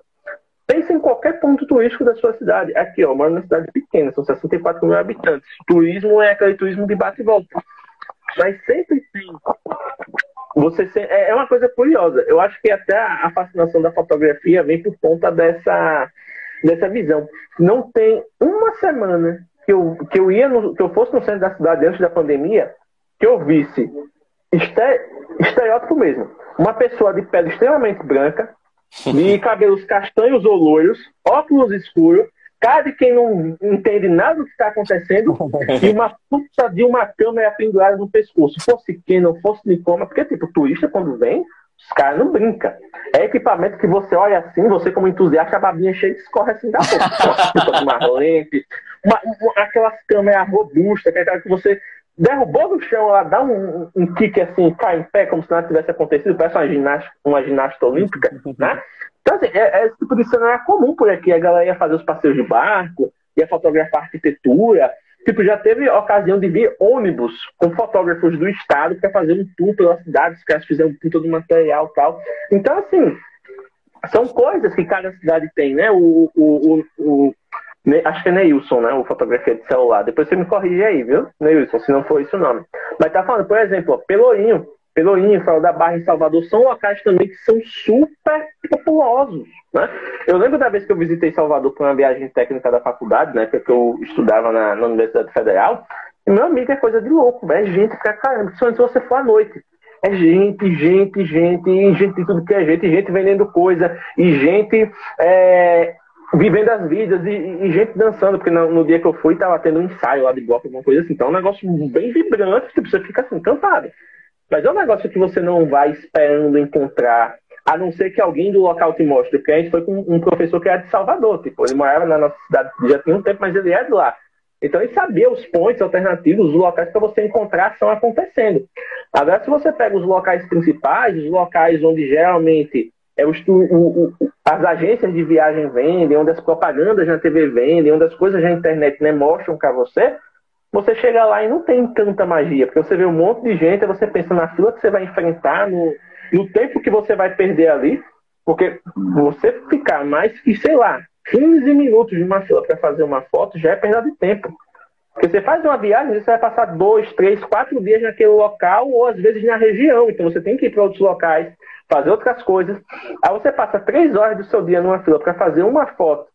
Pense 0.65 0.91
em 0.91 0.99
qualquer 0.99 1.39
ponto 1.41 1.67
turístico 1.67 2.05
da 2.05 2.15
sua 2.15 2.33
cidade. 2.33 2.75
Aqui, 2.77 3.03
ó, 3.03 3.11
eu 3.11 3.15
moro 3.15 3.29
numa 3.29 3.41
cidade 3.41 3.69
pequena, 3.73 4.11
são 4.13 4.23
64 4.23 4.85
mil 4.87 4.97
habitantes. 4.97 5.47
Turismo 5.67 6.21
é 6.21 6.31
aquele 6.31 6.55
turismo 6.55 6.87
de 6.87 6.95
bate 6.95 7.21
e 7.21 7.25
volta. 7.25 7.47
Mas 8.37 8.63
sempre 8.65 9.01
tem. 9.11 9.27
Você 10.55 10.89
é, 10.95 11.29
é 11.29 11.35
uma 11.35 11.47
coisa 11.47 11.67
curiosa. 11.69 12.23
Eu 12.27 12.39
acho 12.39 12.59
que 12.61 12.71
até 12.71 12.97
a 12.97 13.29
fascinação 13.33 13.81
da 13.81 13.91
fotografia 13.91 14.63
vem 14.63 14.81
por 14.81 14.97
conta 14.99 15.29
dessa 15.29 16.09
dessa 16.63 16.89
visão. 16.89 17.27
Não 17.59 17.91
tem 17.91 18.23
uma 18.39 18.73
semana 18.75 19.39
que 19.65 19.73
eu, 19.73 19.97
que 20.11 20.19
eu 20.19 20.31
ia 20.31 20.47
no, 20.47 20.73
que 20.73 20.81
eu 20.81 20.93
fosse 20.93 21.13
no 21.13 21.23
centro 21.23 21.41
da 21.41 21.55
cidade 21.55 21.85
antes 21.85 21.99
da 21.99 22.09
pandemia 22.09 22.73
que 23.19 23.25
eu 23.25 23.43
visse 23.43 23.89
estereótipo 25.39 25.95
mesmo. 25.95 26.29
Uma 26.57 26.73
pessoa 26.73 27.13
de 27.13 27.21
pele 27.23 27.49
extremamente 27.49 28.03
branca, 28.03 28.55
de 29.05 29.37
cabelos 29.39 29.83
castanhos 29.85 30.45
ou 30.45 30.55
loiros, 30.55 30.99
óculos 31.27 31.71
escuros, 31.71 32.27
cara 32.59 32.83
de 32.83 32.93
quem 32.93 33.13
não 33.13 33.57
entende 33.61 34.07
nada 34.07 34.39
do 34.39 34.45
que 34.45 34.51
está 34.51 34.67
acontecendo 34.67 35.37
e 35.81 35.89
uma 35.89 36.15
puta 36.29 36.69
de 36.69 36.83
uma 36.83 37.05
câmera 37.05 37.51
pendurada 37.51 37.97
no 37.97 38.09
pescoço. 38.09 38.55
Fosse 38.61 39.01
quem, 39.05 39.19
não 39.19 39.39
fosse 39.41 39.61
Nikoma, 39.67 40.05
porque, 40.05 40.25
tipo, 40.25 40.51
turista 40.51 40.87
quando 40.87 41.17
vem, 41.17 41.43
os 41.77 41.87
caras 41.95 42.19
não 42.19 42.31
brincam. 42.31 42.73
É 43.15 43.25
equipamento 43.25 43.77
que 43.77 43.87
você 43.87 44.15
olha 44.15 44.39
assim, 44.39 44.67
você 44.67 44.91
como 44.91 45.07
entusiasta, 45.07 45.55
a 45.55 45.59
babinha 45.59 45.93
chega 45.93 46.15
e 46.15 46.19
escorre 46.19 46.51
assim 46.51 46.71
da 46.71 46.79
boca. 46.79 47.81
uma 47.81 48.19
lente, 48.19 48.65
uma, 49.05 49.19
uma, 49.23 49.53
aquelas 49.55 49.93
câmeras 50.07 50.49
robustas, 50.49 51.13
que, 51.13 51.19
é 51.19 51.39
que 51.39 51.49
você 51.49 51.79
derrubou 52.17 52.69
do 52.69 52.83
chão, 52.83 53.09
ela 53.09 53.23
dá 53.23 53.43
um, 53.43 53.89
um 53.95 54.13
kick 54.15 54.41
assim, 54.41 54.73
cai 54.73 54.99
em 54.99 55.03
pé, 55.03 55.27
como 55.27 55.43
se 55.43 55.51
nada 55.51 55.67
tivesse 55.67 55.91
acontecido, 55.91 56.35
parece 56.35 56.55
uma 56.55 56.67
ginástica, 56.67 57.15
uma 57.23 57.43
ginástica 57.43 57.85
olímpica, 57.85 58.31
né? 58.57 58.81
Então, 59.21 59.35
assim, 59.35 59.47
é, 59.53 59.81
é 59.81 59.87
esse 59.87 59.97
tipo 59.97 60.15
de 60.15 60.27
cenário 60.27 60.63
comum 60.65 60.95
por 60.95 61.09
aqui. 61.09 61.31
A 61.31 61.39
galera 61.39 61.65
ia 61.65 61.75
fazer 61.75 61.95
os 61.95 62.03
passeios 62.03 62.35
de 62.35 62.43
barco, 62.43 63.13
ia 63.35 63.47
fotografar 63.47 64.03
arquitetura, 64.03 64.89
Tipo, 65.27 65.43
já 65.43 65.57
teve 65.57 65.89
ocasião 65.89 66.39
de 66.39 66.47
vir 66.47 66.73
ônibus 66.79 67.33
com 67.57 67.69
fotógrafos 67.71 68.39
do 68.39 68.47
estado 68.47 68.95
para 68.95 69.11
fazer 69.11 69.33
um 69.33 69.45
tour 69.57 69.75
pela 69.75 70.01
cidade, 70.01 70.35
os 70.35 70.43
caras 70.45 70.63
fizeram 70.63 70.91
um 70.91 71.09
tour 71.09 71.21
do 71.21 71.27
material 71.27 71.89
tal. 71.89 72.21
Então, 72.49 72.77
assim, 72.77 73.17
são 74.09 74.25
coisas 74.25 74.73
que 74.73 74.85
cada 74.85 75.11
cidade 75.17 75.51
tem, 75.53 75.75
né? 75.75 75.91
O, 75.91 76.31
o, 76.33 76.79
o, 76.79 76.85
o 76.97 77.35
acho 78.05 78.23
que 78.23 78.29
é 78.29 78.31
Neilson, 78.31 78.79
né? 78.79 78.93
O 78.93 79.03
fotografia 79.03 79.55
de 79.55 79.67
celular. 79.67 80.03
Depois 80.03 80.29
você 80.29 80.35
me 80.37 80.45
corrige 80.45 80.81
aí, 80.81 81.03
viu? 81.03 81.27
Neilson, 81.41 81.79
se 81.79 81.91
não 81.91 82.05
for 82.05 82.21
isso 82.21 82.37
o 82.37 82.39
nome. 82.39 82.63
Mas 82.97 83.11
tá 83.11 83.21
falando, 83.25 83.45
por 83.49 83.57
exemplo, 83.59 83.95
ó, 83.95 83.97
Pelourinho. 83.97 84.65
Pelourinho, 84.97 85.43
Farol 85.43 85.61
da 85.61 85.71
Barra 85.71 85.95
em 85.95 86.03
Salvador 86.03 86.43
são 86.45 86.63
locais 86.63 87.03
também 87.03 87.27
que 87.27 87.35
são 87.35 87.61
super 87.63 88.47
populosos. 88.67 89.47
Né? 89.71 89.87
Eu 90.25 90.37
lembro 90.37 90.57
da 90.57 90.69
vez 90.69 90.87
que 90.87 90.91
eu 90.91 90.97
visitei 90.97 91.31
Salvador 91.31 91.71
para 91.75 91.85
uma 91.85 91.95
viagem 91.95 92.27
técnica 92.29 92.71
da 92.71 92.81
faculdade, 92.81 93.35
né, 93.35 93.45
que 93.45 93.61
eu 93.69 93.95
estudava 94.01 94.51
na, 94.51 94.75
na 94.75 94.87
Universidade 94.87 95.31
Federal, 95.31 95.85
meu 96.25 96.45
amigo, 96.45 96.71
é 96.71 96.75
coisa 96.77 96.99
de 96.99 97.09
louco, 97.09 97.51
é 97.53 97.63
gente 97.65 97.95
pra 97.97 98.13
caramba, 98.13 98.45
principalmente 98.45 98.75
se 98.77 98.81
você 98.81 99.01
for 99.01 99.15
à 99.19 99.23
noite. 99.23 99.63
É 100.03 100.11
gente, 100.15 100.75
gente, 100.75 101.25
gente, 101.25 101.69
e 101.69 101.93
gente 101.93 102.15
de 102.15 102.25
tudo 102.25 102.43
que 102.43 102.55
é 102.55 102.65
gente, 102.65 102.87
e 102.87 102.89
gente 102.89 103.11
vendendo 103.11 103.45
coisa, 103.45 103.99
e 104.17 104.33
gente 104.33 104.91
é, 105.19 105.95
vivendo 106.33 106.69
as 106.69 106.89
vidas, 106.89 107.23
e, 107.23 107.29
e, 107.29 107.71
gente 107.71 107.95
dançando, 107.95 108.39
porque 108.39 108.49
no, 108.49 108.71
no, 108.71 108.83
dia 108.83 108.99
que 108.99 109.05
eu 109.05 109.13
fui 109.13 109.35
tava 109.35 109.59
tendo 109.59 109.79
um 109.79 109.83
ensaio 109.83 110.23
lá 110.23 110.31
de 110.31 110.41
golpe, 110.41 110.67
alguma 110.67 110.83
coisa 110.83 111.01
assim. 111.01 111.13
Então 111.13 111.27
é 111.27 111.29
um 111.29 111.33
negócio 111.33 111.69
bem 111.89 112.11
vibrante, 112.11 112.73
que 112.73 112.81
você 112.81 112.99
fica 113.01 113.21
assim, 113.21 113.35
encantado. 113.35 113.91
Mas 114.49 114.63
é 114.63 114.71
um 114.71 114.75
negócio 114.75 115.09
que 115.09 115.19
você 115.19 115.41
não 115.41 115.65
vai 115.67 115.91
esperando 115.91 116.57
encontrar, 116.57 117.35
a 117.65 117.77
não 117.77 117.91
ser 117.91 118.11
que 118.11 118.21
alguém 118.21 118.51
do 118.51 118.61
local 118.61 118.93
te 118.93 119.03
mostre. 119.03 119.37
Porque 119.37 119.51
a 119.51 119.57
gente 119.57 119.71
foi 119.71 119.83
com 119.83 119.99
um 120.07 120.19
professor 120.19 120.59
que 120.61 120.69
era 120.69 120.81
de 120.81 120.89
Salvador, 120.89 121.41
tipo, 121.41 121.65
ele 121.65 121.75
morava 121.75 122.05
na 122.05 122.17
nossa 122.17 122.37
cidade 122.45 122.71
já 122.87 122.99
tinha 122.99 123.15
um 123.15 123.21
tempo, 123.21 123.39
mas 123.41 123.55
ele 123.55 123.73
é 123.73 123.83
de 123.83 123.91
lá. 123.91 124.15
Então 124.61 124.81
ele 124.81 124.93
sabia 124.93 125.29
os 125.29 125.45
pontos 125.47 125.81
alternativos, 125.81 126.49
os 126.49 126.55
locais 126.55 126.89
para 126.89 127.01
você 127.01 127.25
encontrar 127.25 127.73
estão 127.73 127.89
acontecendo. 127.89 128.65
Agora, 129.13 129.43
se 129.43 129.49
você 129.49 129.71
pega 129.71 129.95
os 129.95 130.05
locais 130.05 130.47
principais, 130.47 131.15
os 131.15 131.29
locais 131.29 131.83
onde 131.83 132.07
geralmente 132.07 132.91
é 133.15 133.25
o, 133.25 133.31
o, 133.47 134.03
o, 134.05 134.13
as 134.45 134.63
agências 134.63 135.13
de 135.13 135.23
viagem 135.23 135.69
vendem, 135.69 136.17
onde 136.17 136.31
as 136.31 136.39
propagandas 136.39 137.07
na 137.07 137.17
TV 137.17 137.47
vendem, 137.47 137.91
onde 137.91 138.05
as 138.05 138.15
coisas 138.15 138.41
na 138.41 138.51
internet 138.51 139.01
né, 139.01 139.11
mostram 139.11 139.57
para 139.57 139.71
você, 139.71 140.15
você 140.71 140.95
chega 140.95 141.23
lá 141.25 141.43
e 141.43 141.49
não 141.49 141.61
tem 141.63 141.87
tanta 141.93 142.25
magia, 142.25 142.65
porque 142.65 142.83
você 142.83 142.95
vê 142.95 143.05
um 143.05 143.13
monte 143.13 143.43
de 143.43 143.57
gente, 143.57 143.85
você 143.85 144.05
pensa 144.05 144.33
na 144.33 144.49
fila 144.49 144.71
que 144.73 144.81
você 144.81 144.89
vai 144.89 145.03
enfrentar, 145.03 145.69
no, 145.69 145.93
no 146.33 146.49
tempo 146.51 146.81
que 146.81 146.89
você 146.89 147.15
vai 147.15 147.35
perder 147.35 147.69
ali, 147.69 148.03
porque 148.45 148.79
você 149.15 149.51
ficar 149.69 150.05
mais 150.05 150.39
que, 150.41 150.55
sei 150.55 150.75
lá, 150.75 151.01
15 151.29 151.73
minutos 151.73 152.17
de 152.17 152.23
uma 152.23 152.41
fila 152.41 152.63
para 152.63 152.77
fazer 152.77 153.03
uma 153.03 153.21
foto 153.21 153.59
já 153.59 153.71
é 153.71 153.75
perda 153.75 154.01
de 154.01 154.15
tempo. 154.17 154.53
Porque 155.13 155.29
você 155.29 155.41
faz 155.41 155.63
uma 155.65 155.77
viagem, 155.77 156.13
você 156.13 156.25
vai 156.25 156.37
passar 156.37 156.65
dois, 156.77 157.11
três, 157.13 157.43
quatro 157.45 157.83
dias 157.83 158.01
naquele 158.01 158.29
local 158.29 158.87
ou 158.89 159.07
às 159.07 159.17
vezes 159.17 159.43
na 159.43 159.57
região. 159.57 160.09
Então 160.09 160.29
você 160.29 160.39
tem 160.39 160.55
que 160.55 160.67
ir 160.67 160.69
para 160.69 160.83
outros 160.83 161.01
locais, 161.01 161.51
fazer 161.89 162.11
outras 162.11 162.43
coisas. 162.43 162.79
Aí 163.23 163.33
você 163.33 163.51
passa 163.51 163.79
três 163.79 164.15
horas 164.15 164.37
do 164.37 164.43
seu 164.43 164.61
dia 164.61 164.79
numa 164.79 164.99
fila 164.99 165.19
para 165.19 165.33
fazer 165.33 165.63
uma 165.63 165.87
foto. 165.87 166.27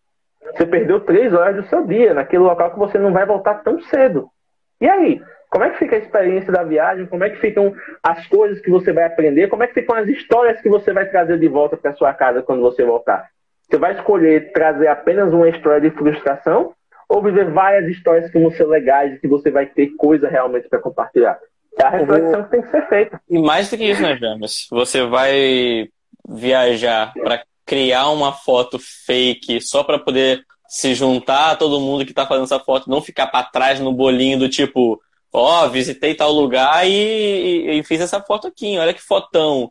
Você 0.51 0.67
perdeu 0.67 1.01
três 1.01 1.33
horas 1.33 1.57
do 1.57 1.69
seu 1.69 1.87
dia 1.87 2.13
naquele 2.15 2.43
local 2.43 2.73
que 2.73 2.79
você 2.79 2.99
não 2.99 3.13
vai 3.13 3.25
voltar 3.25 3.63
tão 3.63 3.81
cedo. 3.83 4.29
E 4.81 4.89
aí? 4.89 5.21
Como 5.49 5.65
é 5.65 5.71
que 5.71 5.79
fica 5.79 5.97
a 5.97 5.99
experiência 5.99 6.51
da 6.51 6.65
viagem? 6.65 7.07
Como 7.07 7.23
é 7.23 7.31
que 7.31 7.37
ficam 7.37 7.75
as 8.03 8.27
coisas 8.27 8.59
que 8.61 8.71
você 8.71 8.91
vai 8.91 9.05
aprender? 9.05 9.49
Como 9.49 9.63
é 9.63 9.67
que 9.67 9.75
ficam 9.75 9.95
as 9.95 10.09
histórias 10.09 10.61
que 10.63 10.69
você 10.69 10.93
vai 10.93 11.07
trazer 11.07 11.39
de 11.39 11.47
volta 11.47 11.77
para 11.77 11.93
sua 11.93 12.13
casa 12.15 12.43
quando 12.43 12.63
você 12.63 12.83
voltar? 12.83 13.29
Você 13.69 13.77
vai 13.77 13.93
escolher 13.93 14.51
trazer 14.53 14.89
apenas 14.89 15.33
uma 15.33 15.49
história 15.49 15.81
de 15.81 15.91
frustração 15.97 16.73
ou 17.07 17.23
viver 17.23 17.51
várias 17.51 17.87
histórias 17.91 18.31
que 18.31 18.39
vão 18.39 18.51
ser 18.51 18.65
legais 18.65 19.15
e 19.15 19.19
que 19.19 19.29
você 19.29 19.51
vai 19.51 19.67
ter 19.67 19.89
coisa 19.99 20.27
realmente 20.27 20.69
para 20.69 20.79
compartilhar? 20.79 21.39
É 21.79 21.85
a 21.85 21.91
reflexão 21.91 22.45
que 22.45 22.51
tem 22.51 22.63
que 22.63 22.71
ser 22.71 22.89
feita. 22.89 23.21
E 23.29 23.39
mais 23.39 23.71
do 23.71 23.77
que 23.77 23.85
isso, 23.85 24.03
né, 24.03 24.17
James? 24.17 24.67
Você 24.71 25.05
vai 25.05 25.89
viajar 26.27 27.13
para 27.13 27.43
criar 27.65 28.11
uma 28.11 28.33
foto 28.33 28.79
fake 28.79 29.61
só 29.61 29.83
para 29.83 29.99
poder 29.99 30.45
se 30.69 30.95
juntar 30.95 31.51
a 31.51 31.57
todo 31.57 31.81
mundo 31.81 32.05
que 32.05 32.13
está 32.13 32.27
fazendo 32.27 32.45
essa 32.45 32.59
foto, 32.59 32.89
não 32.89 33.03
ficar 33.03 33.27
para 33.27 33.45
trás 33.45 33.79
no 33.79 33.93
bolinho 33.93 34.39
do 34.39 34.49
tipo, 34.49 35.01
ó, 35.33 35.67
oh, 35.67 35.71
visitei 35.71 36.15
tal 36.15 36.33
lugar 36.33 36.89
e, 36.89 36.91
e, 36.91 37.79
e, 37.79 37.85
fiz 37.85 38.01
essa 38.01 38.23
foto 38.23 38.47
aqui, 38.47 38.79
olha 38.79 38.95
que 38.95 39.03
fotão. 39.03 39.71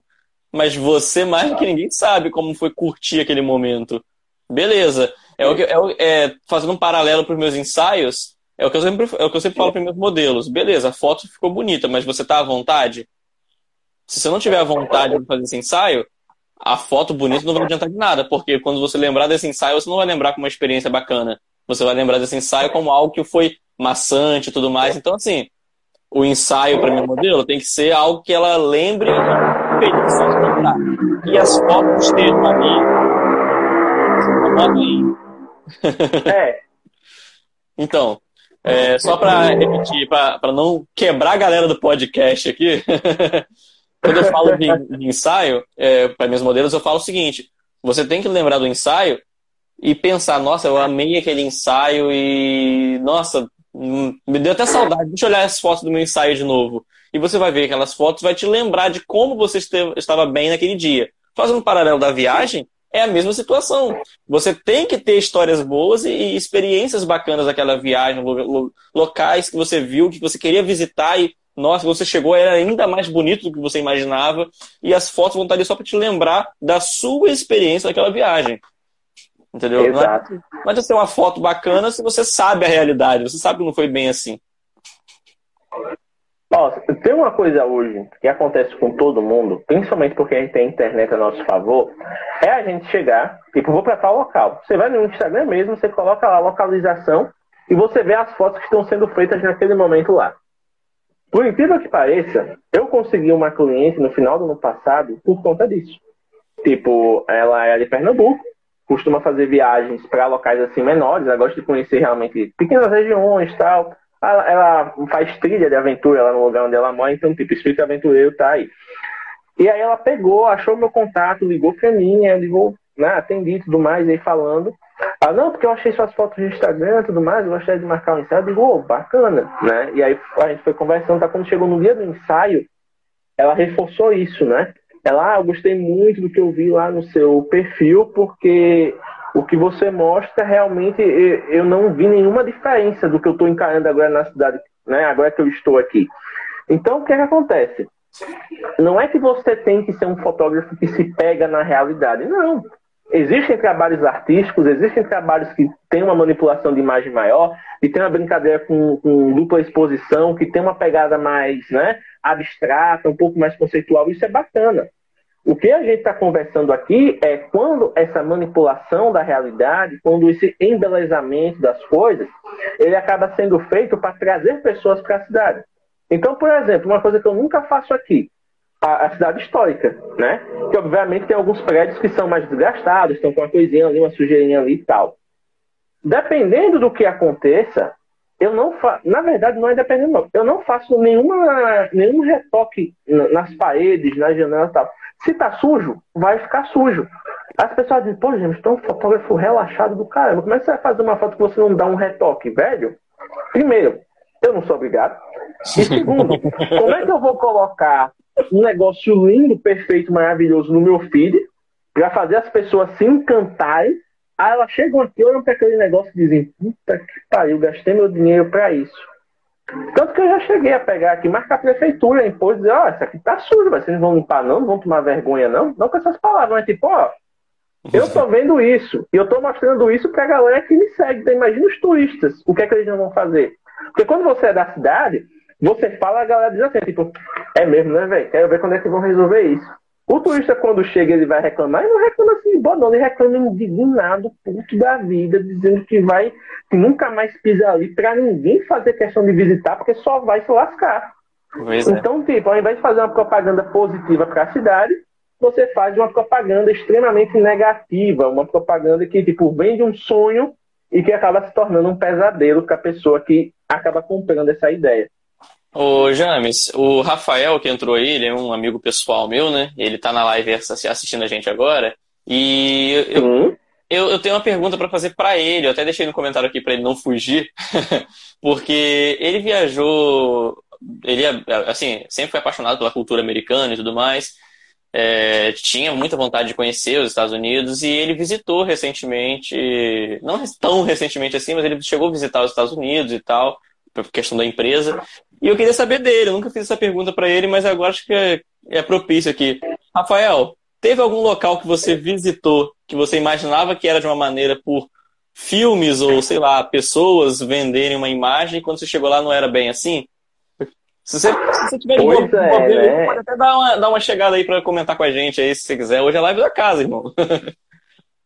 Mas 0.51 0.75
você, 0.75 1.25
mais 1.25 1.49
do 1.49 1.55
que 1.55 1.65
ninguém, 1.65 1.89
sabe 1.89 2.29
como 2.29 2.53
foi 2.53 2.69
curtir 2.69 3.19
aquele 3.19 3.41
momento. 3.41 4.03
Beleza. 4.47 5.11
É 5.37 5.47
o 5.47 5.55
que, 5.55 5.63
é, 5.63 5.75
é 5.97 6.35
fazendo 6.47 6.73
um 6.73 6.77
paralelo 6.77 7.25
para 7.25 7.33
os 7.33 7.39
meus 7.39 7.55
ensaios, 7.55 8.35
é 8.55 8.65
o 8.67 8.69
que 8.69 8.77
eu 8.77 8.81
sempre, 8.83 9.09
é 9.17 9.25
o 9.25 9.31
que 9.31 9.37
eu 9.37 9.41
sempre 9.41 9.57
falo 9.57 9.71
para 9.71 9.81
meus 9.81 9.97
modelos. 9.97 10.47
Beleza, 10.47 10.89
a 10.89 10.93
foto 10.93 11.27
ficou 11.27 11.51
bonita, 11.51 11.87
mas 11.87 12.05
você 12.05 12.23
tá 12.23 12.37
à 12.37 12.43
vontade? 12.43 13.09
Se 14.05 14.19
você 14.19 14.29
não 14.29 14.39
tiver 14.39 14.59
à 14.59 14.63
vontade 14.63 15.17
de 15.17 15.25
fazer 15.25 15.41
esse 15.41 15.57
ensaio, 15.57 16.05
a 16.63 16.77
foto 16.77 17.13
bonita 17.13 17.45
não 17.45 17.53
vai 17.53 17.63
adiantar 17.63 17.89
de 17.89 17.95
nada, 17.95 18.23
porque 18.23 18.59
quando 18.59 18.79
você 18.79 18.97
lembrar 18.97 19.27
desse 19.27 19.47
ensaio, 19.47 19.79
você 19.79 19.89
não 19.89 19.97
vai 19.97 20.05
lembrar 20.05 20.33
como 20.33 20.43
uma 20.43 20.47
experiência 20.47 20.89
bacana. 20.89 21.39
Você 21.67 21.83
vai 21.83 21.93
lembrar 21.93 22.19
desse 22.19 22.35
ensaio 22.35 22.71
como 22.71 22.91
algo 22.91 23.13
que 23.13 23.23
foi 23.23 23.57
maçante 23.77 24.49
e 24.49 24.51
tudo 24.51 24.69
mais. 24.69 24.95
Então, 24.95 25.15
assim, 25.15 25.47
o 26.09 26.23
ensaio 26.23 26.79
para 26.79 26.91
minha 26.91 27.05
modelo 27.05 27.45
tem 27.45 27.57
que 27.57 27.65
ser 27.65 27.91
algo 27.93 28.21
que 28.21 28.33
ela 28.33 28.57
lembre 28.57 29.09
e 31.25 31.37
as 31.37 31.57
fotos 31.57 32.05
estejam 32.05 32.45
ali. 32.45 32.91
É. 36.29 36.59
então, 37.77 38.21
é, 38.63 38.99
só 38.99 39.17
para 39.17 39.55
repetir, 39.55 40.07
para 40.07 40.51
não 40.51 40.85
quebrar 40.93 41.31
a 41.31 41.37
galera 41.37 41.67
do 41.67 41.79
podcast 41.79 42.49
aqui, 42.49 42.83
quando 44.01 44.17
eu 44.17 44.23
falo 44.25 44.57
de, 44.57 44.97
de 44.97 45.07
ensaio, 45.07 45.63
é, 45.77 46.07
para 46.07 46.27
meus 46.27 46.41
modelos, 46.41 46.73
eu 46.73 46.79
falo 46.79 46.97
o 46.97 47.01
seguinte: 47.01 47.49
você 47.81 48.05
tem 48.05 48.21
que 48.21 48.27
lembrar 48.27 48.57
do 48.57 48.67
ensaio 48.67 49.19
e 49.81 49.95
pensar, 49.95 50.39
nossa, 50.39 50.67
eu 50.67 50.77
amei 50.77 51.17
aquele 51.17 51.41
ensaio 51.41 52.11
e, 52.11 52.99
nossa, 52.99 53.47
hum, 53.73 54.13
me 54.27 54.39
deu 54.39 54.51
até 54.51 54.65
saudade. 54.65 55.09
Deixa 55.09 55.25
eu 55.25 55.29
olhar 55.29 55.43
as 55.43 55.59
fotos 55.59 55.83
do 55.83 55.91
meu 55.91 56.01
ensaio 56.01 56.35
de 56.35 56.43
novo. 56.43 56.85
E 57.13 57.19
você 57.19 57.37
vai 57.37 57.51
ver 57.51 57.65
aquelas 57.65 57.93
fotos, 57.93 58.21
vai 58.21 58.33
te 58.35 58.45
lembrar 58.45 58.89
de 58.89 59.01
como 59.01 59.35
você 59.35 59.57
esteve, 59.57 59.93
estava 59.97 60.25
bem 60.25 60.49
naquele 60.49 60.75
dia. 60.75 61.09
Fazendo 61.35 61.59
um 61.59 61.63
paralelo 61.63 61.99
da 61.99 62.11
viagem, 62.11 62.67
é 62.93 63.01
a 63.01 63.07
mesma 63.07 63.33
situação. 63.33 63.99
Você 64.27 64.53
tem 64.53 64.85
que 64.85 64.97
ter 64.97 65.17
histórias 65.17 65.61
boas 65.61 66.05
e 66.05 66.35
experiências 66.35 67.03
bacanas 67.03 67.45
daquela 67.45 67.77
viagem, 67.77 68.23
locais 68.93 69.49
que 69.49 69.55
você 69.55 69.81
viu, 69.81 70.09
que 70.09 70.19
você 70.19 70.37
queria 70.37 70.61
visitar 70.61 71.19
e, 71.19 71.33
nossa, 71.55 71.85
você 71.85 72.05
chegou, 72.05 72.35
era 72.35 72.51
ainda 72.51 72.87
mais 72.87 73.07
bonito 73.07 73.43
do 73.43 73.51
que 73.51 73.59
você 73.59 73.79
imaginava. 73.79 74.49
E 74.81 74.93
as 74.93 75.09
fotos 75.09 75.35
vão 75.35 75.43
estar 75.43 75.55
ali 75.55 75.65
só 75.65 75.75
para 75.75 75.85
te 75.85 75.97
lembrar 75.97 76.47
da 76.61 76.79
sua 76.79 77.29
experiência 77.29 77.89
daquela 77.89 78.11
viagem. 78.11 78.59
Entendeu? 79.53 79.85
Exato. 79.85 80.33
Não 80.33 80.71
adianta 80.71 80.81
ser 80.81 80.93
uma 80.93 81.07
foto 81.07 81.41
bacana 81.41 81.91
se 81.91 82.01
você 82.01 82.23
sabe 82.23 82.65
a 82.65 82.69
realidade, 82.69 83.23
você 83.23 83.37
sabe 83.37 83.59
que 83.59 83.65
não 83.65 83.73
foi 83.73 83.87
bem 83.87 84.07
assim. 84.07 84.39
Nossa, 86.49 86.81
tem 86.81 87.13
uma 87.13 87.31
coisa 87.31 87.63
hoje 87.63 88.09
que 88.19 88.27
acontece 88.27 88.75
com 88.75 88.91
todo 88.97 89.21
mundo, 89.21 89.63
principalmente 89.65 90.15
porque 90.15 90.35
a 90.35 90.41
gente 90.41 90.51
tem 90.51 90.67
internet 90.67 91.13
a 91.13 91.17
nosso 91.17 91.43
favor, 91.45 91.89
é 92.45 92.49
a 92.49 92.63
gente 92.63 92.85
chegar, 92.87 93.39
tipo, 93.53 93.71
vou 93.71 93.81
para 93.81 93.95
tal 93.95 94.17
local. 94.17 94.61
Você 94.65 94.75
vai 94.75 94.89
no 94.89 95.05
Instagram 95.05 95.45
mesmo, 95.45 95.77
você 95.77 95.87
coloca 95.87 96.27
lá 96.27 96.37
a 96.37 96.39
localização 96.39 97.29
e 97.69 97.75
você 97.75 98.03
vê 98.03 98.15
as 98.15 98.33
fotos 98.33 98.59
que 98.59 98.65
estão 98.65 98.83
sendo 98.83 99.07
feitas 99.07 99.41
naquele 99.41 99.73
momento 99.75 100.11
lá. 100.11 100.35
Por 101.31 101.45
incrível 101.45 101.79
que 101.79 101.87
pareça, 101.87 102.57
eu 102.73 102.87
consegui 102.87 103.31
uma 103.31 103.49
cliente 103.49 103.99
no 103.99 104.11
final 104.11 104.37
do 104.37 104.45
ano 104.45 104.57
passado 104.57 105.17
por 105.23 105.41
conta 105.41 105.65
disso. 105.65 105.97
Tipo, 106.61 107.25
ela 107.29 107.65
é 107.65 107.79
de 107.79 107.85
Pernambuco, 107.85 108.43
costuma 108.85 109.21
fazer 109.21 109.45
viagens 109.45 110.05
para 110.07 110.27
locais 110.27 110.59
assim 110.59 110.83
menores, 110.83 111.25
ela 111.25 111.37
gosta 111.37 111.59
de 111.59 111.65
conhecer 111.65 111.99
realmente 111.99 112.53
pequenas 112.57 112.87
regiões 112.87 113.55
tal. 113.57 113.95
Ela, 114.21 114.51
ela, 114.51 114.95
faz 115.09 115.35
trilha 115.39 115.69
de 115.69 115.75
aventura 115.75 116.21
lá 116.21 116.33
no 116.33 116.45
lugar 116.45 116.65
onde 116.65 116.75
ela 116.75 116.91
mora, 116.91 117.13
então, 117.13 117.33
tipo, 117.33 117.53
espírito 117.53 117.81
aventureiro 117.81 118.35
tá 118.35 118.49
aí. 118.51 118.69
E 119.57 119.69
aí 119.69 119.79
ela 119.79 119.97
pegou, 119.97 120.45
achou 120.45 120.75
meu 120.75 120.89
contato, 120.89 121.45
ligou 121.45 121.73
pra 121.73 121.91
mim, 121.91 122.25
eu 122.25 122.37
ligou, 122.37 122.75
né, 122.97 123.07
atendi 123.07 123.51
e 123.55 123.63
tudo 123.63 123.79
mais, 123.79 124.07
aí 124.07 124.17
falando. 124.17 124.73
Ah, 125.19 125.31
não, 125.31 125.51
porque 125.51 125.65
eu 125.65 125.71
achei 125.71 125.91
suas 125.91 126.13
fotos 126.13 126.37
no 126.37 126.47
Instagram 126.47 127.01
e 127.01 127.05
tudo 127.05 127.21
mais, 127.21 127.45
eu 127.45 127.51
gostaria 127.51 127.79
de 127.79 127.85
marcar 127.85 128.15
um 128.15 128.19
ensaio. 128.19 128.41
Eu 128.41 128.45
digo, 128.45 128.61
oh, 128.61 128.79
bacana, 128.79 129.51
né? 129.61 129.91
E 129.93 130.03
aí 130.03 130.19
a 130.37 130.49
gente 130.49 130.63
foi 130.63 130.73
conversando, 130.73 131.19
tá? 131.19 131.27
Quando 131.27 131.47
chegou 131.47 131.67
no 131.67 131.79
dia 131.79 131.95
do 131.95 132.03
ensaio, 132.03 132.65
ela 133.37 133.53
reforçou 133.53 134.13
isso, 134.13 134.45
né? 134.45 134.73
Ela, 135.03 135.33
ah, 135.33 135.39
eu 135.39 135.43
gostei 135.43 135.75
muito 135.75 136.21
do 136.21 136.29
que 136.29 136.39
eu 136.39 136.51
vi 136.51 136.69
lá 136.69 136.91
no 136.91 137.03
seu 137.03 137.43
perfil, 137.43 138.05
porque 138.13 138.95
o 139.33 139.43
que 139.43 139.55
você 139.55 139.89
mostra 139.89 140.45
realmente 140.45 141.01
eu 141.01 141.63
não 141.63 141.93
vi 141.93 142.07
nenhuma 142.07 142.43
diferença 142.43 143.07
do 143.07 143.19
que 143.19 143.27
eu 143.27 143.31
estou 143.31 143.47
encarando 143.47 143.87
agora 143.87 144.09
na 144.09 144.25
cidade, 144.25 144.59
né? 144.85 145.05
Agora 145.05 145.31
que 145.31 145.41
eu 145.41 145.47
estou 145.47 145.77
aqui. 145.77 146.07
Então, 146.69 146.99
o 146.99 147.05
que, 147.05 147.13
é 147.13 147.15
que 147.15 147.21
acontece? 147.23 147.87
Não 148.77 148.99
é 148.99 149.07
que 149.07 149.17
você 149.17 149.55
tem 149.55 149.83
que 149.83 149.93
ser 149.93 150.05
um 150.05 150.17
fotógrafo 150.17 150.75
que 150.75 150.87
se 150.87 151.15
pega 151.15 151.47
na 151.47 151.63
realidade, 151.63 152.25
não. 152.25 152.63
Existem 153.13 153.57
trabalhos 153.57 154.03
artísticos, 154.03 154.65
existem 154.65 155.03
trabalhos 155.03 155.51
que 155.53 155.67
têm 155.89 156.01
uma 156.01 156.15
manipulação 156.15 156.73
de 156.73 156.79
imagem 156.79 157.11
maior, 157.11 157.57
e 157.81 157.89
tem 157.89 158.01
uma 158.01 158.09
brincadeira 158.09 158.59
com, 158.59 158.97
com 158.97 159.33
dupla 159.33 159.59
exposição, 159.59 160.33
que 160.35 160.45
tem 160.45 160.61
uma 160.61 160.75
pegada 160.75 161.17
mais 161.17 161.69
né, 161.69 161.99
abstrata, 162.23 163.09
um 163.09 163.15
pouco 163.15 163.37
mais 163.37 163.55
conceitual, 163.57 164.09
isso 164.09 164.23
é 164.23 164.29
bacana. 164.29 164.87
O 165.43 165.55
que 165.55 165.71
a 165.71 165.81
gente 165.81 165.97
está 165.97 166.13
conversando 166.13 166.71
aqui 166.71 167.19
é 167.23 167.35
quando 167.35 167.91
essa 167.95 168.21
manipulação 168.21 169.11
da 169.11 169.23
realidade, 169.23 169.99
quando 170.03 170.29
esse 170.29 170.55
embelezamento 170.59 171.59
das 171.59 171.83
coisas, 171.85 172.27
ele 172.79 172.95
acaba 172.95 173.33
sendo 173.35 173.59
feito 173.61 173.97
para 173.97 174.13
trazer 174.13 174.61
pessoas 174.61 175.01
para 175.01 175.15
a 175.15 175.25
cidade. 175.25 175.63
Então, 176.11 176.35
por 176.35 176.49
exemplo, 176.49 176.91
uma 176.91 177.01
coisa 177.01 177.19
que 177.19 177.27
eu 177.27 177.33
nunca 177.33 177.63
faço 177.63 177.91
aqui, 177.93 178.29
a, 178.81 179.05
a, 179.05 179.09
cidade 179.11 179.41
histórica, 179.43 179.95
né? 180.17 180.41
Que 180.71 180.77
obviamente 180.77 181.27
tem 181.27 181.35
alguns 181.35 181.61
prédios 181.61 181.99
que 181.99 182.09
são 182.09 182.27
mais 182.27 182.47
desgastados, 182.49 183.15
estão 183.15 183.31
com 183.31 183.41
uma 183.41 183.49
coisinha 183.49 183.87
ali, 183.87 183.99
uma 183.99 184.09
sujeirinha 184.09 184.59
ali 184.59 184.73
e 184.73 184.83
tal. 184.83 185.15
Dependendo 186.03 186.79
do 186.79 186.89
que 186.89 187.05
aconteça, 187.05 187.93
eu 188.39 188.53
não 188.53 188.73
faço. 188.79 189.07
Na 189.07 189.21
verdade, 189.21 189.59
não 189.59 189.69
é 189.69 189.75
dependendo, 189.75 190.11
não. 190.11 190.27
Eu 190.33 190.43
não 190.43 190.61
faço 190.61 190.97
nenhuma, 190.99 191.89
nenhum 191.93 192.21
retoque 192.21 192.95
nas 193.07 193.53
paredes, 193.53 194.17
nas 194.17 194.35
janelas 194.35 194.71
e 194.71 194.73
tal. 194.73 194.89
Se 195.23 195.33
tá 195.35 195.51
sujo, 195.53 196.01
vai 196.15 196.39
ficar 196.39 196.65
sujo. 196.65 197.07
As 197.55 197.71
pessoas 197.75 198.03
dizem, 198.03 198.19
pô, 198.19 198.35
gente, 198.35 198.55
estou 198.55 198.73
um 198.73 198.77
fotógrafo 198.77 199.35
relaxado 199.35 199.95
do 199.95 200.05
caramba. 200.05 200.41
Como 200.41 200.53
é 200.55 200.57
que 200.57 200.65
você 200.65 200.71
vai 200.71 200.81
fazer 200.81 201.03
uma 201.03 201.17
foto 201.17 201.33
que 201.35 201.41
você 201.43 201.59
não 201.59 201.75
dá 201.75 201.85
um 201.85 201.95
retoque, 201.95 202.49
velho? 202.49 202.95
Primeiro, 203.51 203.99
eu 204.41 204.53
não 204.53 204.63
sou 204.63 204.75
obrigado. 204.75 205.21
E 205.77 205.83
segundo, 205.83 206.39
como 206.79 206.95
é 206.95 207.05
que 207.05 207.11
eu 207.11 207.19
vou 207.19 207.37
colocar 207.37 208.11
um 208.51 208.61
negócio 208.61 209.27
lindo, 209.27 209.57
perfeito, 209.57 210.11
maravilhoso 210.11 210.71
no 210.71 210.81
meu 210.81 210.99
feed 210.99 211.37
para 211.93 212.09
fazer 212.11 212.37
as 212.37 212.49
pessoas 212.49 212.89
se 212.97 213.05
encantarem? 213.05 213.97
Aí 214.37 214.51
elas 214.51 214.71
chegam 214.71 215.01
aqui, 215.01 215.23
olham 215.23 215.43
para 215.43 215.53
aquele 215.53 215.77
negócio 215.77 216.11
e 216.15 216.19
dizem: 216.19 216.53
Puta 216.59 216.97
que 216.97 217.13
pariu, 217.29 217.59
gastei 217.59 217.93
meu 217.93 218.07
dinheiro 218.07 218.49
para 218.49 218.71
isso. 218.71 219.11
Tanto 219.95 220.13
que 220.13 220.21
eu 220.21 220.27
já 220.27 220.39
cheguei 220.41 220.73
a 220.73 220.79
pegar 220.79 221.13
aqui, 221.13 221.29
marcar 221.29 221.55
a 221.55 221.59
prefeitura, 221.59 222.25
impor, 222.25 222.55
dizer: 222.55 222.71
Ó, 222.71 222.85
oh, 222.85 222.89
isso 222.89 223.03
aqui 223.03 223.19
tá 223.19 223.39
sujo, 223.39 223.69
vocês 223.69 223.99
não 223.99 224.09
vão 224.09 224.15
limpar, 224.15 224.43
não, 224.43 224.59
não 224.59 224.67
vão 224.67 224.79
tomar 224.79 225.01
vergonha, 225.01 225.47
não. 225.47 225.75
Não 225.77 225.89
com 225.89 225.97
essas 225.97 226.17
palavras, 226.17 226.51
mas 226.51 226.65
tipo, 226.65 226.87
ó, 226.87 227.11
eu 227.93 228.11
tô 228.11 228.27
vendo 228.27 228.61
isso 228.61 229.07
e 229.11 229.17
eu 229.17 229.27
tô 229.27 229.41
mostrando 229.41 229.91
isso 229.91 230.09
pra 230.09 230.27
galera 230.27 230.61
que 230.61 230.75
me 230.75 230.87
segue. 230.89 231.21
Então, 231.21 231.33
imagina 231.33 231.65
os 231.65 231.79
turistas, 231.79 232.41
o 232.45 232.53
que 232.53 232.61
é 232.61 232.67
que 232.67 232.75
eles 232.75 232.87
não 232.87 232.97
vão 232.97 233.11
fazer? 233.11 233.53
Porque 233.85 234.05
quando 234.05 234.23
você 234.23 234.47
é 234.47 234.53
da 234.53 234.73
cidade, 234.73 235.25
você 235.61 235.91
fala, 235.97 236.21
a 236.21 236.25
galera 236.25 236.51
diz 236.51 236.61
assim, 236.61 236.79
tipo, 236.79 237.11
é 237.57 237.65
mesmo, 237.65 237.93
né, 237.93 238.07
velho? 238.07 238.31
Quero 238.31 238.49
ver 238.49 238.59
quando 238.59 238.73
é 238.73 238.79
que 238.79 238.89
vão 238.89 238.99
resolver 238.99 239.41
isso. 239.41 239.81
O 240.07 240.19
turista, 240.19 240.55
quando 240.55 240.83
chega, 240.83 241.13
ele 241.13 241.25
vai 241.25 241.41
reclamar, 241.41 241.85
e 241.85 241.87
não 241.87 242.03
reclama 242.03 242.33
assim, 242.33 242.61
boa 242.61 242.75
não, 242.75 242.93
ele 242.93 243.03
reclama 243.03 243.37
indignado, 243.37 244.31
puto 244.43 244.77
da 244.77 244.97
vida, 244.97 245.41
dizendo 245.41 245.85
que 245.85 246.01
vai, 246.01 246.33
que 246.69 246.75
nunca 246.75 247.09
mais 247.09 247.39
pisa 247.41 247.69
ali, 247.69 247.87
pra 247.89 248.15
ninguém 248.15 248.61
fazer 248.65 248.93
questão 248.93 249.23
de 249.23 249.31
visitar, 249.31 249.77
porque 249.77 249.93
só 249.93 250.19
vai 250.19 250.41
se 250.41 250.51
lascar. 250.51 251.13
Pois 251.53 251.87
é. 251.87 251.91
então, 251.91 252.21
é. 252.21 252.33
tipo, 252.33 252.49
ao 252.49 252.57
invés 252.57 252.75
de 252.75 252.81
fazer 252.81 253.01
uma 253.01 253.13
propaganda 253.13 253.63
positiva 253.63 254.25
para 254.25 254.43
a 254.43 254.51
cidade, 254.51 254.93
você 255.39 255.67
faz 255.67 255.95
uma 255.97 256.11
propaganda 256.11 256.71
extremamente 256.71 257.39
negativa, 257.39 258.27
uma 258.27 258.45
propaganda 258.45 259.05
que, 259.05 259.23
tipo, 259.23 259.51
vende 259.51 259.81
um 259.81 259.93
sonho 259.93 260.53
e 260.91 261.01
que 261.01 261.13
acaba 261.13 261.47
se 261.47 261.53
tornando 261.53 261.87
um 261.87 261.95
pesadelo 261.95 262.63
para 262.63 262.75
a 262.75 262.79
pessoa 262.79 263.19
que 263.19 263.53
acaba 263.67 264.01
comprando 264.01 264.49
essa 264.49 264.69
ideia. 264.71 265.09
Ô, 265.73 266.11
James, 266.13 266.69
o 266.75 267.01
Rafael 267.01 267.59
que 267.59 267.69
entrou 267.69 267.95
aí, 267.95 268.07
ele 268.09 268.25
é 268.25 268.33
um 268.33 268.51
amigo 268.51 268.79
pessoal 268.79 269.27
meu, 269.27 269.49
né? 269.51 269.71
Ele 269.77 269.97
tá 269.97 270.11
na 270.11 270.23
live 270.25 270.53
assistindo 270.53 271.23
a 271.23 271.27
gente 271.27 271.49
agora. 271.49 271.95
E 272.27 273.05
eu, 273.09 273.57
eu, 273.89 274.09
eu 274.09 274.19
tenho 274.19 274.35
uma 274.35 274.41
pergunta 274.41 274.77
para 274.77 274.89
fazer 274.89 275.15
para 275.15 275.37
ele. 275.37 275.67
Eu 275.67 275.71
até 275.71 275.85
deixei 275.85 276.05
no 276.05 276.13
comentário 276.13 276.47
aqui 276.47 276.59
para 276.61 276.73
ele 276.73 276.83
não 276.83 276.95
fugir, 276.95 277.49
porque 278.41 279.17
ele 279.19 279.39
viajou. 279.39 280.61
Ele, 281.05 281.23
assim, 281.67 282.03
sempre 282.09 282.31
foi 282.31 282.39
apaixonado 282.39 282.77
pela 282.77 282.91
cultura 282.91 283.21
americana 283.21 283.73
e 283.73 283.77
tudo 283.77 283.93
mais. 283.93 284.33
É, 284.93 285.53
tinha 285.53 285.93
muita 285.93 286.17
vontade 286.17 286.49
de 286.49 286.53
conhecer 286.53 286.99
os 286.99 287.09
Estados 287.09 287.31
Unidos 287.33 287.81
e 287.81 287.87
ele 287.87 288.13
visitou 288.13 288.63
recentemente, 288.63 289.55
não 290.21 290.43
tão 290.59 290.83
recentemente 290.83 291.37
assim, 291.37 291.55
mas 291.55 291.63
ele 291.63 291.81
chegou 291.81 292.09
a 292.09 292.11
visitar 292.11 292.43
os 292.43 292.51
Estados 292.51 292.73
Unidos 292.73 293.13
e 293.13 293.19
tal, 293.21 293.57
questão 294.11 294.37
da 294.37 294.45
empresa. 294.45 295.01
E 295.41 295.47
eu 295.47 295.55
queria 295.55 295.73
saber 295.73 295.99
dele, 295.99 296.29
eu 296.29 296.33
nunca 296.33 296.49
fiz 296.49 296.63
essa 296.63 296.77
pergunta 296.77 297.11
para 297.11 297.29
ele, 297.29 297.47
mas 297.47 297.65
agora 297.65 297.89
acho 297.89 298.05
que 298.05 298.13
é, 298.13 298.41
é 298.69 298.81
propício 298.81 299.31
aqui. 299.31 299.59
Rafael, 299.95 300.55
teve 300.79 301.01
algum 301.01 301.21
local 301.21 301.59
que 301.59 301.67
você 301.67 301.95
visitou 301.95 302.73
que 302.87 302.95
você 302.95 303.17
imaginava 303.17 303.75
que 303.75 303.87
era 303.87 303.99
de 303.99 304.05
uma 304.05 304.15
maneira 304.15 304.59
por 304.63 304.89
filmes 305.33 306.01
ou, 306.01 306.21
sei 306.21 306.37
lá, 306.37 306.63
pessoas 306.63 307.39
venderem 307.39 307.95
uma 307.95 308.09
imagem 308.09 308.59
e 308.59 308.61
quando 308.61 308.79
você 308.79 308.85
chegou 308.85 309.09
lá 309.09 309.21
não 309.21 309.31
era 309.31 309.47
bem 309.47 309.69
assim? 309.69 310.05
Se 311.03 311.19
você, 311.19 311.31
se 311.31 311.69
você 311.69 311.79
tiver 311.79 311.97
de 311.97 312.01
boa, 312.01 312.15
é, 312.15 312.67
né? 312.69 313.05
pode 313.05 313.19
até 313.19 313.35
dar 313.35 313.57
uma, 313.57 313.75
dar 313.75 313.89
uma 313.89 313.99
chegada 313.99 314.35
aí 314.35 314.43
para 314.43 314.61
comentar 314.61 314.95
com 314.95 315.03
a 315.03 315.11
gente 315.11 315.41
aí, 315.41 315.53
se 315.55 315.63
você 315.63 315.75
quiser. 315.75 316.01
Hoje 316.01 316.17
é 316.17 316.21
live 316.21 316.39
da 316.39 316.49
casa, 316.49 316.81
irmão. 316.81 317.13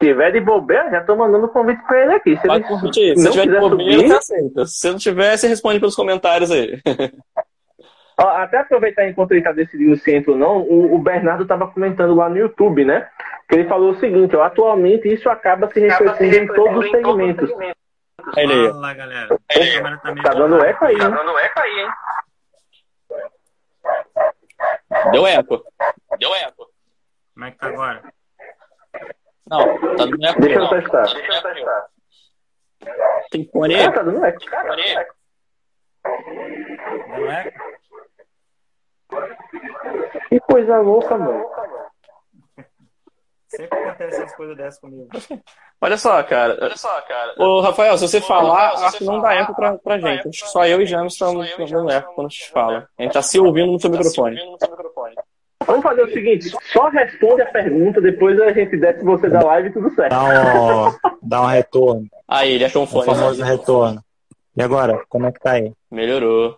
Se 0.01 0.09
tiver 0.09 0.31
de 0.31 0.41
bobeira, 0.41 0.91
já 0.91 1.03
tô 1.03 1.15
mandando 1.15 1.47
convite 1.47 1.81
pra 1.87 2.03
ele 2.03 2.13
aqui. 2.13 2.37
Se, 2.37 2.51
ele, 2.51 2.63
convite 2.63 3.17
se 3.17 3.31
tiver 3.31 3.47
de 3.47 3.59
bobeira, 3.59 4.01
subir... 4.01 4.13
aceita. 4.13 4.65
Se 4.65 4.89
não 4.89 4.97
tiver, 4.97 5.37
você 5.37 5.47
responde 5.47 5.79
pelos 5.79 5.95
comentários 5.95 6.51
aí. 6.51 6.81
Ó, 8.17 8.27
até 8.27 8.59
aproveitar 8.59 9.07
enquanto 9.07 9.31
ele 9.31 9.41
tá 9.41 9.51
decidindo 9.51 9.95
se 9.97 10.15
entra 10.15 10.31
ou 10.31 10.37
não, 10.37 10.61
o, 10.61 10.95
o 10.95 10.99
Bernardo 10.99 11.45
tava 11.45 11.67
comentando 11.67 12.15
lá 12.15 12.29
no 12.29 12.37
YouTube, 12.37 12.85
né? 12.85 13.09
Que 13.47 13.55
ele 13.55 13.67
falou 13.67 13.91
o 13.91 13.99
seguinte, 13.99 14.35
ó, 14.35 14.43
atualmente 14.43 15.13
isso 15.13 15.29
acaba 15.29 15.69
se 15.71 15.81
refletindo 15.81 16.35
em 16.35 16.47
todos 16.47 16.85
os 16.85 16.91
segmentos. 16.91 17.51
Aí, 18.37 18.49
aí. 18.49 18.69
Fala, 18.69 18.93
galera. 18.93 19.27
Tá, 19.27 20.15
tá 20.23 20.33
dando 20.33 20.63
eco 20.63 20.85
aí, 20.85 20.97
Tá 20.97 21.09
dando 21.09 21.37
eco 21.37 21.59
aí, 21.59 21.79
hein? 21.79 21.89
Deu 25.11 25.27
eco. 25.27 25.63
Deu 26.17 26.33
eco. 26.35 26.69
Como 27.33 27.45
é 27.45 27.51
que 27.51 27.57
tá 27.57 27.67
agora? 27.67 28.01
Não, 29.47 29.79
tá 29.95 30.05
dando 30.05 30.25
eco. 30.25 30.41
Deixa 30.41 30.59
eu 30.59 30.69
testar. 30.69 31.03
Deixa 31.03 31.33
eu 31.33 31.53
testar. 31.53 31.87
Tem 33.31 33.49
fone 33.51 33.75
aí? 33.75 33.83
Ah, 33.85 33.91
tá 33.91 34.03
dando 34.03 34.25
eco. 34.25 34.45
Cara, 34.45 34.69
dando 34.69 34.81
eco. 34.81 35.15
Dando 37.09 37.31
eco? 37.31 37.65
Que 40.29 40.39
coisa 40.39 40.79
louca, 40.79 41.17
mano. 41.17 41.45
Sempre 43.47 43.79
acontece 43.79 44.21
essas 44.21 44.35
coisas 44.35 44.57
dessas 44.57 44.79
comigo. 44.79 45.07
Olha 45.79 45.97
só, 45.97 46.21
cara. 46.23 46.57
Olha 46.61 46.75
só, 46.75 47.01
cara. 47.01 47.35
Ô, 47.37 47.61
Rafael, 47.61 47.97
se 47.97 48.07
você 48.07 48.17
Ô, 48.17 48.21
falar, 48.21 48.69
Rafael, 48.69 48.77
se 48.77 48.85
acho 48.85 48.97
que 48.97 49.03
não 49.05 49.21
dá 49.21 49.33
eco 49.33 49.55
pra, 49.55 49.77
pra 49.77 49.99
gente. 49.99 50.27
Acho 50.27 50.43
que 50.43 50.49
só 50.49 50.65
eu 50.65 50.81
e 50.81 50.85
James 50.85 51.13
estamos 51.13 51.47
dando 51.57 51.91
eco 51.91 52.13
quando 52.13 52.27
a 52.27 52.29
gente 52.29 52.49
fala. 52.49 52.89
A 52.97 53.03
gente 53.03 53.13
tá 53.13 53.21
se 53.21 53.39
ouvindo 53.39 53.71
no 53.71 53.79
seu 53.79 53.91
tá 53.91 53.97
microfone. 53.97 54.37
Vamos 55.65 55.83
fazer 55.83 56.03
o 56.03 56.11
seguinte, 56.11 56.51
só 56.71 56.89
responde 56.89 57.41
a 57.41 57.47
pergunta, 57.47 57.99
depois 58.01 58.39
a 58.39 58.51
gente 58.51 58.77
desce 58.77 59.03
você 59.03 59.29
da 59.29 59.41
live 59.41 59.69
e 59.69 59.73
tudo 59.73 59.93
certo. 59.95 60.11
Dá 60.11 60.23
um, 60.23 60.93
dá 61.21 61.41
um 61.41 61.47
retorno. 61.47 62.07
Aí, 62.27 62.53
ele 62.53 62.65
achou 62.65 62.83
um 62.83 62.87
fone. 62.87 63.09
O 63.09 63.15
famoso 63.15 63.43
retorno. 63.43 64.03
E 64.55 64.61
agora, 64.61 65.03
como 65.09 65.25
é 65.25 65.31
que 65.31 65.39
tá 65.39 65.51
aí? 65.53 65.73
Melhorou. 65.91 66.57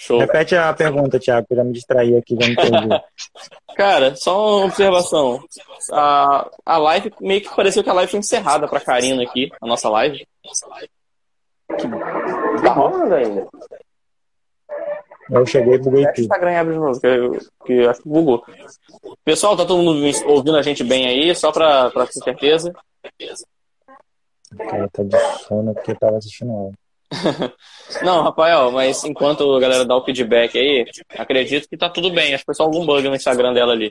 Show. 0.00 0.20
Repete 0.20 0.54
a 0.54 0.72
pergunta, 0.72 1.18
Thiago, 1.18 1.44
que 1.44 1.54
eu 1.54 1.56
já 1.56 1.64
me 1.64 1.72
distraí 1.72 2.16
aqui, 2.16 2.36
já 2.40 2.48
me 2.48 2.54
perdi. 2.54 2.88
Cara, 3.74 4.14
só 4.14 4.58
uma 4.58 4.66
observação. 4.66 5.42
A, 5.92 6.48
a 6.64 6.78
live, 6.78 7.12
meio 7.20 7.40
que 7.40 7.54
pareceu 7.54 7.82
que 7.82 7.90
a 7.90 7.94
live 7.94 8.10
foi 8.10 8.20
encerrada 8.20 8.68
pra 8.68 8.78
Karina 8.78 9.24
aqui, 9.24 9.50
a 9.60 9.66
nossa 9.66 9.88
live. 9.88 10.24
Tá 12.62 12.72
rolando 12.72 13.12
ainda. 13.12 13.48
Eu 15.30 15.46
cheguei 15.46 15.74
e 15.74 15.78
buguei 15.78 16.06
tudo. 16.06 16.20
Instagram 16.20 16.60
abre 16.60 16.72
de 16.74 16.78
novo, 16.80 17.00
que, 17.00 17.06
eu, 17.06 17.38
que 17.66 17.86
acho 17.86 18.02
que 18.02 18.08
bugou. 18.08 18.44
Pessoal, 19.24 19.56
tá 19.56 19.64
todo 19.64 19.82
mundo 19.82 20.04
ouvindo 20.26 20.56
a 20.56 20.62
gente 20.62 20.82
bem 20.82 21.06
aí, 21.06 21.34
só 21.34 21.52
pra, 21.52 21.90
pra 21.90 22.06
ter 22.06 22.20
certeza. 22.20 22.72
Cara, 24.56 24.88
tá 24.88 25.02
de 25.02 25.18
sono 25.46 25.74
porque 25.74 25.90
eu 25.90 25.98
tava 25.98 26.16
assistindo 26.16 26.50
aula. 26.50 26.72
Não, 28.02 28.22
Rafael, 28.22 28.70
mas 28.70 29.04
enquanto 29.04 29.54
a 29.54 29.60
galera 29.60 29.84
dá 29.84 29.96
o 29.96 30.04
feedback 30.04 30.58
aí, 30.58 30.86
acredito 31.16 31.68
que 31.68 31.76
tá 31.76 31.88
tudo 31.88 32.10
bem. 32.10 32.34
Acho 32.34 32.42
que 32.42 32.46
foi 32.46 32.54
só 32.54 32.64
algum 32.64 32.84
bug 32.84 33.06
no 33.08 33.14
Instagram 33.14 33.52
dela 33.52 33.72
ali. 33.72 33.90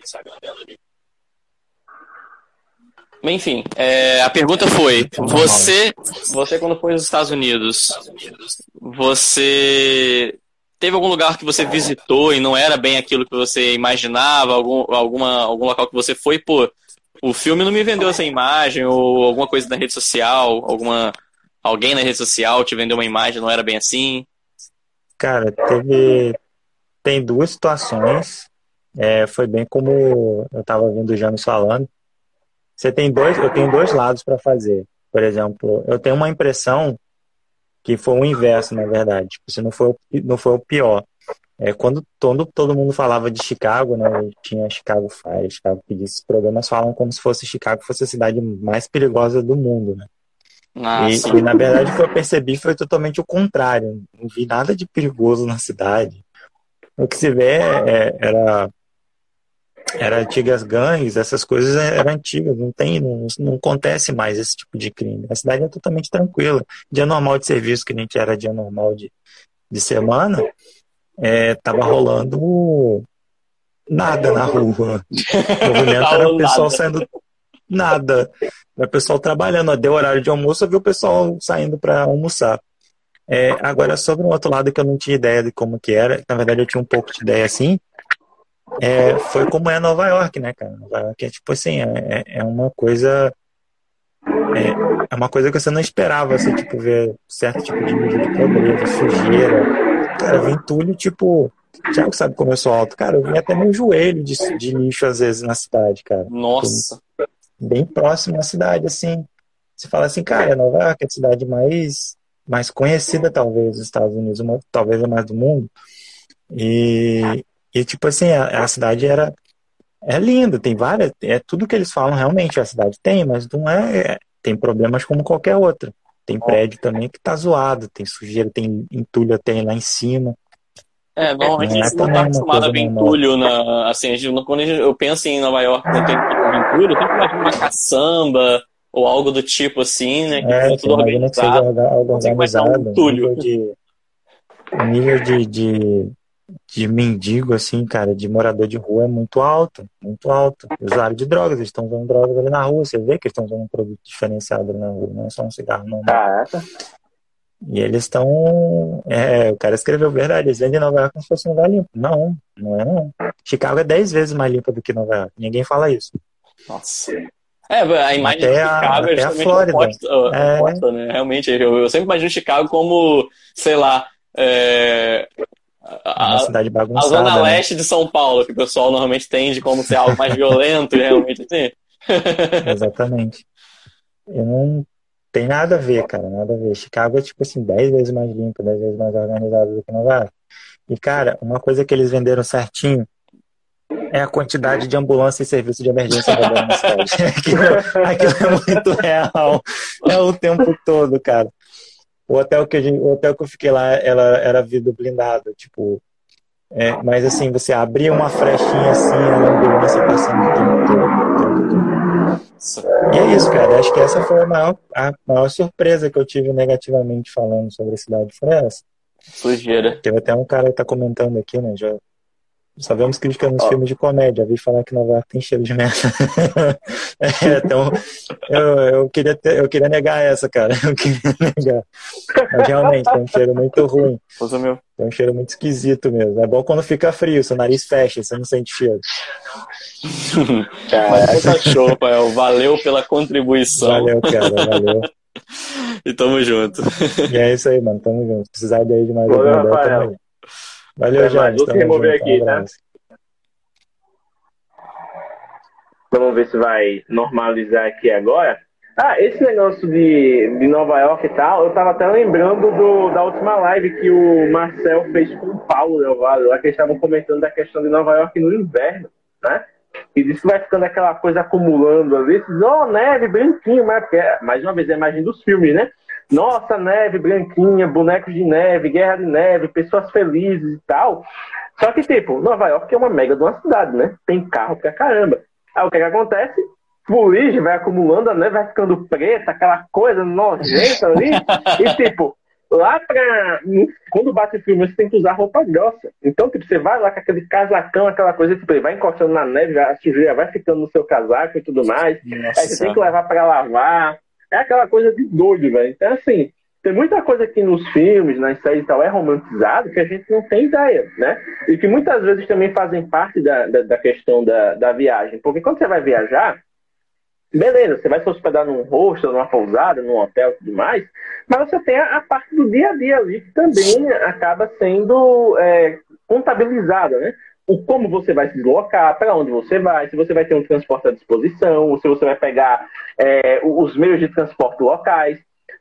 Mas 3.22 3.34
enfim, 3.34 3.64
é, 3.76 4.22
a 4.22 4.30
pergunta 4.30 4.68
foi: 4.68 5.08
você, 5.18 5.92
você 6.32 6.60
quando 6.60 6.80
foi 6.80 6.94
aos 6.94 7.04
Estados 7.04 7.32
Unidos, 7.32 7.90
você 8.80 10.38
teve 10.80 10.96
algum 10.96 11.08
lugar 11.08 11.38
que 11.38 11.46
você 11.46 11.66
visitou 11.66 12.34
e 12.34 12.40
não 12.40 12.56
era 12.56 12.78
bem 12.78 12.98
aquilo 12.98 13.26
que 13.26 13.36
você 13.36 13.74
imaginava? 13.74 14.54
Algum, 14.54 14.86
alguma, 14.94 15.42
algum 15.44 15.66
local 15.66 15.88
que 15.88 15.96
você 15.96 16.14
foi, 16.14 16.40
pô, 16.40 16.72
o 17.22 17.34
filme 17.34 17.64
não 17.64 17.72
me 17.72 17.84
vendeu 17.84 18.10
essa 18.10 18.24
imagem 18.24 18.86
ou 18.86 19.24
alguma 19.24 19.48
coisa 19.48 19.68
na 19.70 19.76
rede 19.76 19.94
social, 19.94 20.64
alguma 20.66 21.12
alguém 21.68 21.94
na 21.94 22.02
rede 22.02 22.18
social 22.18 22.64
te 22.64 22.76
vendeu 22.76 22.98
uma 22.98 23.06
imagem, 23.06 23.42
não 23.42 23.50
era 23.50 23.64
bem 23.64 23.78
assim? 23.78 24.26
Cara, 25.18 25.52
teve. 25.52 26.36
Tem 27.04 27.24
duas 27.24 27.52
situações. 27.52 28.48
É, 28.98 29.28
foi 29.28 29.48
bem 29.48 29.66
como 29.70 29.92
eu 29.92 30.60
estava 30.60 30.90
vendo 30.92 31.12
o 31.12 31.18
James 31.18 31.44
falando. 31.44 31.88
Você 32.76 32.92
tem 32.92 33.12
dois, 33.12 33.38
eu 33.38 33.52
tenho 33.52 33.72
dois 33.72 33.94
lados 33.94 34.24
para 34.24 34.38
fazer. 34.38 34.86
Por 35.12 35.24
exemplo, 35.24 35.84
eu 35.88 35.98
tenho 35.98 36.16
uma 36.16 36.30
impressão 36.30 36.98
que 37.88 37.96
foi 37.96 38.20
o 38.20 38.26
inverso, 38.26 38.76
na 38.76 38.86
verdade. 38.86 39.30
Tipo, 39.30 39.50
se 39.50 39.62
não 39.62 39.72
foi, 39.72 39.96
não 40.26 40.36
foi 40.36 40.56
o 40.56 40.60
pior. 40.60 41.06
É, 41.58 41.72
quando 41.72 42.04
todo, 42.20 42.46
todo 42.46 42.76
mundo 42.76 42.92
falava 42.92 43.32
de 43.32 43.42
Chicago, 43.42 43.96
né, 43.96 44.10
tinha 44.44 44.70
Chicago 44.70 45.08
Fire, 45.08 45.50
Chicago 45.50 45.82
esses 45.90 46.22
programas 46.22 46.68
falam 46.68 46.94
como 46.94 47.12
se 47.14 47.22
fosse 47.22 47.48
Chicago 47.48 47.82
fosse 47.86 48.04
a 48.04 48.08
cidade 48.08 48.42
mais 48.42 48.90
perigosa 48.90 49.42
do 49.42 49.56
mundo, 49.56 49.96
né? 49.96 50.06
Ah, 50.76 51.10
e, 51.10 51.16
e, 51.16 51.42
na 51.42 51.54
verdade, 51.54 51.90
o 51.90 51.96
que 51.96 52.02
eu 52.02 52.14
percebi 52.14 52.58
foi 52.58 52.76
totalmente 52.76 53.22
o 53.22 53.26
contrário. 53.26 54.04
Não 54.14 54.28
vi 54.28 54.46
nada 54.46 54.76
de 54.76 54.86
perigoso 54.86 55.46
na 55.46 55.58
cidade. 55.58 56.26
O 56.98 57.08
que 57.08 57.16
se 57.16 57.32
vê 57.32 57.54
é, 57.54 58.18
era 58.20 58.70
era 59.96 60.20
antigas 60.20 60.64
gangues, 60.64 61.18
essas 61.18 61.44
coisas 61.44 61.76
eram 61.76 62.14
antigas, 62.14 62.58
não 62.58 62.72
tem, 62.72 63.00
não, 63.00 63.28
não 63.40 63.56
acontece 63.56 64.12
mais 64.12 64.38
esse 64.38 64.56
tipo 64.56 64.78
de 64.78 64.92
crime. 64.92 65.26
A 65.30 65.36
cidade 65.36 65.64
é 65.64 65.68
totalmente 65.68 66.10
tranquila. 66.10 66.64
Dia 66.92 67.06
normal 67.06 67.40
de 67.40 67.46
serviço, 67.46 67.86
que 67.86 67.94
a 67.94 67.98
gente 67.98 68.18
era 68.18 68.38
dia 68.38 68.54
normal 68.54 68.96
de, 68.96 69.12
de 69.72 69.80
semana, 69.80 70.44
é, 71.20 71.56
tava 71.56 71.84
rolando 71.84 73.04
nada 73.90 74.32
na 74.32 74.44
rua. 74.44 75.06
O 75.62 75.68
movimento 75.68 76.14
era 76.14 76.30
o 76.30 76.38
pessoal 76.38 76.70
saindo 76.70 77.08
nada. 77.70 78.32
Era 78.78 78.88
o 78.88 78.90
pessoal 78.90 79.20
trabalhando. 79.20 79.76
Deu 79.78 79.94
horário 79.94 80.22
de 80.22 80.30
almoço, 80.30 80.64
eu 80.64 80.70
vi 80.70 80.76
o 80.76 80.82
pessoal 80.82 81.38
saindo 81.40 81.78
para 81.78 82.04
almoçar. 82.04 82.60
É, 83.30 83.52
agora, 83.62 83.98
sobre 83.98 84.26
um 84.26 84.30
outro 84.30 84.50
lado 84.50 84.72
que 84.72 84.80
eu 84.80 84.86
não 84.86 84.98
tinha 84.98 85.16
ideia 85.16 85.44
de 85.44 85.52
como 85.52 85.80
que 85.80 85.94
era, 85.94 86.24
na 86.30 86.36
verdade 86.36 86.62
eu 86.62 86.66
tinha 86.66 86.82
um 86.82 86.86
pouco 86.86 87.12
de 87.12 87.22
ideia 87.24 87.44
assim, 87.44 87.78
é, 88.82 89.18
foi 89.18 89.50
como 89.50 89.70
é 89.70 89.80
Nova 89.80 90.08
York, 90.08 90.40
né, 90.40 90.54
cara? 90.54 90.76
Nova 90.78 91.00
York 91.00 91.26
é 91.26 91.30
tipo 91.30 91.52
assim, 91.52 91.82
é, 91.82 92.24
é 92.28 92.44
uma 92.44 92.70
coisa. 92.72 93.34
É, 94.26 95.08
é 95.10 95.16
uma 95.16 95.30
coisa 95.30 95.52
que 95.52 95.60
você 95.60 95.70
não 95.70 95.80
esperava, 95.80 96.36
assim, 96.36 96.54
tipo, 96.56 96.78
ver 96.78 97.16
certo 97.28 97.64
tipo 97.64 97.84
de 97.84 97.94
nível 97.94 98.22
de 98.22 98.38
pobreza, 98.38 98.86
sujeira. 98.88 100.18
Cara, 100.20 100.42
vem 100.42 100.54
entulho, 100.54 100.96
tipo. 100.96 101.52
Tiago 101.94 102.16
sabe 102.16 102.36
como 102.36 102.52
eu 102.52 102.58
sou 102.58 102.74
alto. 102.74 102.98
Cara, 102.98 103.18
eu 103.18 103.24
vim 103.24 103.38
até 103.38 103.54
meu 103.54 103.72
joelho 103.72 104.24
de, 104.24 104.36
de 104.58 104.72
lixo 104.72 105.06
às 105.06 105.20
vezes 105.20 105.42
na 105.42 105.54
cidade, 105.54 106.04
cara. 106.04 106.26
Nossa! 106.30 107.00
Bem 107.60 107.86
próximo 107.86 108.38
à 108.38 108.42
cidade, 108.42 108.86
assim. 108.86 109.26
Você 109.76 109.88
fala 109.88 110.08
assim, 110.08 110.24
cara, 110.24 110.56
Nova 110.56 110.80
York 110.80 111.04
é 111.04 111.06
a 111.06 111.10
cidade 111.10 111.46
mais, 111.46 112.18
mais 112.48 112.72
conhecida, 112.72 113.30
talvez, 113.30 113.78
dos 113.78 113.86
Estados 113.86 114.16
Unidos, 114.16 114.40
uma, 114.40 114.60
talvez 114.72 115.04
a 115.04 115.08
mais 115.08 115.26
do 115.26 115.36
mundo. 115.36 115.70
E, 116.52 117.44
e 117.80 117.86
tipo 117.86 118.08
assim, 118.08 118.32
a, 118.32 118.64
a 118.64 118.68
cidade 118.68 119.06
era 119.06 119.34
é 120.04 120.20
linda, 120.20 120.60
tem 120.60 120.76
várias, 120.76 121.12
é 121.22 121.40
tudo 121.40 121.68
que 121.68 121.76
eles 121.76 121.92
falam 121.92 122.16
realmente 122.16 122.60
a 122.60 122.66
cidade 122.66 122.98
tem, 123.02 123.26
mas 123.26 123.48
não 123.50 123.70
é, 123.70 124.00
é 124.00 124.18
tem 124.42 124.56
problemas 124.56 125.04
como 125.04 125.24
qualquer 125.24 125.56
outra. 125.56 125.92
Tem 126.26 126.40
prédio 126.40 126.80
também 126.82 127.08
que 127.10 127.20
tá 127.20 127.36
zoado, 127.36 127.90
tem 127.90 128.06
sujeira, 128.06 128.50
tem 128.50 128.86
entulho 128.92 129.38
tem 129.40 129.64
lá 129.64 129.74
em 129.74 129.82
cima. 129.82 130.36
É, 131.16 131.34
normalmente 131.34 131.72
não 131.72 131.78
é 131.78 131.82
a 131.82 131.84
gente 131.86 131.98
não 131.98 132.14
tá 132.14 132.22
acostumado 132.22 132.66
a 132.66 132.72
ver 132.72 132.80
entulho 132.80 133.38
na. 133.38 133.90
Assim, 133.90 134.16
quando 134.46 134.62
eu 134.62 134.94
penso 134.94 135.28
em 135.28 135.40
Nova 135.40 135.62
York, 135.62 135.84
quando 135.90 136.06
tem 136.06 136.16
entulho, 136.16 136.94
eu 136.94 137.00
sempre 137.00 137.16
imagino 137.16 137.42
uma 137.42 137.52
caçamba 137.52 138.64
ou 138.92 139.08
algo 139.08 139.32
do 139.32 139.42
tipo 139.42 139.82
assim, 139.82 140.28
né? 140.28 140.42
Que 140.42 140.54
é, 140.54 140.78
tudo 140.78 140.94
organizado. 140.94 141.30
Que 141.30 141.36
seja 141.36 141.90
algo 141.90 142.14
organizado. 142.14 142.72
Um 142.72 142.92
entulho. 142.92 143.30
Nível 143.30 143.36
de, 143.36 143.74
nível 144.86 145.20
de, 145.24 145.46
de 145.46 146.12
de 146.66 146.88
mendigo, 146.88 147.54
assim, 147.54 147.86
cara, 147.86 148.16
de 148.16 148.30
morador 148.30 148.68
de 148.68 148.78
rua 148.78 149.04
é 149.04 149.08
muito 149.08 149.42
alto, 149.42 149.88
muito 150.02 150.32
alto. 150.32 150.68
Usuário 150.80 151.16
de 151.16 151.26
drogas, 151.26 151.58
eles 151.58 151.68
estão 151.68 151.86
usando 151.86 152.08
drogas 152.08 152.38
ali 152.38 152.50
na 152.50 152.64
rua, 152.64 152.86
você 152.86 152.98
vê 152.98 153.18
que 153.18 153.28
eles 153.28 153.34
estão 153.34 153.46
usando 153.46 153.62
um 153.62 153.68
produto 153.68 154.00
diferenciado 154.04 154.70
ali 154.70 154.80
na 154.80 154.90
rua, 154.90 155.10
não 155.14 155.28
é 155.28 155.30
só 155.30 155.44
um 155.44 155.52
cigarro 155.52 155.88
não. 155.88 156.02
Caraca. 156.02 156.64
E 157.70 157.80
eles 157.80 158.04
estão. 158.04 159.04
É, 159.08 159.52
o 159.52 159.58
cara 159.58 159.76
escreveu 159.76 160.12
verdade, 160.12 160.48
eles 160.48 160.60
vendem 160.60 160.80
Nova 160.80 161.00
York 161.00 161.14
como 161.14 161.24
se 161.24 161.28
fosse 161.28 161.48
um 161.48 161.52
lugar 161.52 161.70
limpo. 161.70 161.90
Não, 161.94 162.36
não 162.56 162.80
é 162.80 162.86
não. 162.86 163.12
Chicago 163.44 163.80
é 163.80 163.84
10 163.84 164.12
vezes 164.12 164.34
mais 164.34 164.52
limpa 164.52 164.72
do 164.72 164.82
que 164.82 164.94
Nova 164.94 165.16
York. 165.16 165.34
Ninguém 165.38 165.64
fala 165.64 165.90
isso. 165.90 166.12
Nossa. 166.70 167.12
É, 167.70 167.82
a 167.82 168.16
imagem 168.16 168.46
até 168.46 168.52
de 168.54 168.70
Chicago 168.70 169.08
a, 169.08 169.10
é 169.10 169.14
até 169.14 169.24
a 169.24 169.32
Flórida. 169.32 169.78
Oposta, 169.78 170.08
é... 170.34 170.56
oposta, 170.60 170.92
né? 170.92 171.12
Realmente, 171.12 171.52
eu, 171.52 171.78
eu 171.78 171.90
sempre 171.90 172.06
imagino 172.06 172.30
Chicago 172.30 172.70
como, 172.70 173.28
sei 173.56 173.76
lá, 173.76 174.08
é, 174.38 175.28
a, 176.04 176.30
uma 176.30 176.40
cidade 176.40 176.70
bagunçada. 176.70 177.06
A 177.06 177.10
zona 177.10 177.36
né? 177.36 177.42
leste 177.42 177.76
de 177.76 177.84
São 177.84 178.08
Paulo, 178.08 178.46
que 178.46 178.52
o 178.52 178.56
pessoal 178.56 178.92
normalmente 178.92 179.30
tende 179.30 179.62
como 179.62 179.84
ser 179.84 179.96
algo 179.96 180.18
mais 180.18 180.36
violento, 180.36 180.96
realmente 180.96 181.42
assim. 181.44 181.72
Exatamente. 182.70 183.46
Eu 184.28 184.46
não 184.46 184.86
tem 185.32 185.48
nada 185.48 185.76
a 185.76 185.80
ver, 185.80 186.06
cara, 186.06 186.30
nada 186.30 186.54
a 186.54 186.58
ver. 186.58 186.76
Chicago 186.76 187.18
é 187.18 187.22
tipo 187.22 187.44
assim, 187.44 187.64
10 187.64 187.92
vezes 187.92 188.12
mais 188.12 188.30
limpo, 188.30 188.64
10 188.64 188.80
vezes 188.80 188.98
mais 188.98 189.14
organizado 189.14 189.76
do 189.76 189.84
que 189.84 189.92
Nova 189.92 190.14
York. 190.14 190.32
E, 190.90 190.98
cara, 190.98 191.38
uma 191.42 191.60
coisa 191.60 191.84
que 191.84 191.94
eles 191.94 192.10
venderam 192.10 192.44
certinho 192.44 193.06
é 194.12 194.22
a 194.22 194.28
quantidade 194.28 194.88
de 194.88 194.98
ambulância 194.98 195.44
e 195.44 195.46
serviço 195.46 195.84
de 195.84 195.90
emergência 195.90 196.34
rodando 196.34 196.68
na 196.68 196.76
cidade. 196.78 197.12
aquilo, 197.38 197.64
aquilo 198.06 198.32
é 198.32 198.74
muito 198.74 198.92
real. 199.02 199.62
É 200.08 200.18
o 200.18 200.34
tempo 200.34 200.78
todo, 200.86 201.20
cara. 201.20 201.50
O 202.28 202.38
hotel 202.38 202.68
que, 202.68 202.82
gente, 202.82 203.00
o 203.00 203.14
hotel 203.14 203.36
que 203.36 203.44
eu 203.44 203.48
fiquei 203.48 203.72
lá 203.72 203.94
ela 203.94 204.38
era 204.38 204.62
vidro 204.62 204.94
blindado, 204.94 205.54
tipo. 205.56 206.02
É, 206.70 207.02
mas 207.02 207.24
assim, 207.24 207.50
você 207.50 207.72
abria 207.72 208.12
uma 208.12 208.30
frechinha 208.30 208.92
assim, 208.92 209.14
a 209.14 209.38
ambulância 209.38 210.06
passando 210.06 210.44
o 210.44 210.54
tempo 210.54 210.88
todo. 210.88 211.78
E 213.14 213.18
é 213.18 213.36
isso, 213.36 213.50
cara. 213.50 213.80
Acho 213.80 213.94
que 213.94 214.00
essa 214.00 214.22
foi 214.24 214.42
a 214.42 214.46
maior, 214.46 214.78
a 214.94 215.14
maior 215.26 215.50
surpresa 215.50 216.10
que 216.10 216.20
eu 216.20 216.26
tive 216.26 216.52
negativamente 216.52 217.32
falando 217.32 217.72
sobre 217.74 217.94
a 217.94 217.98
cidade. 217.98 218.36
Foi 218.38 218.50
essa. 218.50 218.84
Sujeira. 219.22 220.00
Teve 220.02 220.18
até 220.18 220.34
um 220.34 220.44
cara 220.44 220.66
que 220.66 220.76
tá 220.76 220.86
comentando 220.86 221.38
aqui, 221.38 221.58
né? 221.58 221.74
Já, 221.78 221.96
só 222.80 222.94
vemos 222.94 223.18
crítica 223.18 223.50
nos 223.50 223.64
oh. 223.64 223.70
filmes 223.70 223.88
de 223.88 223.96
comédia. 223.96 224.46
Vi 224.46 224.58
falar 224.58 224.84
que 224.84 224.94
Nova 224.94 225.14
York 225.14 225.28
tem 225.30 225.42
cheiro 225.42 225.64
de 225.64 225.74
merda. 225.74 225.96
é, 227.20 227.58
então, 227.64 227.92
eu, 228.50 228.62
eu, 228.78 229.10
queria 229.10 229.36
ter, 229.36 229.58
eu 229.58 229.68
queria 229.68 229.90
negar 229.90 230.22
essa, 230.22 230.48
cara. 230.48 230.74
Eu 230.84 230.96
queria 230.96 231.20
negar. 231.58 231.84
Mas 232.52 232.68
realmente, 232.68 233.12
tem 233.12 233.22
um 233.22 233.28
cheiro 233.28 233.56
muito 233.56 233.86
ruim. 233.86 234.20
meu. 234.62 234.80
Tem 234.96 235.08
um 235.08 235.12
cheiro 235.12 235.34
muito 235.34 235.50
esquisito 235.50 236.12
mesmo. 236.12 236.40
É 236.40 236.48
bom 236.48 236.64
quando 236.64 236.84
fica 236.84 237.12
frio, 237.12 237.44
seu 237.44 237.58
nariz 237.58 237.86
fecha, 237.86 238.22
você 238.24 238.38
não 238.38 238.46
sente 238.46 238.74
cheiro. 238.74 239.00
Mas 241.10 241.44
tá 241.44 241.58
show, 241.58 241.96
Pael. 241.98 242.30
Valeu 242.30 242.78
pela 242.78 243.04
contribuição. 243.04 243.90
Valeu, 243.90 244.22
cara. 244.22 244.50
Valeu. 244.50 245.02
e 246.06 246.14
tamo 246.14 246.44
junto. 246.44 246.82
E 247.32 247.38
é 247.38 247.54
isso 247.54 247.70
aí, 247.70 247.82
mano. 247.82 248.00
Tamo 248.00 248.26
junto. 248.26 248.46
Se 248.46 248.52
precisar 248.52 248.84
de 248.84 248.94
aí 248.94 249.06
de 249.06 249.14
mais 249.14 249.30
alguma 249.30 249.64
ideia, 249.64 250.20
Valeu, 250.98 251.26
é, 251.26 251.30
Jair. 251.30 251.56
Vou 251.56 251.68
remover 251.68 252.16
aqui, 252.16 252.44
tá? 252.44 252.66
Vamos 256.12 256.36
ver 256.36 256.48
se 256.48 256.58
vai 256.58 257.04
normalizar 257.08 257.86
aqui 257.86 258.10
agora. 258.10 258.58
Ah, 259.00 259.22
esse 259.22 259.44
negócio 259.44 259.88
de, 259.88 260.58
de 260.58 260.68
Nova 260.68 261.00
York 261.00 261.24
e 261.24 261.30
tal, 261.30 261.66
eu 261.66 261.74
tava 261.74 261.92
até 261.92 262.08
lembrando 262.08 262.72
do, 262.72 263.12
da 263.12 263.24
última 263.24 263.56
live 263.58 264.02
que 264.02 264.10
o 264.10 264.52
Marcel 264.52 265.12
fez 265.12 265.32
com 265.36 265.46
o 265.48 265.60
Paulo 265.60 266.00
Del 266.00 266.18
Valle, 266.18 266.48
lá 266.48 266.58
que 266.58 266.68
eles 266.68 266.74
estavam 266.74 266.98
comentando 266.98 267.42
da 267.42 267.52
questão 267.52 267.84
de 267.84 267.90
Nova 267.90 268.18
York 268.18 268.40
no 268.40 268.52
inverno, 268.52 269.08
né? 269.44 269.66
E 270.16 270.24
disse 270.24 270.42
que 270.42 270.48
vai 270.48 270.60
ficando 270.60 270.86
aquela 270.86 271.14
coisa 271.14 271.42
acumulando 271.42 272.18
ali. 272.18 272.44
Ó, 272.64 272.86
oh, 272.86 272.92
neve, 272.92 273.28
branquinho, 273.28 273.86
mas 273.86 274.12
é, 274.14 274.40
mais 274.42 274.64
uma 274.64 274.74
vez 274.74 274.90
a 274.90 274.96
imagem 274.96 275.24
dos 275.24 275.44
filmes, 275.44 275.76
né? 275.76 275.92
Nossa, 276.32 276.78
neve 276.78 277.20
branquinha, 277.20 277.88
bonecos 277.88 278.34
de 278.34 278.44
neve, 278.44 278.90
guerra 278.90 279.18
de 279.18 279.26
neve, 279.26 279.70
pessoas 279.70 280.12
felizes 280.12 280.74
e 280.74 280.82
tal. 280.86 281.24
Só 281.80 281.92
que, 281.92 282.02
tipo, 282.02 282.40
Nova 282.40 282.68
York 282.68 282.94
é 282.94 282.98
uma 282.98 283.10
mega 283.10 283.36
de 283.36 283.42
uma 283.42 283.60
cidade, 283.62 283.96
né? 283.96 284.16
Tem 284.26 284.48
carro 284.50 284.76
pra 284.76 284.92
caramba. 284.92 285.40
Aí 285.76 285.86
o 285.86 285.92
que, 285.92 285.98
que 285.98 286.04
acontece? 286.04 286.60
Fuligem 287.06 287.62
vai 287.62 287.76
acumulando, 287.76 288.30
a 288.30 288.34
neve 288.34 288.56
vai 288.56 288.68
ficando 288.68 289.08
preta, 289.08 289.52
aquela 289.52 289.86
coisa 289.92 290.26
nojenta 290.26 291.08
ali. 291.08 291.32
e, 291.80 291.96
tipo, 291.96 292.36
lá 292.70 293.00
pra. 293.00 293.62
Quando 294.12 294.34
bate 294.34 294.60
filme, 294.60 294.86
você 294.86 294.96
tem 294.96 295.10
que 295.10 295.16
usar 295.16 295.34
roupa 295.34 295.64
grossa. 295.64 296.12
Então, 296.22 296.50
tipo, 296.50 296.66
você 296.66 296.78
vai 296.78 297.00
lá 297.00 297.12
com 297.12 297.20
aquele 297.20 297.48
casacão, 297.48 298.08
aquela 298.08 298.34
coisa, 298.34 298.56
tipo, 298.58 298.70
ele 298.74 298.82
vai 298.82 298.96
encostando 298.96 299.34
na 299.34 299.46
neve, 299.46 299.80
a 299.80 299.96
sujeira 299.96 300.34
vai 300.34 300.52
ficando 300.52 300.82
no 300.82 300.92
seu 300.92 301.06
casaco 301.06 301.58
e 301.58 301.62
tudo 301.62 301.86
mais. 301.86 302.20
Nossa. 302.26 302.60
Aí 302.60 302.68
você 302.68 302.84
tem 302.84 302.94
que 302.94 303.00
levar 303.00 303.24
para 303.24 303.46
lavar 303.46 304.18
é 304.52 304.58
aquela 304.58 304.88
coisa 304.88 305.14
de 305.14 305.26
doido, 305.26 305.72
velho. 305.72 305.90
Então, 305.90 306.14
assim, 306.14 306.52
tem 306.82 306.94
muita 306.94 307.22
coisa 307.22 307.44
aqui 307.44 307.62
nos 307.62 307.86
filmes, 307.90 308.40
nas 308.40 308.60
séries 308.62 308.84
e 308.84 308.88
tal, 308.88 309.04
é 309.04 309.08
romantizado 309.08 309.90
que 309.90 310.00
a 310.00 310.06
gente 310.06 310.30
não 310.32 310.42
tem 310.44 310.66
ideia, 310.66 311.12
né? 311.18 311.42
E 311.68 311.78
que 311.78 311.88
muitas 311.88 312.24
vezes 312.24 312.48
também 312.48 312.72
fazem 312.74 313.08
parte 313.08 313.42
da, 313.42 313.68
da, 313.68 313.82
da 313.82 313.98
questão 313.98 314.44
da, 314.44 314.76
da 314.76 314.92
viagem. 314.94 315.40
Porque 315.40 315.60
quando 315.60 315.80
você 315.80 315.88
vai 315.88 316.02
viajar, 316.02 316.62
beleza, 317.54 317.98
você 317.98 318.08
vai 318.08 318.22
se 318.22 318.30
hospedar 318.30 318.66
num 318.66 318.84
hostel, 318.84 319.34
numa 319.34 319.48
pousada, 319.48 320.02
num 320.02 320.16
hotel 320.16 320.52
e 320.52 320.54
tudo 320.60 320.74
mais, 320.74 321.06
mas 321.48 321.70
você 321.70 321.80
tem 321.80 321.98
a, 321.98 322.18
a, 322.18 322.22
parte 322.22 322.56
do 322.56 322.70
dia 322.70 322.90
a 322.90 322.96
dia 322.96 323.18
ali 323.18 323.42
que 323.42 323.52
também 323.52 324.10
acaba 324.24 324.72
sendo 324.80 325.58
é, 325.60 326.00
contabilizada, 326.26 327.20
né? 327.20 327.34
O 327.68 327.84
como 327.84 328.10
você 328.10 328.34
vai 328.34 328.48
se 328.48 328.56
deslocar, 328.56 329.18
para 329.20 329.36
onde 329.36 329.52
você 329.52 329.78
vai, 329.78 330.08
se 330.08 330.16
você 330.16 330.34
vai 330.34 330.46
ter 330.46 330.56
um 330.56 330.64
transporte 330.64 331.10
à 331.10 331.12
disposição, 331.12 331.90
ou 331.90 331.98
se 331.98 332.08
você 332.08 332.24
vai 332.24 332.36
pegar 332.36 332.88
é, 333.20 333.60
os 333.62 333.96
meios 333.98 334.20
de 334.20 334.30
transporte 334.30 334.82
locais, 334.82 335.38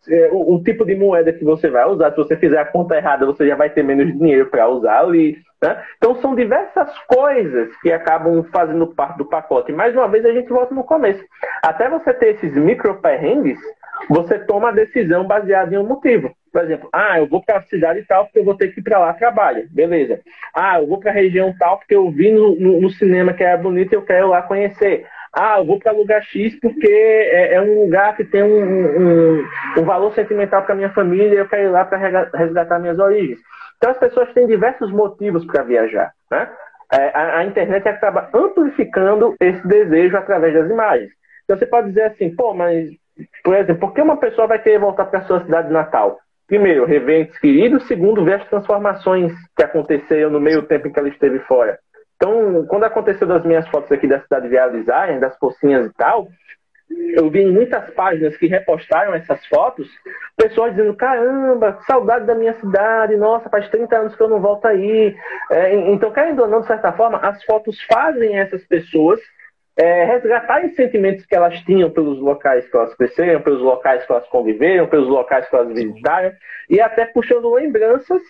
é, 0.09 0.29
o, 0.33 0.55
o, 0.55 0.63
tipo 0.63 0.85
de 0.85 0.95
moeda 0.95 1.33
que 1.33 1.45
você 1.45 1.71
vai 1.71 1.85
usar. 1.87 2.11
Se 2.11 2.17
você 2.17 2.37
fizer 2.37 2.59
a 2.59 2.65
conta 2.65 2.97
errada, 2.97 3.27
você 3.27 3.47
já 3.47 3.57
vai 3.57 3.71
ter 3.71 3.83
menos 3.83 4.07
dinheiro 4.19 4.47
para 4.47 4.69
usar 4.69 5.01
ali. 5.01 5.37
Né? 5.63 5.83
Então, 5.97 6.17
são 6.17 6.35
diversas 6.35 6.89
coisas 7.07 7.75
que 7.81 7.91
acabam 7.91 8.45
fazendo 8.53 8.87
parte 8.89 9.19
do 9.19 9.25
pacote. 9.25 9.73
Mais 9.73 9.95
uma 9.95 10.09
vez, 10.09 10.25
a 10.25 10.33
gente 10.33 10.49
volta 10.49 10.75
no 10.75 10.85
começo. 10.85 11.25
Até 11.63 11.89
você 11.89 12.13
ter 12.15 12.35
esses 12.35 12.55
micro 12.55 13.01
perrengues, 13.01 13.59
você 14.09 14.39
toma 14.39 14.69
a 14.69 14.73
decisão 14.73 15.27
baseada 15.27 15.75
em 15.75 15.79
um 15.79 15.87
motivo. 15.87 16.35
Por 16.53 16.65
exemplo, 16.65 16.89
ah, 16.93 17.19
eu 17.19 17.27
vou 17.27 17.43
para 17.43 17.59
a 17.59 17.63
cidade 17.63 18.05
tal 18.09 18.25
porque 18.25 18.39
eu 18.39 18.45
vou 18.45 18.57
ter 18.57 18.69
que 18.69 18.81
ir 18.81 18.83
para 18.83 18.99
lá 18.99 19.13
trabalho. 19.13 19.67
Beleza. 19.71 20.21
Ah, 20.55 20.81
eu 20.81 20.87
vou 20.87 20.99
para 20.99 21.11
a 21.11 21.15
região 21.15 21.55
tal 21.59 21.79
porque 21.79 21.95
eu 21.95 22.11
vi 22.11 22.33
no, 22.33 22.59
no, 22.59 22.81
no 22.81 22.91
cinema 22.91 23.33
que 23.33 23.45
é 23.45 23.57
bonito 23.57 23.93
e 23.93 23.97
eu 23.97 24.03
quero 24.03 24.29
lá 24.29 24.43
conhecer. 24.43 25.07
Ah, 25.33 25.59
eu 25.59 25.67
vou 25.67 25.79
para 25.79 25.93
lugar 25.93 26.23
X 26.23 26.59
porque 26.61 26.89
é, 26.89 27.55
é, 27.55 27.61
um 27.61 27.83
lugar 27.83 28.17
que 28.17 28.25
tem 28.25 28.43
um, 28.43 29.39
um, 29.39 29.49
um 29.79 29.85
valor 29.85 30.13
sentimental 30.15 30.63
para 30.63 30.75
minha 30.75 30.91
família 30.91 31.35
e 31.35 31.37
eu 31.37 31.49
quero 31.49 31.65
ir 31.65 31.71
lá 31.71 31.85
para 31.85 32.31
resgatar 32.35 32.79
minhas 32.79 32.99
origens. 32.99 33.39
Então 33.77 33.91
as 33.91 33.99
pessoas 33.99 34.33
têm 34.33 34.47
diversos 34.47 34.91
motivos 34.91 35.45
para 35.45 35.63
viajar. 35.63 36.13
Né? 36.31 36.49
É, 36.93 37.09
a, 37.15 37.39
a, 37.39 37.45
internet 37.45 37.87
acaba 37.89 38.31
amplificando 38.33 39.35
esse 39.41 39.67
desejo 39.67 40.17
através 40.17 40.55
das 40.55 40.71
imagens. 40.71 41.11
Então 41.45 41.59
você 41.59 41.67
pode 41.67 41.89
dizer 41.89 42.05
assim, 42.05 42.35
pô, 42.35 42.55
mas, 42.55 42.89
por 43.43 43.55
exemplo, 43.55 43.81
por 43.81 43.95
que 43.95 44.03
uma 44.03 44.17
pessoa 44.17 44.47
vai 44.47 44.59
querer 44.61 44.79
voltar 44.79 45.07
para 45.07 45.25
sua 45.25 45.43
cidade 45.45 45.73
natal? 45.73 46.19
Primeiro, 46.47 46.85
rever 46.85 47.23
entes 47.23 47.39
queridos. 47.39 47.87
Segundo, 47.87 48.25
ver 48.25 48.35
as 48.35 48.49
transformações 48.49 49.33
que 49.57 49.65
aconteceram 49.65 50.31
no 50.31 50.41
meio 50.41 50.63
tempo 50.63 50.87
em 50.87 50.93
que 50.93 50.99
ela 50.99 51.09
esteve 51.09 51.41
fora. 51.41 51.79
Então, 52.17 52.65
quando 52.69 52.85
aconteceu 52.85 53.27
das 53.27 53.45
minhas 53.45 53.69
fotos 53.69 53.91
aqui 53.93 54.07
da 54.07 54.21
cidade 54.21 54.49
viralizarem, 54.49 55.21
das 55.21 55.37
pocinhas 55.39 55.87
e 55.87 55.93
tal, 55.95 56.29
eu 57.15 57.29
vi 57.29 57.43
em 57.43 57.53
muitas 57.53 57.91
páginas 57.91 58.37
que 58.37 58.47
repostaram 58.47 59.13
essas 59.13 59.45
fotos, 59.47 59.89
pessoas 60.37 60.75
dizendo, 60.75 60.95
caramba, 60.95 61.79
saudade 61.87 62.27
da 62.27 62.35
minha 62.35 62.55
cidade, 62.55 63.17
nossa, 63.17 63.51
faz 63.51 63.69
30 63.69 63.97
anos 63.97 64.17
que 64.17 64.23
eu 64.23 64.29
não 64.29 64.41
volto 64.41 64.67
aí. 64.67 65.15
É, 65.51 65.75
então, 65.91 66.13
querendo 66.13 66.43
ou 66.43 66.49
não, 66.49 66.61
de 66.61 66.69
certa 66.69 66.93
forma, 66.93 67.19
as 67.19 67.43
fotos 67.45 67.77
fazem 67.85 68.39
essas 68.39 68.65
pessoas 68.65 69.21
é, 69.79 70.05
resgatarem 70.05 70.75
sentimentos 70.75 71.27
que 71.27 71.35
elas 71.35 71.59
tinham 71.61 71.91
pelos 71.91 72.19
locais 72.19 72.69
que 72.69 72.77
elas 72.77 72.95
cresceram, 72.95 73.43
pelos 73.43 73.61
locais 73.61 74.05
que 74.05 74.13
elas 74.13 74.27
conviveram, 74.29 74.87
pelos 74.87 75.09
locais 75.09 75.49
que 75.49 75.55
elas 75.55 75.69
visitaram, 75.69 76.33
e 76.71 76.81
até 76.81 77.05
puxando 77.07 77.53
lembranças 77.53 78.23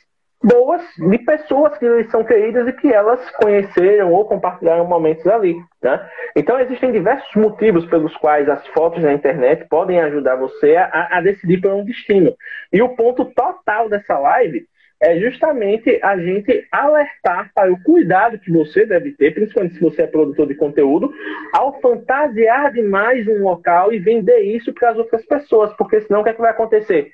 boas 0.43 0.83
de 0.99 1.19
pessoas 1.19 1.77
que 1.79 2.05
são 2.05 2.23
queridas 2.23 2.69
e 2.69 2.73
que 2.73 2.93
elas 2.93 3.31
conheceram 3.43 4.13
ou 4.13 4.25
compartilharam 4.27 4.87
momentos 4.87 5.27
ali. 5.27 5.57
Né? 5.83 6.09
Então, 6.37 6.61
existem 6.61 6.93
diversos 6.93 7.35
motivos 7.35 7.87
pelos 7.87 8.15
quais 8.19 8.49
as 8.49 8.65
fotos 8.69 9.03
na 9.03 9.13
internet 9.13 9.67
podem 9.69 10.01
ajudar 10.01 10.37
você 10.37 10.77
a, 10.77 11.19
a 11.19 11.21
decidir 11.21 11.61
por 11.61 11.73
um 11.73 11.85
destino. 11.85 12.35
E 12.73 12.83
o 12.83 12.95
ponto 12.95 13.25
total 13.25 13.89
dessa 13.89 14.19
live 14.19 14.67
é 15.01 15.19
justamente 15.19 15.99
a 16.03 16.17
gente 16.19 16.67
alertar 16.73 17.51
para 17.55 17.73
o 17.73 17.83
cuidado 17.83 18.39
que 18.39 18.51
você 18.51 18.87
deve 18.87 19.13
ter, 19.13 19.35
principalmente 19.35 19.75
se 19.75 19.81
você 19.81 20.03
é 20.03 20.07
produtor 20.07 20.47
de 20.47 20.55
conteúdo, 20.55 21.13
ao 21.53 21.79
fantasiar 21.81 22.73
demais 22.73 23.29
um 23.29 23.43
local 23.43 23.93
e 23.93 23.99
vender 23.99 24.41
isso 24.41 24.73
para 24.73 24.91
as 24.91 24.97
outras 24.97 25.25
pessoas, 25.27 25.73
porque 25.77 26.01
senão 26.01 26.21
o 26.21 26.25
que, 26.25 26.31
é 26.31 26.35
que 26.35 26.41
vai 26.41 26.51
acontecer? 26.51 27.11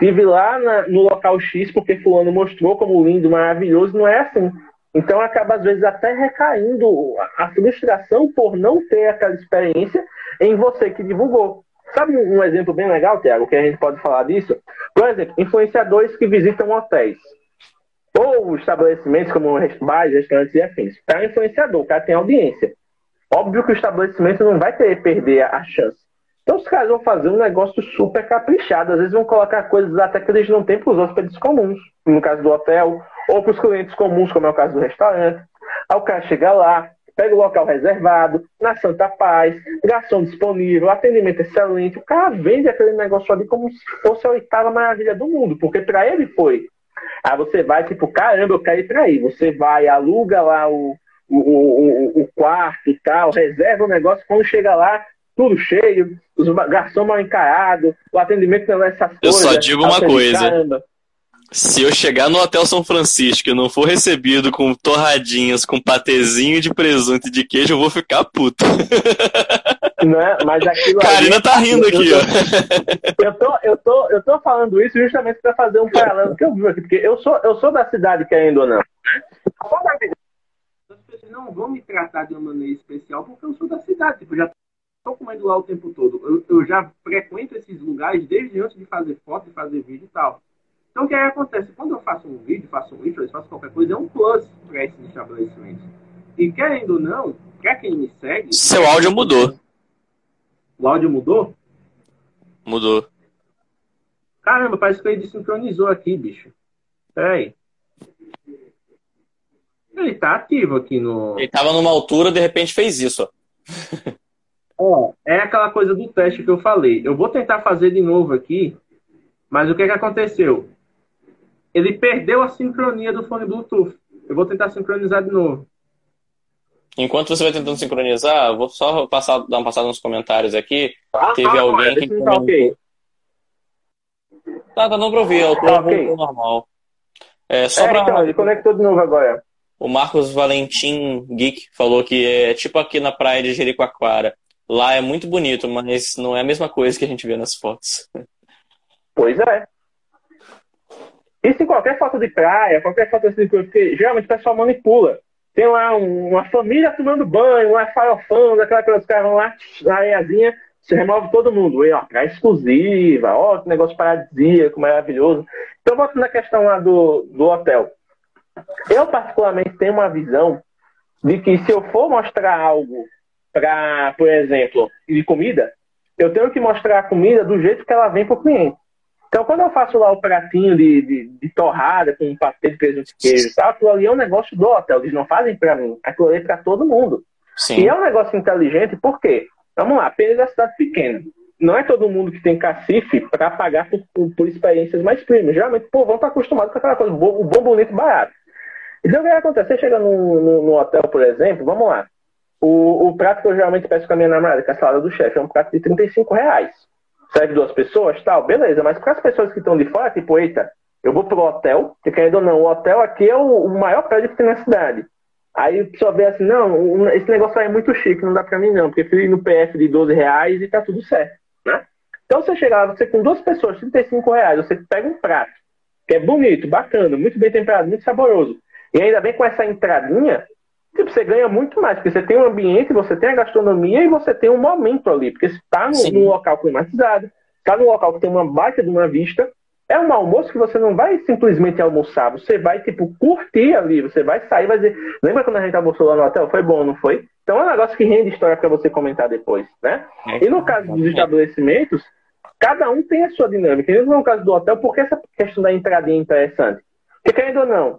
Tive 0.00 0.24
lá 0.24 0.58
na, 0.58 0.88
no 0.88 1.02
local 1.02 1.38
X 1.38 1.70
porque 1.70 1.98
fulano 2.00 2.32
mostrou 2.32 2.76
como 2.76 3.04
lindo, 3.04 3.30
maravilhoso, 3.30 3.96
não 3.96 4.08
é 4.08 4.20
assim. 4.20 4.50
Então 4.94 5.20
acaba 5.20 5.54
às 5.54 5.62
vezes 5.62 5.84
até 5.84 6.12
recaindo 6.12 7.14
a 7.38 7.48
frustração 7.52 8.32
por 8.32 8.56
não 8.56 8.84
ter 8.88 9.06
aquela 9.06 9.34
experiência 9.34 10.04
em 10.40 10.56
você 10.56 10.90
que 10.90 11.04
divulgou. 11.04 11.64
Sabe 11.94 12.16
um 12.16 12.42
exemplo 12.42 12.72
bem 12.72 12.88
legal, 12.88 13.20
Tiago, 13.20 13.46
que 13.46 13.56
a 13.56 13.62
gente 13.62 13.78
pode 13.78 14.00
falar 14.00 14.24
disso? 14.24 14.56
Por 14.94 15.08
exemplo, 15.08 15.34
influenciadores 15.38 16.16
que 16.16 16.26
visitam 16.26 16.70
hotéis. 16.70 17.18
Ou 18.18 18.56
estabelecimentos 18.56 19.32
como 19.32 19.58
bares, 19.80 20.14
restaurantes 20.14 20.54
e 20.54 20.62
afins. 20.62 20.94
Para 21.04 21.24
influenciador, 21.24 21.80
o 21.80 21.86
cara 21.86 22.00
tem 22.00 22.14
audiência. 22.14 22.72
Óbvio 23.32 23.64
que 23.64 23.72
o 23.72 23.74
estabelecimento 23.74 24.44
não 24.44 24.58
vai 24.58 24.76
ter 24.76 25.02
perder 25.02 25.42
a 25.42 25.62
chance. 25.64 25.98
Então 26.42 26.56
os 26.56 26.66
caras 26.66 26.88
vão 26.88 26.98
fazer 27.00 27.28
um 27.28 27.36
negócio 27.36 27.80
super 27.82 28.26
caprichado. 28.26 28.92
Às 28.92 28.98
vezes 28.98 29.12
vão 29.12 29.24
colocar 29.24 29.64
coisas 29.64 29.96
até 29.98 30.20
que 30.20 30.30
eles 30.30 30.48
não 30.48 30.64
têm 30.64 30.78
para 30.78 30.92
os 30.92 30.98
hóspedes 30.98 31.38
comuns. 31.38 31.78
No 32.04 32.20
caso 32.20 32.42
do 32.42 32.50
hotel, 32.50 33.00
ou 33.28 33.42
para 33.42 33.52
os 33.52 33.60
clientes 33.60 33.94
comuns, 33.94 34.32
como 34.32 34.46
é 34.46 34.50
o 34.50 34.54
caso 34.54 34.74
do 34.74 34.80
restaurante. 34.80 35.40
Aí 35.88 35.96
o 35.96 36.02
cara 36.02 36.22
chega 36.22 36.52
lá, 36.52 36.90
pega 37.14 37.34
o 37.34 37.38
local 37.38 37.64
reservado, 37.64 38.44
na 38.60 38.76
Santa 38.76 39.08
Paz, 39.08 39.54
garçom 39.84 40.24
disponível, 40.24 40.90
atendimento 40.90 41.40
excelente. 41.40 41.98
O 41.98 42.04
cara 42.04 42.30
vende 42.30 42.68
aquele 42.68 42.92
negócio 42.92 43.32
ali 43.32 43.46
como 43.46 43.70
se 43.70 43.78
fosse 44.02 44.26
a 44.26 44.30
oitava 44.30 44.70
maravilha 44.70 45.14
do 45.14 45.26
mundo, 45.26 45.56
porque 45.58 45.80
para 45.80 46.06
ele 46.06 46.26
foi. 46.28 46.66
Aí 47.24 47.36
você 47.36 47.62
vai, 47.62 47.84
tipo, 47.84 48.08
caramba, 48.08 48.54
eu 48.54 48.62
quero 48.62 48.80
ir 48.80 48.88
para 48.88 49.02
aí. 49.02 49.18
Você 49.18 49.52
vai, 49.52 49.88
aluga 49.88 50.40
lá 50.42 50.68
o, 50.68 50.96
o, 51.28 51.38
o, 51.38 52.22
o 52.22 52.28
quarto 52.34 52.90
e 52.90 52.98
tal, 53.02 53.30
reserva 53.30 53.84
o 53.84 53.88
negócio, 53.88 54.24
quando 54.26 54.44
chega 54.44 54.74
lá, 54.74 55.04
tudo 55.36 55.56
cheio, 55.56 56.18
os 56.36 56.48
garçons 56.68 57.06
mal 57.06 57.20
encarados, 57.20 57.94
o 58.12 58.18
atendimento 58.18 58.68
não 58.68 58.84
é 58.84 58.88
essas 58.88 59.12
eu 59.12 59.18
coisas. 59.20 59.44
Eu 59.44 59.52
só 59.52 59.58
digo 59.58 59.82
uma 59.82 60.00
coisa. 60.00 60.82
Se 61.52 61.82
eu 61.82 61.92
chegar 61.92 62.28
no 62.28 62.38
Hotel 62.38 62.64
São 62.64 62.84
Francisco 62.84 63.48
e 63.48 63.54
não 63.54 63.68
for 63.68 63.86
recebido 63.86 64.52
com 64.52 64.72
torradinhas, 64.74 65.64
com 65.64 65.80
patezinho 65.80 66.60
de 66.60 66.72
presunto 66.72 67.26
e 67.26 67.30
de 67.30 67.44
queijo, 67.44 67.74
eu 67.74 67.78
vou 67.78 67.90
ficar 67.90 68.24
puto. 68.24 68.64
Não 70.04 70.20
é? 70.20 70.38
Mas 70.44 70.66
aquilo 70.66 71.00
Karina 71.00 71.36
ali, 71.36 71.42
tá 71.42 71.56
rindo 71.56 71.86
aqui, 71.86 72.08
eu 72.08 72.16
ó. 72.16 73.24
Eu 73.24 73.34
tô, 73.34 73.58
eu, 73.62 73.76
tô, 73.76 74.10
eu 74.10 74.22
tô 74.22 74.40
falando 74.40 74.80
isso 74.80 74.98
justamente 74.98 75.40
para 75.42 75.54
fazer 75.54 75.80
um 75.80 75.90
paralelo 75.90 76.34
que 76.34 76.44
eu 76.44 76.54
vi 76.54 76.66
aqui, 76.66 76.80
porque 76.80 76.96
eu 76.96 77.18
sou, 77.18 77.36
eu 77.44 77.56
sou 77.56 77.70
da 77.70 77.88
cidade, 77.90 78.26
querendo 78.26 78.60
ou 78.60 78.66
não. 78.66 78.80
As 80.90 80.98
pessoas 81.06 81.30
não 81.30 81.52
vão 81.52 81.68
me 81.68 81.82
tratar 81.82 82.24
de 82.24 82.32
uma 82.32 82.52
maneira 82.52 82.74
especial 82.74 83.24
porque 83.24 83.44
eu 83.44 83.54
sou 83.54 83.68
da 83.68 83.78
cidade. 83.80 84.20
Tipo, 84.20 84.36
já 84.36 84.50
estou 84.98 85.16
comendo 85.16 85.46
lá 85.46 85.58
o 85.58 85.62
tempo 85.62 85.92
todo. 85.92 86.20
Eu, 86.24 86.56
eu, 86.56 86.66
já 86.66 86.90
frequento 87.02 87.56
esses 87.56 87.80
lugares 87.80 88.26
desde 88.26 88.60
antes 88.60 88.76
de 88.76 88.86
fazer 88.86 89.18
foto, 89.24 89.46
de 89.46 89.52
fazer 89.52 89.82
vídeo 89.82 90.06
e 90.06 90.08
tal. 90.08 90.42
Então, 90.90 91.04
o 91.04 91.08
que, 91.08 91.14
é 91.14 91.18
que 91.18 91.24
acontece? 91.24 91.72
Quando 91.72 91.94
eu 91.94 92.00
faço 92.00 92.26
um 92.26 92.38
vídeo, 92.38 92.68
faço 92.68 92.94
um 92.94 93.06
influencer, 93.06 93.30
faço 93.30 93.48
qualquer 93.48 93.70
coisa, 93.70 93.92
é 93.92 93.96
um 93.96 94.08
plus 94.08 94.46
para 94.68 94.84
esses 94.84 94.98
estabelecimentos. 95.06 95.84
E 96.36 96.50
querendo 96.50 96.94
ou 96.94 97.00
não, 97.00 97.36
para 97.60 97.76
quem 97.76 97.94
me 97.94 98.10
segue. 98.20 98.52
Seu 98.52 98.84
áudio 98.86 99.12
mudou. 99.12 99.58
O 100.78 100.88
áudio 100.88 101.10
mudou? 101.10 101.54
Mudou. 102.64 103.06
Caramba, 104.42 104.76
parece 104.76 105.02
que 105.02 105.08
ele 105.08 105.20
desincronizou 105.20 105.86
aqui, 105.86 106.16
bicho. 106.16 106.50
Peraí. 107.14 107.54
Ele 109.94 110.14
tá 110.14 110.34
ativo 110.36 110.76
aqui 110.76 110.98
no. 110.98 111.38
Ele 111.38 111.48
tava 111.48 111.72
numa 111.72 111.90
altura, 111.90 112.32
de 112.32 112.40
repente 112.40 112.72
fez 112.72 113.00
isso, 113.00 113.22
ó. 113.22 113.28
Ó, 114.82 115.12
é 115.26 115.36
aquela 115.36 115.68
coisa 115.68 115.94
do 115.94 116.08
teste 116.08 116.42
que 116.42 116.48
eu 116.48 116.58
falei. 116.58 117.02
Eu 117.04 117.14
vou 117.14 117.28
tentar 117.28 117.60
fazer 117.60 117.90
de 117.90 118.00
novo 118.00 118.32
aqui, 118.32 118.74
mas 119.50 119.68
o 119.68 119.74
que, 119.74 119.84
que 119.84 119.92
aconteceu? 119.92 120.70
Ele 121.72 121.98
perdeu 121.98 122.42
a 122.42 122.48
sincronia 122.48 123.12
do 123.12 123.24
fone 123.24 123.46
Bluetooth. 123.46 123.96
Eu 124.28 124.34
vou 124.34 124.46
tentar 124.46 124.70
sincronizar 124.70 125.22
de 125.22 125.30
novo. 125.30 125.66
Enquanto 126.98 127.28
você 127.28 127.44
vai 127.44 127.52
tentando 127.52 127.78
sincronizar, 127.78 128.56
vou 128.56 128.68
só 128.68 129.06
passar, 129.06 129.38
dar 129.48 129.58
uma 129.58 129.64
passada 129.64 129.86
nos 129.86 130.00
comentários 130.00 130.54
aqui. 130.54 130.92
Ah, 131.12 131.32
Teve 131.34 131.56
ah, 131.56 131.60
alguém 131.60 131.94
que. 131.94 132.08
Tá, 132.08 132.34
okay. 132.34 132.74
tá, 134.74 134.88
tá 134.90 134.98
não 134.98 135.10
pra 135.10 135.20
ouvir, 135.20 135.44
o 135.44 135.54
tom 135.54 135.66
tá, 135.66 135.80
okay. 135.80 136.14
normal. 136.14 136.68
É, 137.48 137.68
só 137.68 137.86
é, 137.86 137.88
pra... 137.88 138.02
então, 138.02 138.22
ele 138.22 138.34
conectou 138.34 138.74
de 138.74 138.82
novo 138.82 139.00
agora. 139.00 139.42
O 139.78 139.88
Marcos 139.88 140.32
Valentim 140.32 141.26
Geek 141.30 141.68
falou 141.72 142.04
que 142.04 142.26
é 142.26 142.54
tipo 142.54 142.78
aqui 142.78 143.00
na 143.00 143.12
praia 143.12 143.42
de 143.42 143.54
Jericoacoara. 143.54 144.36
Lá 144.68 144.94
é 144.94 145.00
muito 145.00 145.26
bonito, 145.26 145.66
mas 145.66 146.16
não 146.16 146.36
é 146.36 146.42
a 146.42 146.44
mesma 146.44 146.68
coisa 146.68 146.98
que 146.98 147.04
a 147.04 147.08
gente 147.08 147.26
vê 147.26 147.36
nas 147.36 147.54
fotos. 147.54 148.08
Pois 149.14 149.38
é. 149.38 149.66
Isso 151.42 151.62
em 151.62 151.66
qualquer 151.66 151.98
foto 151.98 152.18
de 152.18 152.28
praia, 152.28 152.80
qualquer 152.80 153.10
foto 153.10 153.26
assim, 153.26 153.48
porque 153.48 153.96
geralmente 153.96 154.26
o 154.26 154.28
pessoal 154.28 154.56
manipula. 154.56 155.18
Tem 155.54 155.66
lá 155.66 155.96
uma 155.96 156.44
família 156.46 156.92
tomando 156.92 157.26
banho, 157.26 157.72
lá 157.72 157.86
farofando, 157.86 158.62
aquela 158.62 158.82
coisa, 158.82 159.00
os 159.00 159.06
caras 159.06 159.24
vão 159.24 159.34
lá 159.34 159.54
na 159.82 159.96
areiazinha, 159.96 160.54
se 160.82 160.94
remove 160.94 161.30
todo 161.30 161.52
mundo. 161.52 161.84
E, 161.84 161.92
ó, 161.92 162.02
praia 162.04 162.26
exclusiva, 162.26 163.34
ó, 163.34 163.58
que 163.58 163.68
negócio 163.68 163.96
paradisíaco, 163.96 164.80
maravilhoso. 164.80 165.44
Então, 165.80 165.96
voltando 165.96 166.20
na 166.20 166.28
questão 166.28 166.64
lá 166.64 166.78
do, 166.78 167.26
do 167.32 167.44
hotel. 167.44 167.90
Eu, 168.88 169.06
particularmente, 169.06 169.76
tenho 169.78 169.94
uma 169.94 170.08
visão 170.08 170.62
de 171.22 171.38
que 171.38 171.58
se 171.58 171.72
eu 171.72 171.82
for 171.90 172.08
mostrar 172.08 172.58
algo 172.58 173.04
para, 173.52 174.14
por 174.16 174.28
exemplo, 174.28 174.88
de 175.08 175.24
comida, 175.24 175.72
eu 176.18 176.32
tenho 176.32 176.50
que 176.50 176.60
mostrar 176.60 176.98
a 176.98 177.02
comida 177.02 177.44
do 177.44 177.60
jeito 177.60 177.84
que 177.84 177.92
ela 177.92 178.08
vem 178.08 178.24
para 178.24 178.34
o 178.34 178.42
cliente. 178.42 178.76
Então, 179.30 179.44
quando 179.44 179.60
eu 179.60 179.70
faço 179.70 179.96
lá 179.96 180.10
o 180.10 180.20
pratinho 180.20 180.76
de, 180.76 181.02
de, 181.02 181.28
de 181.40 181.48
torrada 181.54 182.16
com 182.16 182.28
um 182.28 182.36
patê 182.36 182.70
de 182.70 182.76
presunto 182.76 183.12
e 183.12 183.14
queijo, 183.16 183.54
tá? 183.54 183.68
aquilo 183.68 183.92
ali 183.92 184.04
é 184.04 184.10
um 184.10 184.16
negócio 184.16 184.56
do 184.56 184.66
hotel, 184.66 184.98
eles 184.98 185.12
não 185.12 185.24
fazem 185.24 185.56
para 185.56 185.76
mim, 185.76 185.96
aquilo 186.02 186.28
ali 186.28 186.38
é 186.38 186.40
para 186.40 186.56
todo 186.56 186.84
mundo. 186.84 187.22
Sim. 187.56 187.80
E 187.80 187.88
é 187.88 187.94
um 187.94 188.02
negócio 188.02 188.36
inteligente, 188.36 188.96
por 188.96 189.20
quê? 189.20 189.46
Vamos 189.76 189.98
lá, 189.98 190.06
apenas 190.06 190.40
a 190.40 190.46
cidade 190.48 190.74
pequena. 190.76 191.22
Não 191.60 191.76
é 191.76 191.84
todo 191.84 192.08
mundo 192.08 192.32
que 192.32 192.42
tem 192.42 192.58
cacife 192.58 193.20
para 193.30 193.52
pagar 193.52 193.88
por, 193.88 194.02
por, 194.36 194.48
experiências 194.48 195.00
mais 195.00 195.22
premium. 195.22 195.52
Geralmente 195.52 195.86
o 195.86 195.90
povão 195.90 196.16
está 196.16 196.26
acostumado 196.26 196.72
com 196.72 196.78
aquela 196.78 196.96
coisa, 196.96 197.12
o 197.12 197.44
bom, 197.44 197.62
bonito, 197.62 197.94
barato. 197.94 198.32
Então, 199.04 199.20
o 199.20 199.24
que 199.24 199.30
acontece? 199.30 199.68
Você 199.68 199.78
chega 199.78 199.98
no, 200.00 200.40
no, 200.40 200.62
no 200.62 200.72
hotel, 200.72 201.02
por 201.02 201.22
exemplo, 201.22 201.64
vamos 201.64 201.86
lá. 201.86 202.06
O, 202.60 203.08
o 203.08 203.16
prato 203.16 203.42
que 203.42 203.48
eu 203.48 203.54
geralmente 203.54 203.86
peço 203.86 204.08
com 204.08 204.12
a 204.12 204.16
minha 204.16 204.28
namorada, 204.28 204.62
que 204.62 204.70
é 204.70 204.74
a 204.74 204.76
salada 204.76 205.00
do 205.00 205.10
chefe, 205.10 205.38
é 205.38 205.40
um 205.40 205.48
prato 205.48 205.70
de 205.70 205.80
35 205.80 206.34
reais. 206.34 206.89
Serve 207.32 207.54
duas 207.54 207.72
pessoas, 207.72 208.22
tal, 208.22 208.46
beleza. 208.46 208.82
Mas 208.82 208.98
para 208.98 209.12
as 209.12 209.20
pessoas 209.20 209.52
que 209.52 209.58
estão 209.58 209.76
de 209.76 209.84
fora, 209.86 210.10
tipo, 210.10 210.38
eita, 210.38 210.70
eu 211.02 211.12
vou 211.12 211.24
pro 211.24 211.38
hotel, 211.38 211.94
porque 211.94 212.12
querendo 212.12 212.36
ou 212.36 212.42
não, 212.42 212.60
o 212.60 212.70
hotel 212.70 213.00
aqui 213.00 213.28
é 213.28 213.36
o, 213.36 213.64
o 213.64 213.78
maior 213.78 214.02
prédio 214.02 214.30
que 214.30 214.36
tem 214.36 214.46
na 214.46 214.56
cidade. 214.56 215.06
Aí 215.54 215.80
a 215.80 215.84
pessoa 215.84 216.12
vê 216.12 216.26
assim, 216.26 216.44
não, 216.44 217.08
esse 217.10 217.28
negócio 217.28 217.58
aí 217.58 217.66
é 217.66 217.70
muito 217.70 217.92
chique, 217.94 218.24
não 218.24 218.32
dá 218.32 218.44
pra 218.44 218.58
mim 218.58 218.70
não, 218.70 218.88
porque 218.88 219.04
fui 219.04 219.28
no 219.28 219.42
PF 219.42 219.76
de 219.76 219.88
12 219.88 220.14
reais 220.14 220.62
e 220.62 220.68
tá 220.68 220.80
tudo 220.80 221.02
certo, 221.02 221.32
né? 221.66 221.84
Então 222.24 222.40
você 222.40 222.54
chega 222.54 222.76
lá, 222.76 222.86
você 222.86 223.06
com 223.06 223.22
duas 223.22 223.40
pessoas, 223.40 223.78
35 223.78 224.30
reais, 224.30 224.64
você 224.64 224.76
pega 224.88 225.08
um 225.08 225.14
prato, 225.14 225.50
que 226.06 226.14
é 226.14 226.20
bonito, 226.20 226.68
bacana, 226.68 227.16
muito 227.16 227.36
bem 227.36 227.50
temperado, 227.50 227.88
muito 227.88 228.04
saboroso, 228.04 228.56
e 228.94 229.02
ainda 229.02 229.20
vem 229.20 229.32
com 229.32 229.44
essa 229.44 229.64
entradinha, 229.64 230.46
tipo, 230.96 231.10
você 231.10 231.24
ganha 231.24 231.48
muito 231.48 231.80
mais, 231.80 231.96
porque 231.96 232.10
você 232.10 232.22
tem 232.22 232.36
um 232.36 232.44
ambiente, 232.44 232.92
você 232.92 233.16
tem 233.16 233.30
a 233.30 233.36
gastronomia 233.36 234.02
e 234.02 234.08
você 234.08 234.34
tem 234.34 234.50
um 234.50 234.58
momento 234.58 235.10
ali, 235.10 235.30
porque 235.30 235.48
você 235.48 235.56
está 235.56 235.90
num, 235.90 236.20
num 236.20 236.28
local 236.28 236.58
climatizado, 236.58 237.30
está 237.58 237.76
num 237.76 237.86
local 237.86 238.14
que 238.14 238.20
tem 238.20 238.30
uma 238.30 238.44
baita 238.44 238.82
de 238.82 238.88
uma 238.88 239.06
vista, 239.08 239.48
é 239.88 239.98
um 239.98 240.12
almoço 240.12 240.52
que 240.52 240.58
você 240.58 240.78
não 240.78 240.94
vai 240.94 241.18
simplesmente 241.20 241.82
almoçar, 241.82 242.30
você 242.30 242.56
vai, 242.58 242.80
tipo, 242.80 243.12
curtir 243.18 243.74
ali, 243.74 244.00
você 244.00 244.22
vai 244.22 244.40
sair, 244.46 244.68
vai 244.68 244.78
dizer, 244.78 244.96
lembra 245.20 245.42
quando 245.42 245.56
a 245.56 245.64
gente 245.64 245.74
almoçou 245.74 246.06
lá 246.06 246.14
no 246.14 246.22
hotel? 246.22 246.48
Foi 246.48 246.62
bom, 246.62 246.84
não 246.84 246.94
foi? 246.94 247.24
Então 247.42 247.58
é 247.58 247.64
um 247.64 247.70
negócio 247.70 247.96
que 247.96 248.04
rende 248.04 248.30
história 248.30 248.56
para 248.56 248.68
você 248.68 248.88
comentar 248.88 249.28
depois, 249.28 249.66
né? 249.82 250.04
É, 250.28 250.44
e 250.44 250.48
no 250.48 250.64
caso 250.64 250.86
dos 250.86 251.06
estabelecimentos, 251.06 252.04
cada 252.60 252.88
um 252.88 253.02
tem 253.02 253.24
a 253.24 253.30
sua 253.30 253.48
dinâmica. 253.48 253.90
E 253.90 254.00
no 254.02 254.22
caso 254.22 254.44
do 254.44 254.52
hotel, 254.52 254.76
por 254.76 254.94
que 254.94 255.00
essa 255.00 255.20
questão 255.36 255.60
da 255.60 255.72
entradinha 255.72 256.16
é 256.16 256.20
interessante? 256.20 256.80
Porque, 257.20 257.40
querendo 257.40 257.60
ou 257.60 257.66
não, 257.66 257.98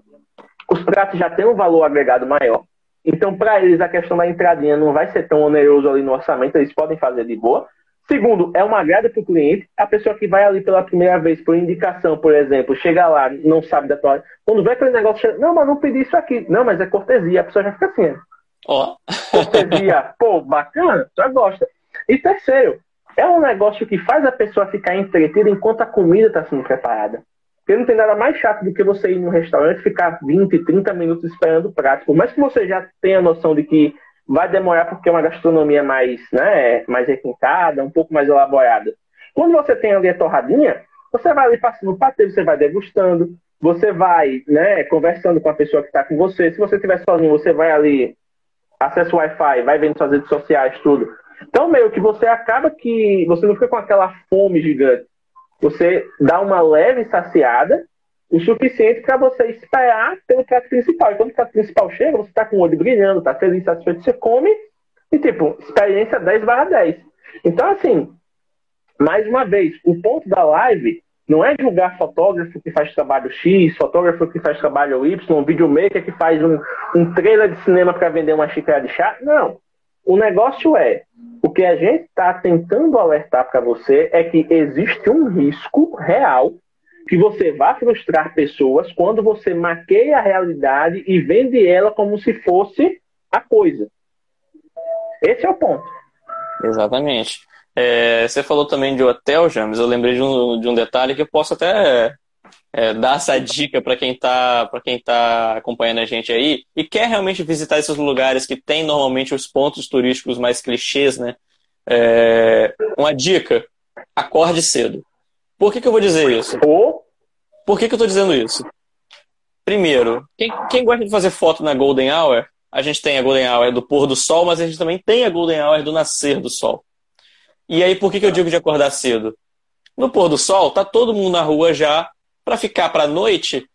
os 0.72 0.82
pratos 0.84 1.20
já 1.20 1.30
têm 1.30 1.46
um 1.46 1.56
valor 1.56 1.84
agregado 1.84 2.26
maior. 2.26 2.64
Então, 3.04 3.36
para 3.36 3.64
eles, 3.64 3.82
a 3.82 3.90
questão 3.90 4.16
da 4.18 4.28
entradinha 4.28 4.78
não 4.78 4.94
vai 4.94 5.12
ser 5.12 5.28
tão 5.28 5.42
oneroso 5.42 5.90
ali 5.90 6.04
no 6.04 6.12
orçamento, 6.12 6.56
eles 6.56 6.74
podem 6.74 6.98
fazer 6.98 7.26
de 7.26 7.36
boa. 7.36 7.68
Segundo, 8.08 8.52
é 8.56 8.64
uma 8.64 8.80
agrada 8.80 9.10
para 9.10 9.22
o 9.22 9.26
cliente. 9.26 9.70
A 9.78 9.88
pessoa 9.88 10.16
que 10.16 10.28
vai 10.28 10.44
ali 10.44 10.62
pela 10.62 10.84
primeira 10.84 11.18
vez, 11.18 11.42
por 11.42 11.56
indicação, 11.56 12.18
por 12.18 12.34
exemplo, 12.34 12.76
chega 12.76 13.08
lá, 13.08 13.30
não 13.30 13.64
sabe 13.64 13.88
da 13.88 13.96
tua. 13.96 14.24
Quando 14.46 14.64
vê 14.64 14.72
aquele 14.72 14.92
negócio, 14.92 15.22
chega, 15.22 15.38
não, 15.38 15.56
mas 15.56 15.66
não 15.66 15.78
pedi 15.78 16.02
isso 16.02 16.16
aqui. 16.18 16.46
Não, 16.50 16.64
mas 16.64 16.80
é 16.82 16.86
cortesia. 16.86 17.42
A 17.42 17.44
pessoa 17.46 17.64
já 17.64 17.72
fica 17.74 17.86
assim. 17.86 18.16
Ó. 18.68 18.96
Oh. 18.96 19.38
Cortesia, 19.38 20.14
pô, 20.20 20.42
bacana, 20.42 21.10
já 21.16 21.28
gosta. 21.30 21.66
E 22.08 22.18
terceiro, 22.18 22.80
é 23.16 23.26
um 23.26 23.40
negócio 23.40 23.86
que 23.88 23.98
faz 24.00 24.26
a 24.26 24.32
pessoa 24.32 24.68
ficar 24.68 24.96
entretida 24.96 25.50
enquanto 25.50 25.82
a 25.82 25.86
comida 25.86 26.28
está 26.28 26.44
sendo 26.44 26.64
preparada. 26.64 27.24
Porque 27.72 27.80
não 27.80 27.86
tem 27.86 27.96
nada 27.96 28.16
mais 28.16 28.36
chato 28.36 28.66
do 28.66 28.74
que 28.74 28.84
você 28.84 29.14
ir 29.14 29.20
num 29.20 29.30
restaurante 29.30 29.82
ficar 29.82 30.20
20, 30.22 30.66
30 30.66 30.94
minutos 30.94 31.32
esperando 31.32 31.70
o 31.70 31.72
prato. 31.72 32.06
Por 32.06 32.14
mais 32.14 32.30
que 32.34 32.40
você 32.42 32.68
já 32.68 32.86
tenha 33.02 33.22
noção 33.22 33.56
de 33.56 33.64
que 33.64 33.96
vai 34.28 34.50
demorar 34.50 34.84
porque 34.86 35.08
é 35.08 35.12
uma 35.12 35.22
gastronomia 35.22 35.82
mais, 35.82 36.20
né, 36.34 36.84
mais 36.86 37.08
requintada, 37.08 37.82
um 37.82 37.90
pouco 37.90 38.14
mais 38.14 38.28
elaborada. 38.28 38.94
Quando 39.34 39.54
você 39.54 39.74
tem 39.74 39.94
ali 39.94 40.10
a 40.10 40.18
torradinha, 40.18 40.82
você 41.14 41.34
vai 41.34 41.48
ali 41.48 41.58
passando 41.58 41.94
o 41.94 41.98
patê, 41.98 42.30
você 42.30 42.44
vai 42.44 42.58
degustando, 42.58 43.30
você 43.62 43.94
vai, 43.94 44.42
né, 44.50 44.84
conversando 44.84 45.40
com 45.40 45.48
a 45.48 45.54
pessoa 45.54 45.82
que 45.82 45.88
está 45.88 46.04
com 46.04 46.18
você. 46.18 46.52
Se 46.52 46.58
você 46.58 46.76
estiver 46.76 47.02
sozinho, 47.10 47.32
você 47.32 47.54
vai 47.54 47.72
ali, 47.72 48.18
acessa 48.82 49.16
o 49.16 49.20
Wi-Fi, 49.20 49.62
vai 49.62 49.80
vendo 49.80 49.98
suas 49.98 50.12
redes 50.12 50.28
sociais, 50.28 50.78
tudo. 50.84 51.08
Então, 51.44 51.70
meio 51.70 51.90
que 51.90 52.02
você 52.02 52.28
acaba 52.28 52.70
que 52.70 53.26
você 53.30 53.46
não 53.46 53.54
fica 53.54 53.70
com 53.70 53.78
aquela 53.78 54.14
fome 54.30 54.62
gigante. 54.62 55.06
Você 55.62 56.06
dá 56.20 56.42
uma 56.42 56.62
leve 56.62 57.06
saciada 57.06 57.86
o 58.32 58.40
suficiente 58.40 59.02
para 59.02 59.18
você 59.18 59.48
esperar 59.48 60.18
pelo 60.26 60.46
prato 60.46 60.70
principal. 60.70 61.12
E 61.12 61.16
quando 61.16 61.32
o 61.32 61.34
prato 61.34 61.52
principal 61.52 61.92
chega, 61.92 62.18
você 62.18 62.30
está 62.30 62.46
com 62.46 62.58
o 62.58 62.60
olho 62.62 62.78
brilhando, 62.78 63.20
está 63.20 63.36
feliz, 63.36 63.64
satisfeito, 63.66 64.04
você 64.04 64.14
come 64.14 64.50
e, 65.12 65.20
tipo, 65.20 65.58
experiência 65.60 66.18
10 66.18 66.46
barra 66.46 66.66
10. 66.66 66.96
Então, 67.44 67.70
assim, 67.72 68.10
mais 68.98 69.28
uma 69.28 69.44
vez, 69.44 69.76
o 69.84 70.02
ponto 70.02 70.30
da 70.30 70.44
live 70.46 71.04
não 71.28 71.44
é 71.44 71.56
julgar 71.60 71.98
fotógrafo 71.98 72.62
que 72.62 72.72
faz 72.72 72.94
trabalho 72.94 73.30
X, 73.32 73.76
fotógrafo 73.76 74.28
que 74.28 74.40
faz 74.40 74.58
trabalho 74.60 75.06
Y, 75.06 75.44
videomaker 75.44 76.04
que 76.04 76.12
faz 76.14 76.42
um, 76.42 76.58
um 76.96 77.14
trailer 77.14 77.50
de 77.54 77.62
cinema 77.64 77.94
para 77.94 78.10
vender 78.10 78.34
uma 78.34 78.48
xícara 78.48 78.82
de 78.82 78.88
chá. 78.90 79.18
Não. 79.22 79.58
O 80.06 80.18
negócio 80.18 80.76
é, 80.78 81.04
o 81.42 81.50
que 81.50 81.66
a 81.66 81.76
gente 81.76 82.04
está 82.04 82.34
tentando 82.34 82.98
alertar 82.98 83.50
para 83.50 83.60
você 83.60 84.10
é 84.14 84.24
que 84.24 84.46
existe 84.50 85.10
um 85.10 85.28
risco 85.28 85.96
real 85.96 86.54
que 87.08 87.18
você 87.18 87.52
vai 87.52 87.78
frustrar 87.78 88.34
pessoas 88.34 88.92
quando 88.94 89.24
você 89.24 89.54
maqueia 89.54 90.18
a 90.18 90.22
realidade 90.22 91.04
e 91.08 91.20
vende 91.20 91.68
ela 91.68 91.92
como 91.92 92.18
se 92.18 92.34
fosse 92.42 93.02
a 93.32 93.42
coisa. 93.42 93.88
Esse 95.22 95.46
é 95.46 95.50
o 95.50 95.56
ponto. 95.56 95.84
Exatamente. 96.64 97.40
É, 97.76 98.28
você 98.28 98.44
falou 98.44 98.66
também 98.66 98.96
de 98.96 99.04
hotel, 99.04 99.50
James. 99.50 99.80
Eu 99.80 99.88
lembrei 99.88 100.14
de 100.14 100.22
um, 100.22 100.60
de 100.60 100.68
um 100.68 100.76
detalhe 100.76 101.16
que 101.16 101.22
eu 101.22 101.28
posso 101.28 101.54
até 101.54 102.14
é, 102.74 102.94
dar 102.94 103.18
essa 103.18 103.40
dica 103.40 103.82
para 103.82 103.96
quem 103.96 104.12
está 104.12 104.66
para 104.66 104.82
quem 104.82 105.00
tá 105.00 105.58
acompanhando 105.58 106.00
a 106.00 106.06
gente 106.06 106.32
aí 106.32 106.64
e 106.76 106.84
quer 106.84 107.08
realmente 107.08 107.44
visitar 107.44 107.80
esses 107.80 107.96
lugares 107.98 108.46
que 108.46 108.56
tem 108.56 108.84
normalmente 108.84 109.34
os 109.34 109.48
pontos 109.48 109.88
turísticos 109.88 110.38
mais 110.38 110.62
clichês, 110.62 111.18
né? 111.18 111.36
É, 111.88 112.74
uma 112.98 113.14
dica: 113.14 113.66
acorde 114.16 114.62
cedo. 114.62 115.04
Por 115.58 115.72
que, 115.72 115.82
que 115.82 115.88
eu 115.88 115.92
vou 115.92 116.02
dizer 116.02 116.30
isso? 116.32 116.58
Por 117.66 117.78
que, 117.78 117.88
que 117.88 117.94
eu 117.94 117.98
estou 117.98 118.08
dizendo 118.08 118.34
isso? 118.34 118.66
Primeiro, 119.64 120.28
quem, 120.38 120.52
quem 120.70 120.84
gosta 120.84 121.06
de 121.06 121.12
fazer 121.12 121.30
foto 121.30 121.64
na 121.64 121.74
Golden 121.74 122.12
Hour, 122.12 122.46
a 122.72 122.82
gente 122.82 123.02
tem 123.02 123.18
a 123.18 123.22
Golden 123.22 123.48
Hour 123.48 123.72
do 123.72 123.82
pôr 123.82 124.08
do 124.08 124.16
sol, 124.16 124.46
mas 124.46 124.60
a 124.60 124.66
gente 124.66 124.78
também 124.78 124.98
tem 124.98 125.24
a 125.24 125.30
Golden 125.30 125.62
Hour 125.62 125.84
do 125.84 125.92
nascer 125.92 126.40
do 126.40 126.50
sol. 126.50 126.84
E 127.70 127.84
aí, 127.84 127.96
por 127.96 128.12
que, 128.12 128.20
que 128.20 128.26
eu 128.26 128.32
digo 128.32 128.50
de 128.50 128.56
acordar 128.56 128.90
cedo? 128.92 129.38
No 129.96 130.10
pôr 130.10 130.28
do 130.28 130.38
sol, 130.38 130.72
tá 130.72 130.84
todo 130.84 131.14
mundo 131.14 131.34
na 131.34 131.42
rua 131.42 131.74
já. 131.74 132.10
Para 132.52 132.58
ficar 132.58 132.90
para 132.90 133.04
a 133.06 133.08
noite, 133.08 133.66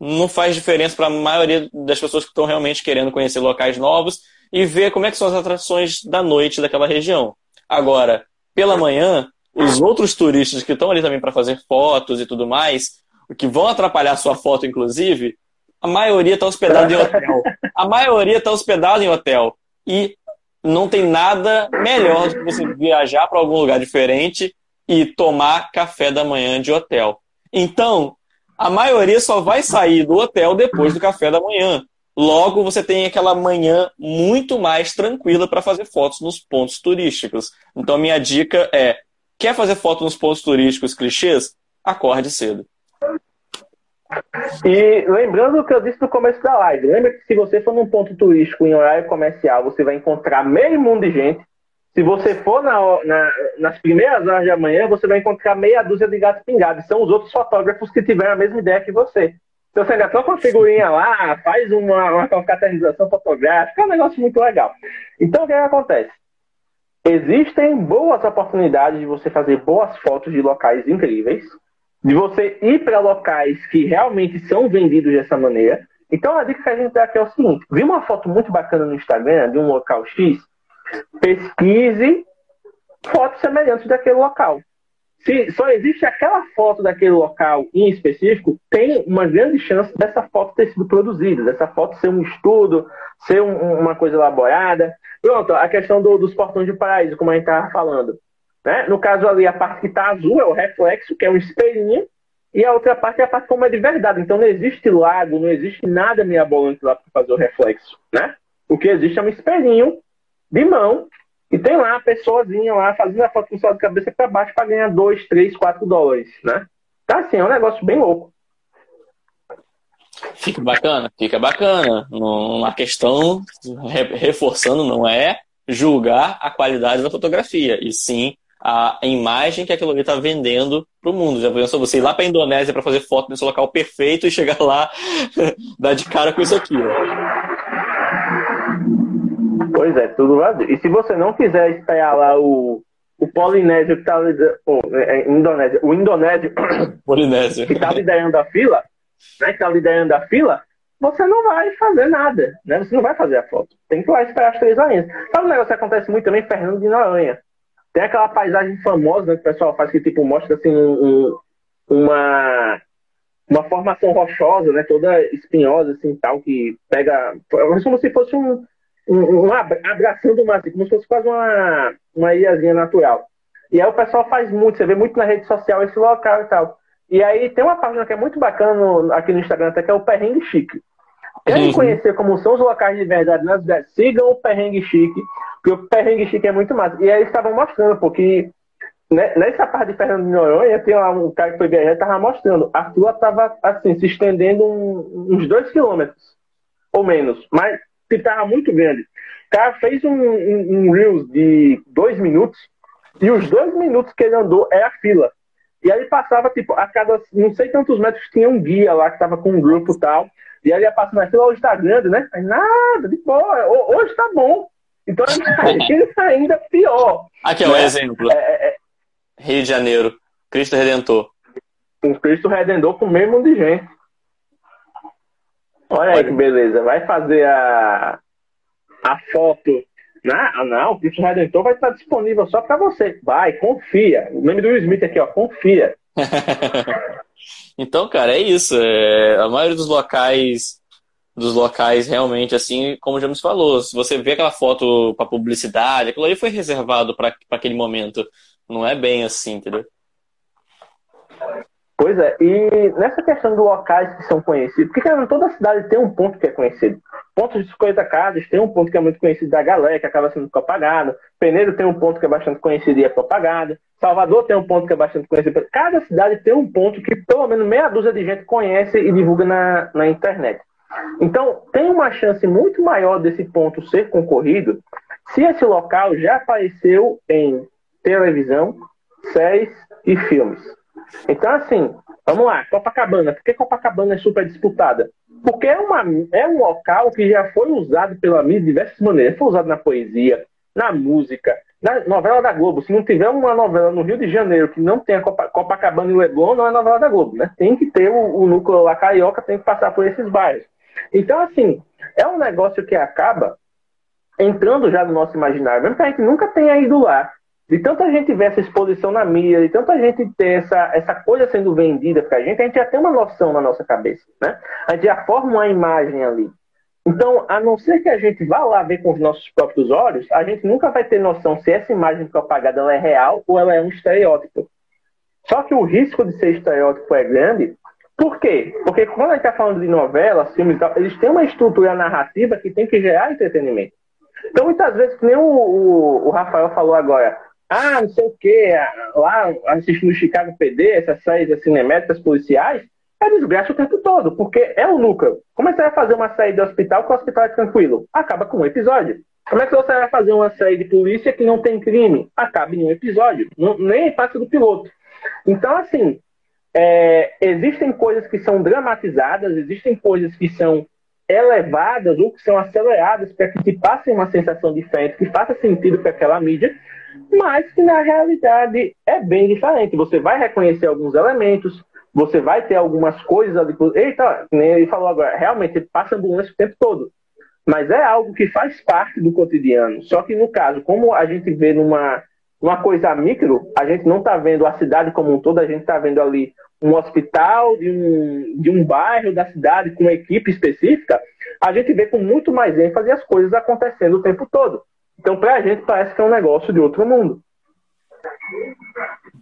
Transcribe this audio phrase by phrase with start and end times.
[0.00, 4.18] não faz diferença para a maioria das pessoas que estão realmente querendo conhecer locais novos
[4.52, 7.36] e ver como é que são as atrações da noite daquela região.
[7.68, 12.48] Agora, pela manhã, os outros turistas que estão ali também para fazer fotos e tudo
[12.48, 12.94] mais,
[13.38, 15.36] que vão atrapalhar a sua foto, inclusive,
[15.80, 17.42] a maioria está hospedada em hotel.
[17.76, 19.56] A maioria está hospedada em hotel.
[19.86, 20.16] E
[20.64, 24.52] não tem nada melhor do que você viajar para algum lugar diferente
[24.88, 27.20] e tomar café da manhã de hotel.
[27.56, 28.14] Então,
[28.56, 31.82] a maioria só vai sair do hotel depois do café da manhã.
[32.16, 37.50] Logo, você tem aquela manhã muito mais tranquila para fazer fotos nos pontos turísticos.
[37.74, 38.98] Então, minha dica é
[39.38, 41.54] Quer fazer foto nos pontos turísticos clichês?
[41.84, 42.64] Acorde cedo.
[44.64, 47.74] E lembrando o que eu disse no começo da live, lembra que se você for
[47.74, 51.44] num ponto turístico em horário comercial, você vai encontrar meio mundo de gente.
[51.96, 56.06] Se você for na, na, nas primeiras horas da manhã, você vai encontrar meia dúzia
[56.06, 56.86] de gatos pingados.
[56.86, 59.34] São os outros fotógrafos que tiveram a mesma ideia que você.
[59.70, 64.20] Então você ainda troca uma figurinha lá, faz uma, uma confraternização fotográfica, é um negócio
[64.20, 64.74] muito legal.
[65.18, 66.10] Então o que, é que acontece?
[67.02, 71.44] Existem boas oportunidades de você fazer boas fotos de locais incríveis,
[72.04, 75.80] de você ir para locais que realmente são vendidos dessa maneira.
[76.12, 78.52] Então a dica que a gente dá aqui é o seguinte: vi uma foto muito
[78.52, 80.38] bacana no Instagram de um local X,
[81.20, 82.24] pesquise
[83.06, 84.60] fotos semelhantes daquele local.
[85.20, 90.54] Se só existe aquela foto daquele local em específico, tem uma grande chance dessa foto
[90.54, 92.88] ter sido produzida, dessa foto ser um estudo,
[93.26, 94.94] ser um, uma coisa elaborada.
[95.20, 98.16] Pronto, a questão do, dos portões de paraíso, como a gente estava falando.
[98.64, 98.86] Né?
[98.88, 102.06] No caso ali, a parte que está azul é o reflexo, que é um espelhinho,
[102.54, 104.20] e a outra parte é a parte como é de verdade.
[104.20, 107.98] Então não existe lago, não existe nada mirabolante lá para fazer o reflexo.
[108.12, 108.34] Né?
[108.68, 109.98] O que existe é um espelhinho
[110.50, 111.08] de mão
[111.50, 114.66] E tem lá a pessoazinha lá fazendo a foto com de cabeça para baixo para
[114.66, 116.66] ganhar 2, 3, 4 dólares, né?
[117.06, 118.32] Tá assim, é um negócio bem louco.
[120.34, 122.06] Fica bacana, fica bacana.
[122.10, 123.42] Uma questão,
[124.14, 125.38] reforçando, não é
[125.68, 128.36] julgar a qualidade da fotografia, e sim
[128.68, 131.40] a imagem que aquilo ali está vendendo para o mundo.
[131.40, 134.30] Já pensou você ir lá para a Indonésia para fazer foto nesse local perfeito e
[134.30, 134.90] chegar lá,
[135.78, 136.74] dar de cara com isso aqui.
[139.86, 140.68] Pois é, tudo vazio.
[140.68, 142.82] E se você não quiser esperar lá o,
[143.20, 144.58] o Polinésio que está liderando.
[144.66, 146.52] Oh, é, é, Indonésia, o Indonésio
[147.06, 147.68] Polinésio.
[147.68, 148.82] que está liderando a fila,
[149.40, 150.60] né, que está liderando a fila,
[150.98, 152.80] você não vai fazer nada, né?
[152.80, 153.76] Você não vai fazer a foto.
[153.88, 155.06] Tem que ir lá esperar as três horinhas.
[155.32, 156.42] Sabe um negócio que acontece muito também?
[156.42, 157.38] Fernando de Noronha.
[157.92, 161.38] Tem aquela paisagem famosa né, que o pessoal faz que tipo mostra assim um,
[161.88, 162.82] uma
[163.48, 168.64] uma formação rochosa, né, toda espinhosa assim tal que pega como se fosse um,
[169.08, 173.26] um, um abraçando uma como se fosse quase uma uma ilhazinha natural.
[173.70, 176.44] E aí o pessoal faz muito, você vê muito na rede social esse local e
[176.46, 176.78] tal.
[177.10, 179.94] E aí tem uma página que é muito bacana aqui no Instagram, até que é
[179.94, 180.80] o Perrengue Chique.
[181.44, 181.72] Querem uhum.
[181.72, 183.94] conhecer como são os locais de verdade nas cidades?
[183.94, 185.20] Sigam o Perrengue Chique,
[185.62, 186.96] porque o Perrengue Chique é muito massa.
[187.00, 188.50] E aí eles estavam mostrando, porque
[189.10, 192.18] nessa parte de Fernando de Noronha, tem lá um cara que foi viajar e estava
[192.18, 192.70] mostrando.
[192.72, 196.36] A rua estava assim, se estendendo um, uns dois quilômetros,
[196.92, 197.78] ou menos, mas
[198.14, 199.02] estava muito grande.
[199.02, 202.58] O cara fez um, um, um Reels de dois minutos,
[203.20, 205.30] e os dois minutos que ele andou é a fila.
[205.82, 209.18] E aí passava, tipo, a cada não sei quantos metros tinha um guia lá que
[209.18, 210.28] tava com um grupo e tal.
[210.64, 212.28] E aí ia passando aquilo, hoje tá grande, né?
[212.34, 214.68] Aí, nada, de boa, hoje tá bom.
[215.06, 217.26] Então a ainda pior.
[217.44, 217.84] Aqui é um né?
[217.84, 218.32] exemplo.
[218.32, 218.76] É, é, é,
[219.38, 220.18] Rio de Janeiro,
[220.50, 221.30] Cristo Redentor.
[222.02, 223.88] Um Cristo Redentor com o mesmo de gente.
[225.88, 226.82] Olha aí que beleza.
[226.82, 228.18] Vai fazer a,
[229.04, 229.84] a foto
[230.26, 233.20] não, não, o Cristo Redentor vai estar disponível só para você.
[233.22, 234.28] Vai, confia.
[234.32, 235.94] O nome do Will Smith aqui, ó, confia.
[237.78, 238.76] então, cara, é isso.
[238.76, 240.80] É, a maioria dos locais,
[241.36, 246.10] dos locais realmente, assim, como já me falou, se você vê aquela foto para publicidade,
[246.10, 248.26] aquilo ali foi reservado para aquele momento.
[248.68, 249.84] Não é bem assim, entendeu?
[251.98, 255.98] Pois é, e nessa questão de locais que são conhecidos, porque cara, toda cidade tem
[255.98, 257.00] um ponto que é conhecido.
[257.34, 260.30] Pontos de 50 casas tem um ponto que é muito conhecido da galera, que acaba
[260.30, 261.14] sendo propagado.
[261.40, 263.78] Peneiro tem um ponto que é bastante conhecido e é propagado.
[263.98, 265.66] Salvador tem um ponto que é bastante conhecido.
[265.72, 269.46] Cada cidade tem um ponto que pelo menos meia dúzia de gente conhece e divulga
[269.46, 270.60] na, na internet.
[271.20, 274.80] Então, tem uma chance muito maior desse ponto ser concorrido
[275.30, 277.66] se esse local já apareceu em
[278.02, 278.76] televisão,
[279.32, 279.70] séries
[280.04, 280.60] e filmes.
[281.28, 281.94] Então, assim,
[282.26, 283.32] vamos lá, Copacabana.
[283.32, 285.10] Por que Copacabana é super disputada?
[285.42, 286.02] Porque é, uma,
[286.32, 289.38] é um local que já foi usado pela mídia de diversas maneiras.
[289.38, 290.44] Foi usado na poesia,
[290.74, 292.82] na música, na novela da Globo.
[292.82, 296.54] Se não tiver uma novela no Rio de Janeiro que não tenha Copacabana e Leblon,
[296.54, 297.50] não é novela da Globo, né?
[297.56, 300.64] Tem que ter o, o núcleo lá carioca, tem que passar por esses bairros.
[301.12, 301.82] Então, assim,
[302.16, 303.56] é um negócio que acaba
[304.38, 307.30] entrando já no nosso imaginário, mesmo que a gente nunca tenha ido lá
[307.68, 311.48] de tanta gente ver essa exposição na mídia, de tanta gente ter essa, essa coisa
[311.50, 314.58] sendo vendida para a gente, a gente já tem uma noção na nossa cabeça, né?
[314.86, 316.48] A gente já forma uma imagem ali.
[317.04, 320.26] Então, a não ser que a gente vá lá ver com os nossos próprios olhos,
[320.32, 323.74] a gente nunca vai ter noção se essa imagem propagada ela é real ou ela
[323.74, 324.68] é um estereótipo.
[325.48, 327.76] Só que o risco de ser estereótipo é grande.
[328.16, 328.74] Por quê?
[328.84, 332.56] Porque quando a gente está falando de novelas, filmes tal, eles têm uma estrutura narrativa
[332.56, 333.92] que tem que gerar entretenimento.
[334.46, 337.38] Então, muitas vezes, que nem o, o, o Rafael falou agora,
[337.68, 338.74] ah, não sei o quê,
[339.14, 342.82] lá assistindo Chicago PD, essas séries cinemétricas policiais,
[343.20, 345.38] é desgraça o tempo todo, porque é o núcleo.
[345.54, 348.06] Como é que você vai fazer uma série de hospital que o hospital é tranquilo?
[348.12, 349.20] Acaba com um episódio.
[349.48, 352.28] Como é que você vai fazer uma série de polícia que não tem crime?
[352.36, 353.48] Acaba em um episódio.
[353.56, 354.90] Não, nem passa do piloto.
[355.46, 356.20] Então, assim,
[356.74, 360.86] é, existem coisas que são dramatizadas, existem coisas que são
[361.28, 365.98] elevadas ou que são aceleradas para que se passe uma sensação diferente, que faça sentido
[365.98, 366.76] para aquela mídia,
[367.30, 369.96] mas que na realidade é bem diferente.
[369.96, 373.76] Você vai reconhecer alguns elementos, você vai ter algumas coisas ali.
[373.94, 377.10] Eita, ele falou agora, realmente ele passa ambulância o tempo todo.
[377.68, 380.02] Mas é algo que faz parte do cotidiano.
[380.02, 382.22] Só que no caso, como a gente vê numa
[382.60, 385.80] uma coisa micro, a gente não está vendo a cidade como um todo, a gente
[385.80, 390.50] está vendo ali um hospital de um, de um bairro da cidade com uma equipe
[390.50, 391.20] específica,
[391.62, 394.82] a gente vê com muito mais ênfase as coisas acontecendo o tempo todo.
[395.18, 397.40] Então, para a gente, parece que é um negócio de outro mundo.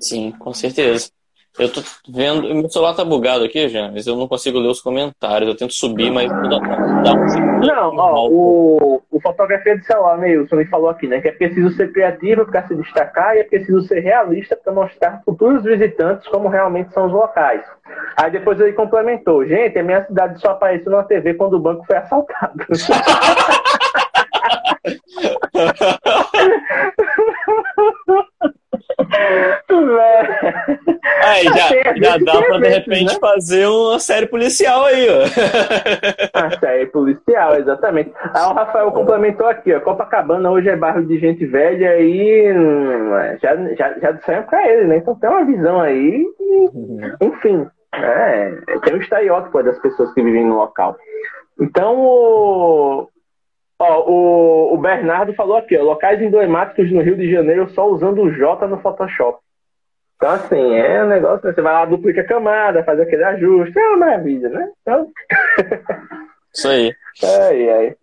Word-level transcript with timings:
Sim, 0.00 0.32
com 0.32 0.52
certeza. 0.52 1.10
Eu 1.56 1.72
tô 1.72 1.80
vendo. 2.08 2.52
Meu 2.52 2.68
celular 2.68 2.94
tá 2.94 3.04
bugado 3.04 3.44
aqui, 3.44 3.68
já, 3.68 3.88
mas 3.88 4.08
eu 4.08 4.16
não 4.16 4.26
consigo 4.26 4.58
ler 4.58 4.66
os 4.68 4.80
comentários. 4.80 5.48
Eu 5.48 5.56
tento 5.56 5.72
subir, 5.72 6.10
mas 6.10 6.28
não 6.28 6.48
dá, 6.48 6.58
dá 6.58 7.12
um 7.12 7.60
Não, 7.60 7.96
ó, 7.96 8.28
o, 8.28 9.00
o 9.08 9.20
fotografia 9.20 9.78
de 9.78 9.86
celular, 9.86 10.18
Neilson, 10.18 10.56
me 10.56 10.64
falou 10.64 10.88
aqui, 10.88 11.06
né? 11.06 11.20
Que 11.20 11.28
é 11.28 11.32
preciso 11.32 11.70
ser 11.76 11.92
criativo 11.92 12.44
para 12.44 12.66
se 12.66 12.74
destacar 12.74 13.36
e 13.36 13.40
é 13.40 13.44
preciso 13.44 13.82
ser 13.82 14.00
realista 14.00 14.56
para 14.56 14.72
mostrar 14.72 15.22
futuros 15.24 15.62
visitantes 15.62 16.26
como 16.26 16.48
realmente 16.48 16.92
são 16.92 17.06
os 17.06 17.12
locais. 17.12 17.62
Aí 18.16 18.32
depois 18.32 18.58
ele 18.58 18.72
complementou, 18.72 19.46
gente, 19.46 19.78
a 19.78 19.82
minha 19.84 20.04
cidade 20.06 20.40
só 20.40 20.50
apareceu 20.50 20.90
na 20.90 21.04
TV 21.04 21.34
quando 21.34 21.54
o 21.54 21.60
banco 21.60 21.84
foi 21.86 21.96
assaltado. 21.96 22.64
Aí 31.22 31.44
já, 31.44 31.68
já 31.94 32.18
dá 32.18 32.42
pra 32.42 32.59
de 32.59 32.68
repente 32.68 33.14
né? 33.14 33.18
fazer 33.20 33.66
uma 33.66 33.98
série 33.98 34.26
policial 34.26 34.84
aí, 34.84 35.07
ó. 35.09 35.22
A 36.34 36.59
série 36.59 36.86
policial, 36.86 37.57
exatamente. 37.57 38.12
Aí 38.34 38.42
o 38.42 38.52
Rafael 38.52 38.90
complementou 38.92 39.46
aqui, 39.46 39.72
ó. 39.72 39.80
Copacabana 39.80 40.50
hoje 40.50 40.68
é 40.68 40.76
bairro 40.76 41.05
de 41.07 41.18
gente 41.18 41.46
velha 41.46 41.98
e 42.00 42.52
hum, 42.52 43.11
já, 43.40 43.57
já, 43.74 43.98
já 43.98 44.11
disseram 44.12 44.42
pra 44.44 44.68
ele, 44.68 44.86
né? 44.86 44.96
Então 44.98 45.14
tem 45.14 45.30
uma 45.30 45.44
visão 45.44 45.80
aí, 45.80 46.24
e, 46.40 47.24
enfim. 47.24 47.66
É, 47.96 48.50
tem 48.82 48.94
um 48.94 49.00
estereótipo 49.00 49.62
das 49.62 49.78
pessoas 49.78 50.12
que 50.12 50.22
vivem 50.22 50.44
no 50.46 50.57
local. 50.57 50.96
Então, 51.61 51.96
o, 51.96 53.09
ó, 53.78 54.10
o, 54.10 54.74
o 54.74 54.78
Bernardo 54.78 55.34
falou 55.34 55.56
aqui, 55.56 55.76
ó, 55.76 55.82
locais 55.82 56.20
emblemáticos 56.20 56.90
no 56.90 57.00
Rio 57.00 57.16
de 57.16 57.30
Janeiro 57.30 57.68
só 57.70 57.86
usando 57.88 58.22
o 58.22 58.32
J 58.32 58.66
no 58.66 58.80
Photoshop. 58.80 59.38
Então, 60.16 60.30
assim, 60.30 60.74
é 60.74 61.04
um 61.04 61.08
negócio, 61.08 61.52
você 61.52 61.60
vai 61.60 61.72
lá, 61.72 61.84
duplica 61.84 62.20
a 62.20 62.26
camada, 62.26 62.84
faz 62.84 62.98
aquele 63.00 63.24
ajuste, 63.24 63.78
é 63.78 63.88
uma 63.88 63.98
maravilha, 63.98 64.48
né? 64.48 64.70
Então... 64.80 65.10
Isso 66.54 66.68
aí. 66.68 66.94
Aí, 67.22 67.70
aí. 67.70 67.96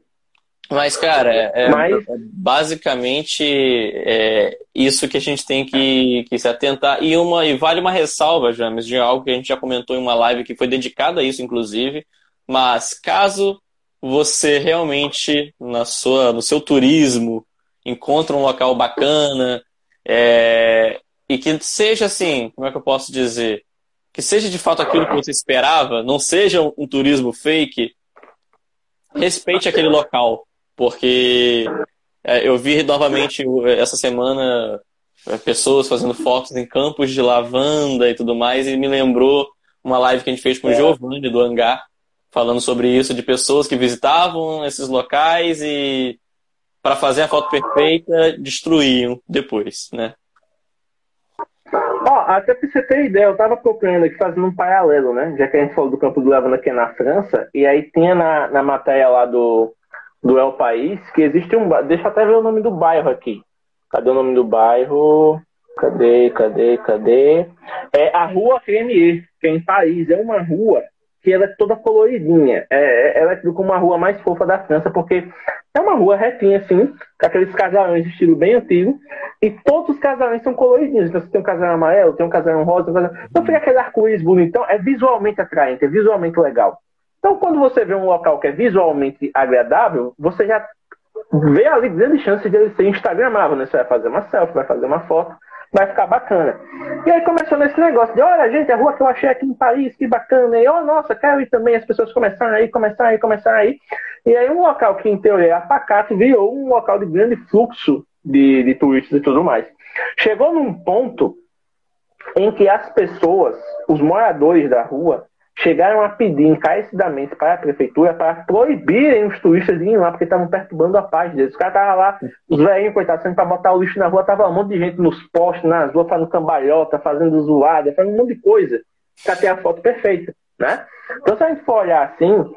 Mas, 0.72 0.95
cara, 0.95 1.34
é, 1.34 1.51
é 1.53 1.69
Mas... 1.69 2.05
basicamente 2.34 3.43
é 3.43 4.57
isso 4.74 5.07
que 5.09 5.17
a 5.17 5.22
gente 5.22 5.45
tem 5.45 5.65
que, 5.65 6.26
que 6.30 6.39
se 6.39 6.47
atentar. 6.47 7.03
E, 7.03 7.17
uma, 7.17 7.45
e 7.45 7.57
vale 7.57 7.82
uma 7.82 7.91
ressalva, 7.91 8.53
James, 8.53 8.86
de 8.86 8.97
algo 8.97 9.24
que 9.24 9.32
a 9.32 9.34
gente 9.34 9.49
já 9.49 9.57
comentou 9.57 9.97
em 9.97 9.99
uma 9.99 10.13
live 10.13 10.45
que 10.45 10.55
foi 10.55 10.67
dedicada 10.67 11.19
a 11.19 11.24
isso, 11.24 11.41
inclusive. 11.41 12.05
Mas 12.47 12.93
caso 12.93 13.61
você 14.02 14.58
realmente, 14.58 15.54
na 15.60 15.86
sua, 15.86 16.34
no 16.34 16.41
seu 16.41 16.60
turismo, 16.60 17.45
encontre 17.86 18.36
um 18.36 18.41
local 18.41 18.74
bacana, 18.76 19.64
é, 20.06 20.99
e 21.30 21.38
que 21.38 21.58
seja 21.62 22.06
assim, 22.06 22.52
como 22.56 22.68
é 22.68 22.72
que 22.72 22.78
eu 22.78 22.82
posso 22.82 23.12
dizer? 23.12 23.64
Que 24.12 24.22
seja 24.22 24.49
de 24.49 24.58
fato 24.58 24.82
aquilo 24.82 25.08
que 25.08 25.16
você 25.16 25.32
esperava, 25.32 26.04
não 26.04 26.20
seja 26.20 26.62
um, 26.62 26.74
um 26.78 26.88
turismo 26.88 27.32
fake, 27.32 27.93
respeite 29.14 29.70
aquele 29.70 29.88
local 29.88 30.47
porque 30.82 31.66
é, 32.24 32.47
eu 32.47 32.58
vi 32.58 32.82
novamente 32.82 33.45
essa 33.78 33.95
semana 33.95 34.82
é, 35.28 35.38
pessoas 35.38 35.88
fazendo 35.88 36.16
fotos 36.16 36.56
em 36.56 36.66
campos 36.66 37.12
de 37.12 37.22
lavanda 37.22 38.10
e 38.10 38.16
tudo 38.16 38.34
mais, 38.34 38.68
e 38.68 38.76
me 38.76 38.88
lembrou 38.88 39.47
uma 39.84 39.99
live 39.99 40.24
que 40.24 40.32
a 40.32 40.34
gente 40.34 40.41
fez 40.41 40.58
com 40.58 40.70
o 40.70 40.72
é. 40.72 40.76
Giovanni 40.76 41.30
do 41.30 41.39
Hangar, 41.39 41.86
falando 42.32 42.62
sobre 42.62 42.88
isso, 42.88 43.14
de 43.14 43.22
pessoas 43.22 43.68
que 43.68 43.76
visitavam 43.76 44.66
esses 44.66 44.88
locais 44.88 45.62
e 45.62 46.18
para 46.82 46.96
fazer 46.96 47.24
a 47.24 47.28
foto 47.28 47.50
perfeita, 47.50 48.38
destruíam 48.40 49.20
depois, 49.28 49.90
né? 49.94 50.14
Ó, 51.72 52.20
até 52.28 52.54
pra 52.54 52.68
você 52.68 52.82
ter 52.82 53.06
ideia, 53.06 53.26
eu 53.26 53.38
tava 53.38 53.56
procurando 53.56 54.06
aqui 54.06 54.16
fazendo 54.16 54.48
um 54.48 54.56
paralelo, 54.56 55.14
né? 55.14 55.36
Já 55.38 55.48
que 55.48 55.58
a 55.58 55.62
gente 55.62 55.76
falou 55.76 55.92
do 55.92 55.98
campo 55.98 56.20
do 56.20 56.30
Lavanda 56.30 56.60
é 56.64 56.74
na 56.74 56.94
França, 56.96 57.48
e 57.54 57.66
aí 57.66 57.84
tinha 57.92 58.16
na, 58.16 58.48
na 58.48 58.64
matéria 58.64 59.08
lá 59.08 59.26
do, 59.26 59.74
do 60.24 60.40
El 60.40 60.54
País, 60.54 61.00
que 61.12 61.22
existe 61.22 61.56
um. 61.56 61.70
Deixa 61.84 62.04
eu 62.04 62.08
até 62.08 62.26
ver 62.26 62.36
o 62.36 62.42
nome 62.42 62.62
do 62.62 62.72
bairro 62.72 63.10
aqui. 63.10 63.42
Cadê 63.90 64.10
o 64.10 64.16
nome 64.16 64.34
do 64.34 64.44
bairro? 64.44 65.40
Cadê, 65.78 66.30
cadê, 66.32 66.78
cadê? 66.80 67.46
É 67.94 68.16
a 68.16 68.26
Rua 68.26 68.60
Cremier, 68.60 69.24
que 69.40 69.48
é 69.48 69.52
em 69.52 69.64
Paris. 69.64 70.10
É 70.10 70.18
uma 70.18 70.42
rua 70.42 70.84
que 71.22 71.32
ela 71.32 71.45
é 71.45 71.55
toda 71.57 71.76
coloridinha. 71.76 72.65
É, 72.69 73.19
é 73.19 73.22
ela 73.22 73.34
é 73.34 73.36
como 73.38 73.63
uma 73.69 73.78
rua 73.78 73.97
mais 73.97 74.19
fofa 74.22 74.45
da 74.45 74.59
França, 74.59 74.89
porque 74.89 75.28
é 75.74 75.80
uma 75.80 75.95
rua 75.95 76.15
retinha, 76.15 76.57
assim, 76.57 76.88
com 76.88 77.26
aqueles 77.26 77.53
casarões 77.53 78.03
de 78.03 78.09
estilo 78.09 78.36
bem 78.36 78.55
antigo, 78.55 78.99
e 79.41 79.51
todos 79.51 79.95
os 79.95 79.99
casarões 79.99 80.43
são 80.43 80.53
coloridinhos. 80.53 81.09
Então, 81.09 81.22
você 81.22 81.30
tem 81.30 81.41
um 81.41 81.43
casarão 81.43 81.76
amarelo, 81.76 82.13
tem 82.13 82.26
um 82.26 82.30
casarão 82.30 82.63
rosa, 82.63 82.91
um 82.91 82.93
casarão... 82.93 83.15
então 83.30 83.45
fica 83.45 83.57
aquele 83.57 83.78
arco-íris 83.78 84.22
bonitão, 84.22 84.65
é 84.67 84.78
visualmente 84.78 85.39
atraente, 85.39 85.86
é 85.86 85.88
visualmente 85.88 86.39
legal. 86.39 86.80
Então, 87.19 87.38
quando 87.38 87.59
você 87.59 87.86
vê 87.86 87.93
um 87.93 88.05
local 88.05 88.39
que 88.39 88.47
é 88.47 88.51
visualmente 88.51 89.30
agradável, 89.34 90.13
você 90.17 90.45
já 90.47 90.65
vê 91.32 91.65
ali 91.67 91.88
grande 91.89 92.19
chance 92.24 92.49
de 92.49 92.55
ele 92.55 92.72
ser 92.72 92.88
instagramável, 92.88 93.55
né? 93.55 93.65
Você 93.65 93.78
vai 93.78 93.86
fazer 93.86 94.07
uma 94.07 94.24
selfie, 94.24 94.53
vai 94.53 94.65
fazer 94.65 94.86
uma 94.86 95.01
foto, 95.01 95.36
vai 95.72 95.88
ficar 95.88 96.05
bacana. 96.07 96.59
E 97.05 97.11
aí 97.11 97.22
começou 97.22 97.57
nesse 97.57 97.80
negócio 97.80 98.13
de, 98.13 98.22
olha, 98.22 98.51
gente, 98.51 98.72
a 98.72 98.76
rua 98.76 98.93
que 98.93 99.01
eu 99.01 99.07
achei 99.07 99.30
aqui 99.30 99.45
em 99.45 99.53
Paris, 99.53 99.95
que 99.95 100.07
bacana. 100.07 100.57
E, 100.57 100.67
oh, 100.67 100.84
nossa, 100.84 101.15
quero 101.15 101.41
ir 101.41 101.49
também. 101.49 101.76
As 101.76 101.86
pessoas 101.86 102.11
começaram 102.13 102.55
aí, 102.55 102.67
começaram 102.67 103.11
aí, 103.11 103.17
começaram 103.17 103.57
aí. 103.57 103.78
E 104.26 104.36
aí 104.36 104.49
um 104.49 104.61
local 104.61 104.95
que, 104.97 105.09
em 105.09 105.19
teoria, 105.19 105.47
é 105.47 105.51
apacato, 105.51 106.17
virou 106.17 106.53
um 106.53 106.67
local 106.67 106.99
de 106.99 107.05
grande 107.05 107.38
fluxo 107.49 108.05
de, 108.24 108.63
de 108.63 108.76
turistas 108.76 109.19
e 109.19 109.22
tudo 109.22 109.43
mais. 109.43 109.65
Chegou 110.17 110.53
num 110.53 110.74
ponto 110.74 111.36
em 112.36 112.51
que 112.51 112.67
as 112.67 112.89
pessoas, 112.93 113.55
os 113.88 113.99
moradores 113.99 114.69
da 114.69 114.84
rua, 114.84 115.26
chegaram 115.62 116.01
a 116.01 116.09
pedir 116.09 116.45
encarecidamente 116.45 117.36
para 117.36 117.53
a 117.53 117.57
prefeitura 117.57 118.14
para 118.14 118.36
proibirem 118.43 119.26
os 119.26 119.39
turistas 119.39 119.78
de 119.78 119.86
ir 119.86 119.97
lá, 119.97 120.12
porque 120.12 120.24
estavam 120.24 120.47
perturbando 120.47 120.97
a 120.97 121.03
paz 121.03 121.34
deles. 121.34 121.51
Os 121.51 121.57
caras 121.57 121.76
estavam 121.76 121.97
lá, 121.97 122.20
os 122.49 122.59
velhinhos, 122.59 122.93
coitados, 122.93 123.24
sendo 123.24 123.36
para 123.36 123.45
botar 123.45 123.74
o 123.74 123.82
lixo 123.82 123.99
na 123.99 124.07
rua, 124.07 124.24
tava 124.24 124.47
um 124.47 124.53
monte 124.53 124.70
de 124.70 124.80
gente 124.80 124.97
nos 124.97 125.22
postes, 125.32 125.64
nas 125.64 125.93
ruas, 125.93 126.07
fazendo 126.07 126.30
cambalhota, 126.30 126.99
fazendo 126.99 127.41
zoada, 127.41 127.93
fazendo 127.93 128.14
um 128.14 128.18
monte 128.18 128.36
de 128.36 128.41
coisa 128.41 128.82
para 129.24 129.36
ter 129.36 129.47
a 129.47 129.57
foto 129.57 129.82
perfeita, 129.82 130.34
né? 130.59 130.86
Então, 131.22 131.38
se 131.38 131.43
a 131.43 131.49
gente 131.49 131.64
for 131.64 131.82
olhar 131.82 132.05
assim, 132.05 132.53